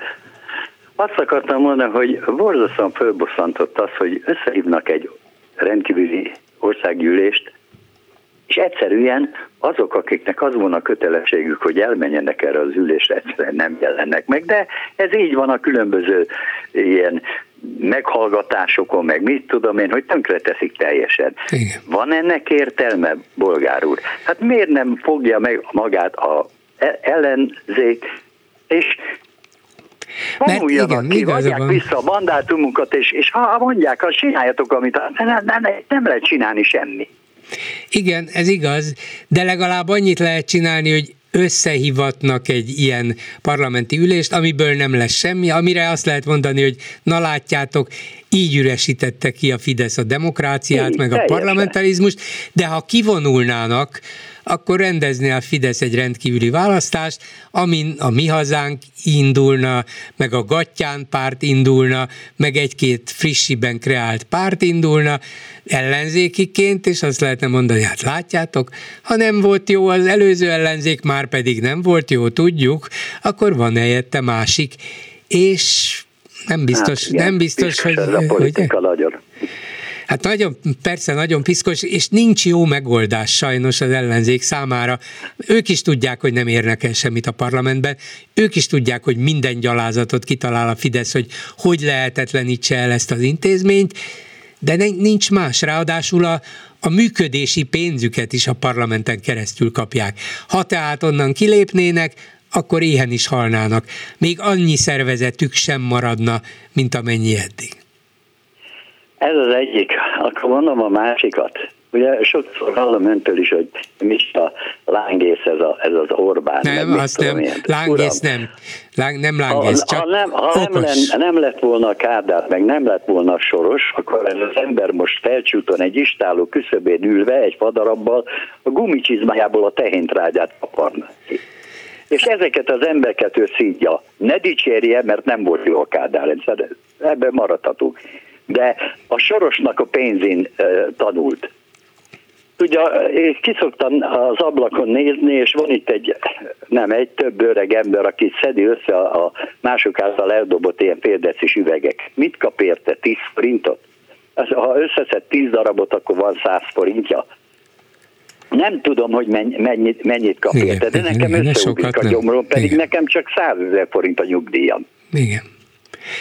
Azt 0.96 1.18
akartam 1.18 1.62
mondani, 1.62 1.92
hogy 1.92 2.20
borzasztóan 2.36 2.92
fölbosszantott 2.92 3.80
az, 3.80 3.90
hogy 3.98 4.24
összehívnak 4.26 4.90
egy 4.90 5.10
rendkívüli 5.56 6.32
országgyűlést, 6.60 7.52
és 8.48 8.56
egyszerűen 8.56 9.34
azok, 9.60 9.94
akiknek 9.94 10.42
az 10.42 10.54
volna 10.54 10.82
kötelességük, 10.82 11.62
hogy 11.62 11.80
elmenjenek 11.80 12.42
erre 12.42 12.60
az 12.60 12.76
ülésre, 12.76 13.16
egyszerűen 13.16 13.56
nem 13.56 13.78
jelennek 13.80 14.28
meg, 14.28 14.46
de 14.46 14.66
ez 14.96 15.14
így 15.14 15.34
van 15.34 15.50
a 15.50 15.60
különböző 15.60 16.28
ilyen 16.72 17.22
meghallgatásokon, 17.80 19.06
meg 19.06 19.22
mit 19.22 19.48
tudom 19.48 19.78
én, 19.78 19.92
hogy 19.92 20.04
tönkre 20.06 20.40
teszik 20.40 20.78
teljesen. 20.78 21.36
Igen. 21.50 21.82
Van 21.86 22.14
ennek 22.14 22.50
értelme, 22.50 23.16
bolgár 23.34 23.86
úr? 23.86 24.00
Hát 24.24 24.40
miért 24.40 24.70
nem 24.70 25.00
fogja 25.04 25.40
meg 25.40 25.68
magát 25.72 26.16
a 26.16 26.46
e- 26.78 27.00
ellenzék, 27.02 28.06
és 28.68 28.86
vonuljanak 30.38 31.10
ki, 31.10 31.24
adják 31.24 31.58
van. 31.58 31.68
vissza 31.68 31.98
a 31.98 32.02
mandátumunkat, 32.02 32.94
és, 32.94 33.12
és 33.12 33.32
ha 33.32 33.58
mondják, 33.60 34.02
ha 34.02 34.12
csináljatok, 34.12 34.72
amit 34.72 35.00
nem, 35.18 35.44
nem, 35.46 35.62
nem 35.88 36.06
lehet 36.06 36.24
csinálni 36.24 36.64
semmi. 36.64 37.08
Igen, 37.90 38.28
ez 38.34 38.48
igaz, 38.48 38.94
de 39.28 39.44
legalább 39.44 39.90
annyit 39.90 40.20
lehet 40.20 40.46
csinálni, 40.46 40.92
hogy 40.92 41.16
összehivatnak 41.36 42.48
egy 42.48 42.80
ilyen 42.80 43.16
parlamenti 43.42 43.98
ülést, 43.98 44.34
amiből 44.34 44.74
nem 44.74 44.94
lesz 44.94 45.14
semmi, 45.14 45.50
amire 45.50 45.90
azt 45.90 46.06
lehet 46.06 46.26
mondani, 46.26 46.62
hogy 46.62 46.76
na 47.04 47.20
látjátok, 47.20 47.88
így 48.30 48.56
üresítette 48.56 49.32
ki 49.32 49.52
a 49.52 49.58
Fidesz 49.58 49.98
a 49.98 50.04
demokráciát, 50.04 50.90
Én, 50.90 50.96
meg 50.98 51.14
a 51.14 51.24
parlamentarizmust, 51.26 52.22
de 52.54 52.66
ha 52.66 52.82
kivonulnának, 52.82 54.02
akkor 54.48 54.80
rendezni 54.80 55.32
a 55.32 55.42
Fidesz 55.42 55.82
egy 55.82 55.96
rendkívüli 55.96 56.50
választást, 56.50 57.24
amin 57.52 57.96
a 58.00 58.10
Mi 58.10 58.28
Hazánk 58.28 58.82
indulna, 59.04 59.86
meg 60.16 60.34
a 60.34 60.44
Gattyán 60.44 61.08
párt 61.10 61.42
indulna, 61.42 62.08
meg 62.36 62.56
egy-két 62.56 63.10
frissiben 63.10 63.80
kreált 63.80 64.24
párt 64.24 64.62
indulna 64.62 65.20
ellenzékiként, 65.66 66.88
és 66.88 67.04
azt 67.04 67.20
lehetne 67.20 67.48
mondani, 67.48 67.84
hát 67.84 68.02
látjátok, 68.02 68.70
ha 69.02 69.16
nem 69.16 69.42
volt 69.42 69.70
jó 69.70 69.88
az 69.88 70.06
előző 70.06 70.52
ellenzék, 70.52 71.02
már 71.02 71.26
pedig 71.26 71.62
nem 71.62 71.82
volt 71.82 72.12
jó, 72.12 72.30
tudjuk, 72.30 72.88
akkor 73.22 73.56
van 73.56 73.76
helyette 73.76 74.22
másik, 74.22 74.74
és 75.28 76.04
nem 76.48 76.66
biztos, 76.66 77.04
hát, 77.04 77.14
igen, 77.14 77.26
nem 77.26 77.38
biztos, 77.38 77.82
hogy... 77.82 77.98
Ez 77.98 78.08
a 78.08 78.24
politika 78.28 78.80
hogy, 78.80 78.84
nagyon. 78.84 79.14
Hát 80.08 80.24
nagyon, 80.24 80.58
persze 80.82 81.14
nagyon 81.14 81.44
piszkos, 81.44 81.84
és 81.84 82.08
nincs 82.08 82.46
jó 82.46 82.66
megoldás 82.66 83.36
sajnos 83.36 83.82
az 83.82 83.90
ellenzék 83.90 84.42
számára. 84.42 85.00
Ők 85.48 85.70
is 85.70 85.82
tudják, 85.82 86.22
hogy 86.22 86.34
nem 86.34 86.48
érnek 86.48 86.84
el 86.84 86.94
semmit 86.94 87.28
a 87.28 87.32
parlamentben, 87.32 87.98
ők 88.34 88.56
is 88.56 88.68
tudják, 88.68 89.04
hogy 89.04 89.18
minden 89.18 89.60
gyalázatot 89.60 90.24
kitalál 90.24 90.70
a 90.70 90.76
Fidesz, 90.76 91.12
hogy 91.12 91.28
hogy 91.58 91.82
lehetetlenítse 91.82 92.76
el 92.76 92.92
ezt 92.92 93.12
az 93.12 93.22
intézményt, 93.22 93.94
de 94.60 94.76
nincs 94.76 95.32
más. 95.32 95.62
Ráadásul 95.62 96.26
a, 96.26 96.42
a 96.80 96.90
működési 96.90 97.64
pénzüket 97.64 98.34
is 98.34 98.48
a 98.48 98.54
parlamenten 98.54 99.20
keresztül 99.20 99.72
kapják. 99.72 100.20
Ha 100.48 100.64
tehát 100.64 101.04
onnan 101.04 101.34
kilépnének, 101.34 102.14
akkor 102.52 102.82
éhen 102.82 103.12
is 103.12 103.28
halnának. 103.28 103.86
Még 104.18 104.40
annyi 104.40 104.76
szervezetük 104.76 105.54
sem 105.54 105.82
maradna, 105.82 106.42
mint 106.74 106.96
amennyi 106.96 107.38
eddig. 107.38 107.85
Ez 109.18 109.36
az 109.36 109.54
egyik. 109.54 109.92
Akkor 110.20 110.50
mondom 110.50 110.82
a 110.82 110.90
másikat. 110.90 111.60
Ugye 111.96 112.24
sokszor 112.24 112.74
hallom 112.74 113.06
öntől 113.06 113.38
is, 113.38 113.50
hogy 113.50 113.70
mi 114.00 114.18
a 114.34 114.52
lángész 114.86 115.46
ez, 115.46 115.60
a, 115.60 115.78
ez 115.82 115.94
az 115.94 116.08
Orbán. 116.10 116.60
Nem, 116.62 117.00
azt 117.00 117.20
nem, 117.20 117.44
lángész 117.66 118.22
Uram, 118.22 118.38
nem. 118.38 118.50
Láng, 118.96 119.20
nem 119.20 119.40
lángész, 119.40 119.80
ha, 119.80 119.86
csak 119.86 120.00
ha 120.00 120.06
nem, 120.10 120.30
ha 120.32 120.68
nem, 120.72 120.82
len, 120.82 120.98
nem 121.18 121.40
lett 121.40 121.60
volna 121.60 121.88
a 121.88 121.96
Kádár, 121.96 122.46
meg 122.50 122.66
nem 122.66 122.86
lett 122.86 123.06
volna 123.06 123.34
a 123.34 123.40
Soros, 123.40 123.94
akkor 123.96 124.28
ez 124.28 124.40
az 124.50 124.64
ember 124.64 124.92
most 124.92 125.20
felcsúton 125.22 125.82
egy 125.82 125.96
istáló 125.96 126.46
küszöbén 126.46 127.04
ülve, 127.04 127.34
egy 127.34 127.56
fadarabbal, 127.58 128.24
a 128.64 128.70
gumicsizmájából 128.70 129.66
a 129.66 129.72
tehéntrágyát 129.72 130.54
kaparna 130.60 131.10
ki. 131.28 131.40
és 132.08 132.22
ezeket 132.22 132.70
az 132.70 132.86
embereket 132.86 133.38
ő 133.38 133.50
szídja. 133.58 134.04
Ne 134.18 134.38
dicsérje, 134.38 135.04
mert 135.04 135.26
nem 135.26 135.44
volt 135.44 135.66
jó 135.66 135.80
a 135.80 135.86
Kádár 135.86 136.26
rendszer, 136.26 136.68
ebben 137.00 137.32
maradhatunk. 137.34 138.00
De 138.46 138.76
a 139.08 139.18
Sorosnak 139.18 139.80
a 139.80 139.86
pénzén 139.86 140.48
tanult. 140.98 141.50
Ugye 142.60 142.80
én 143.10 143.38
kiszoktam 143.42 143.94
az 144.02 144.38
ablakon 144.38 144.88
nézni, 144.88 145.34
és 145.34 145.54
van 145.54 145.70
itt 145.70 145.90
egy, 145.90 146.16
nem 146.68 146.92
egy, 146.92 147.10
több 147.10 147.42
öreg 147.42 147.74
ember, 147.74 148.06
aki 148.06 148.32
szedi 148.42 148.64
össze 148.64 148.98
a, 148.98 149.26
a 149.26 149.32
mások 149.60 150.02
által 150.02 150.34
eldobott 150.34 150.82
ilyen 150.82 151.00
féldecis 151.00 151.56
üvegek. 151.56 152.12
Mit 152.14 152.38
kap 152.38 152.62
érte? 152.62 152.94
10 152.94 153.16
forintot? 153.34 153.80
Ha 154.36 154.78
összeszed 154.80 155.24
10 155.24 155.50
darabot, 155.50 155.94
akkor 155.94 156.16
van 156.16 156.40
100 156.44 156.62
forintja. 156.74 157.26
Nem 158.50 158.82
tudom, 158.82 159.12
hogy 159.12 159.28
mennyit, 159.58 160.04
mennyit 160.04 160.40
kap 160.40 160.54
érte, 160.54 160.90
de 160.90 161.02
nekem 161.02 161.34
összeugrik 161.34 161.98
a 161.98 162.08
gyomrom, 162.08 162.48
pedig 162.48 162.64
igen. 162.64 162.78
nekem 162.78 163.06
csak 163.06 163.32
100 163.36 163.58
ezer 163.60 163.88
forint 163.90 164.20
a 164.20 164.26
nyugdíjam. 164.26 164.86
Igen. 165.12 165.42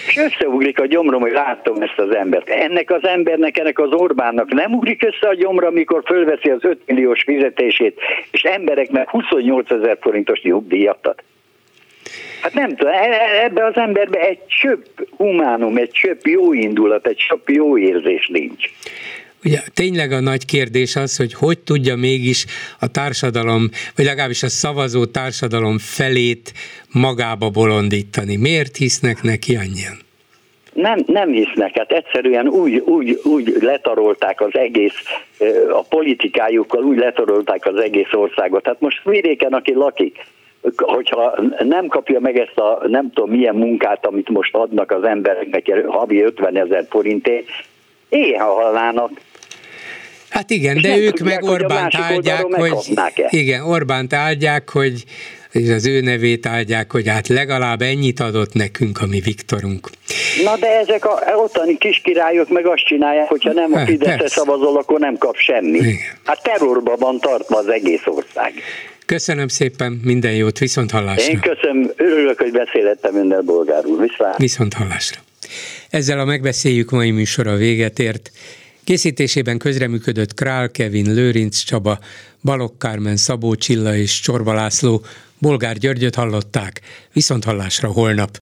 És 0.06 0.16
összeugrik 0.16 0.80
a 0.80 0.86
gyomrom, 0.86 1.20
hogy 1.20 1.32
látom 1.32 1.82
ezt 1.82 1.98
az 1.98 2.14
embert. 2.14 2.48
Ennek 2.48 2.90
az 2.90 3.06
embernek, 3.06 3.58
ennek 3.58 3.78
az 3.78 3.92
Orbánnak 3.92 4.52
nem 4.52 4.74
ugrik 4.74 5.02
össze 5.02 5.28
a 5.28 5.34
gyomra, 5.34 5.66
amikor 5.66 6.02
fölveszi 6.06 6.50
az 6.50 6.64
5 6.64 6.80
milliós 6.86 7.22
fizetését, 7.22 8.00
és 8.30 8.42
embereknek 8.42 9.10
28 9.10 9.70
ezer 9.70 9.98
forintos 10.00 10.42
nyugdíjat 10.42 11.06
ad. 11.06 11.22
Hát 12.40 12.54
nem 12.54 12.76
tudom, 12.76 12.92
e- 12.92 12.96
e- 12.96 13.44
ebbe 13.44 13.64
az 13.64 13.76
emberbe 13.76 14.18
egy 14.18 14.46
csöpp 14.46 15.00
humánum, 15.16 15.76
egy 15.76 15.90
csöpp 15.90 16.26
jó 16.26 16.52
indulat, 16.52 17.06
egy 17.06 17.16
csöpp 17.16 17.48
jó 17.48 17.78
érzés 17.78 18.28
nincs. 18.28 18.70
Ugye 19.44 19.58
tényleg 19.74 20.12
a 20.12 20.20
nagy 20.20 20.44
kérdés 20.44 20.96
az, 20.96 21.16
hogy 21.16 21.34
hogy 21.34 21.58
tudja 21.58 21.96
mégis 21.96 22.46
a 22.80 22.90
társadalom, 22.90 23.68
vagy 23.96 24.04
legalábbis 24.04 24.42
a 24.42 24.48
szavazó 24.48 25.04
társadalom 25.04 25.78
felét 25.78 26.52
magába 26.92 27.50
bolondítani. 27.50 28.36
Miért 28.36 28.76
hisznek 28.76 29.22
neki 29.22 29.56
annyian? 29.56 30.02
Nem, 30.72 31.02
nem 31.06 31.30
hisznek, 31.30 31.76
hát 31.76 31.92
egyszerűen 31.92 32.48
úgy, 32.48 32.76
úgy, 32.76 33.20
úgy 33.24 33.56
letarolták 33.60 34.40
az 34.40 34.56
egész, 34.56 35.02
a 35.70 35.82
politikájukkal 35.82 36.84
úgy 36.84 36.98
letarolták 36.98 37.66
az 37.66 37.76
egész 37.76 38.12
országot. 38.12 38.66
Hát 38.66 38.80
most 38.80 39.04
vidéken, 39.04 39.52
aki 39.52 39.72
lakik, 39.74 40.26
hogyha 40.76 41.34
nem 41.58 41.86
kapja 41.86 42.20
meg 42.20 42.38
ezt 42.38 42.58
a 42.58 42.82
nem 42.86 43.12
tudom 43.12 43.30
milyen 43.30 43.54
munkát, 43.54 44.06
amit 44.06 44.28
most 44.28 44.54
adnak 44.54 44.90
az 44.90 45.04
embereknek 45.04 45.86
havi 45.86 46.22
50 46.22 46.56
ezer 46.56 46.86
forintért, 46.88 47.46
éha 48.08 48.52
halnának. 48.52 49.10
Hát 50.34 50.50
igen, 50.50 50.80
de 50.80 50.96
ők 50.96 51.14
tudják, 51.14 51.40
meg 51.40 51.50
Orbánt 51.50 51.94
áldják, 51.94 52.42
hogy, 52.42 52.72
igen, 53.28 53.62
Orbánt 53.62 54.12
áldják, 54.12 54.70
hogy 54.70 55.04
és 55.52 55.70
az 55.70 55.86
ő 55.86 56.00
nevét 56.00 56.46
áldják, 56.46 56.92
hogy 56.92 57.08
hát 57.08 57.28
legalább 57.28 57.82
ennyit 57.82 58.20
adott 58.20 58.52
nekünk 58.52 59.00
a 59.00 59.06
mi 59.06 59.20
Viktorunk. 59.20 59.90
Na 60.44 60.56
de 60.56 60.78
ezek 60.78 61.04
a 61.04 61.22
ottani 61.36 61.78
kiskirályok 61.78 62.48
meg 62.48 62.66
azt 62.66 62.84
csinálják, 62.84 63.28
hogyha 63.28 63.52
nem 63.52 63.72
a 63.72 63.78
hát, 63.78 63.86
Fideszre 63.86 64.28
szavazol, 64.28 64.76
akkor 64.76 65.00
nem 65.00 65.16
kap 65.18 65.36
semmi. 65.36 65.78
Igen. 65.78 65.96
Hát 66.24 66.42
terrorban 66.42 66.96
van 66.98 67.18
tartva 67.20 67.56
az 67.56 67.68
egész 67.68 68.02
ország. 68.04 68.52
Köszönöm 69.06 69.48
szépen, 69.48 70.00
minden 70.04 70.32
jót, 70.32 70.58
viszont 70.58 70.90
hallásra. 70.90 71.32
Én 71.32 71.40
köszönöm, 71.40 71.90
örülök, 71.96 72.38
hogy 72.38 72.52
beszélettem 72.52 73.16
önnel, 73.16 73.40
bolgár 73.40 73.86
úr. 73.86 74.00
Viszlát. 74.00 74.36
Viszont 74.36 74.74
hallásra. 74.74 75.20
Ezzel 75.90 76.18
a 76.18 76.24
megbeszéljük 76.24 76.90
mai 76.90 77.10
műsora 77.10 77.54
véget 77.54 77.98
ért. 77.98 78.30
Készítésében 78.84 79.58
közreműködött 79.58 80.34
Král 80.34 80.70
Kevin, 80.70 81.14
Lőrinc 81.14 81.58
Csaba, 81.58 81.98
Balogh 82.42 82.78
Kármen, 82.78 83.16
Szabó 83.16 83.54
Csilla 83.54 83.96
és 83.96 84.20
Csorba 84.20 84.52
László, 84.52 85.04
Bolgár 85.38 85.76
Györgyöt 85.76 86.14
hallották, 86.14 86.80
viszont 87.12 87.44
hallásra 87.44 87.88
holnap. 87.88 88.30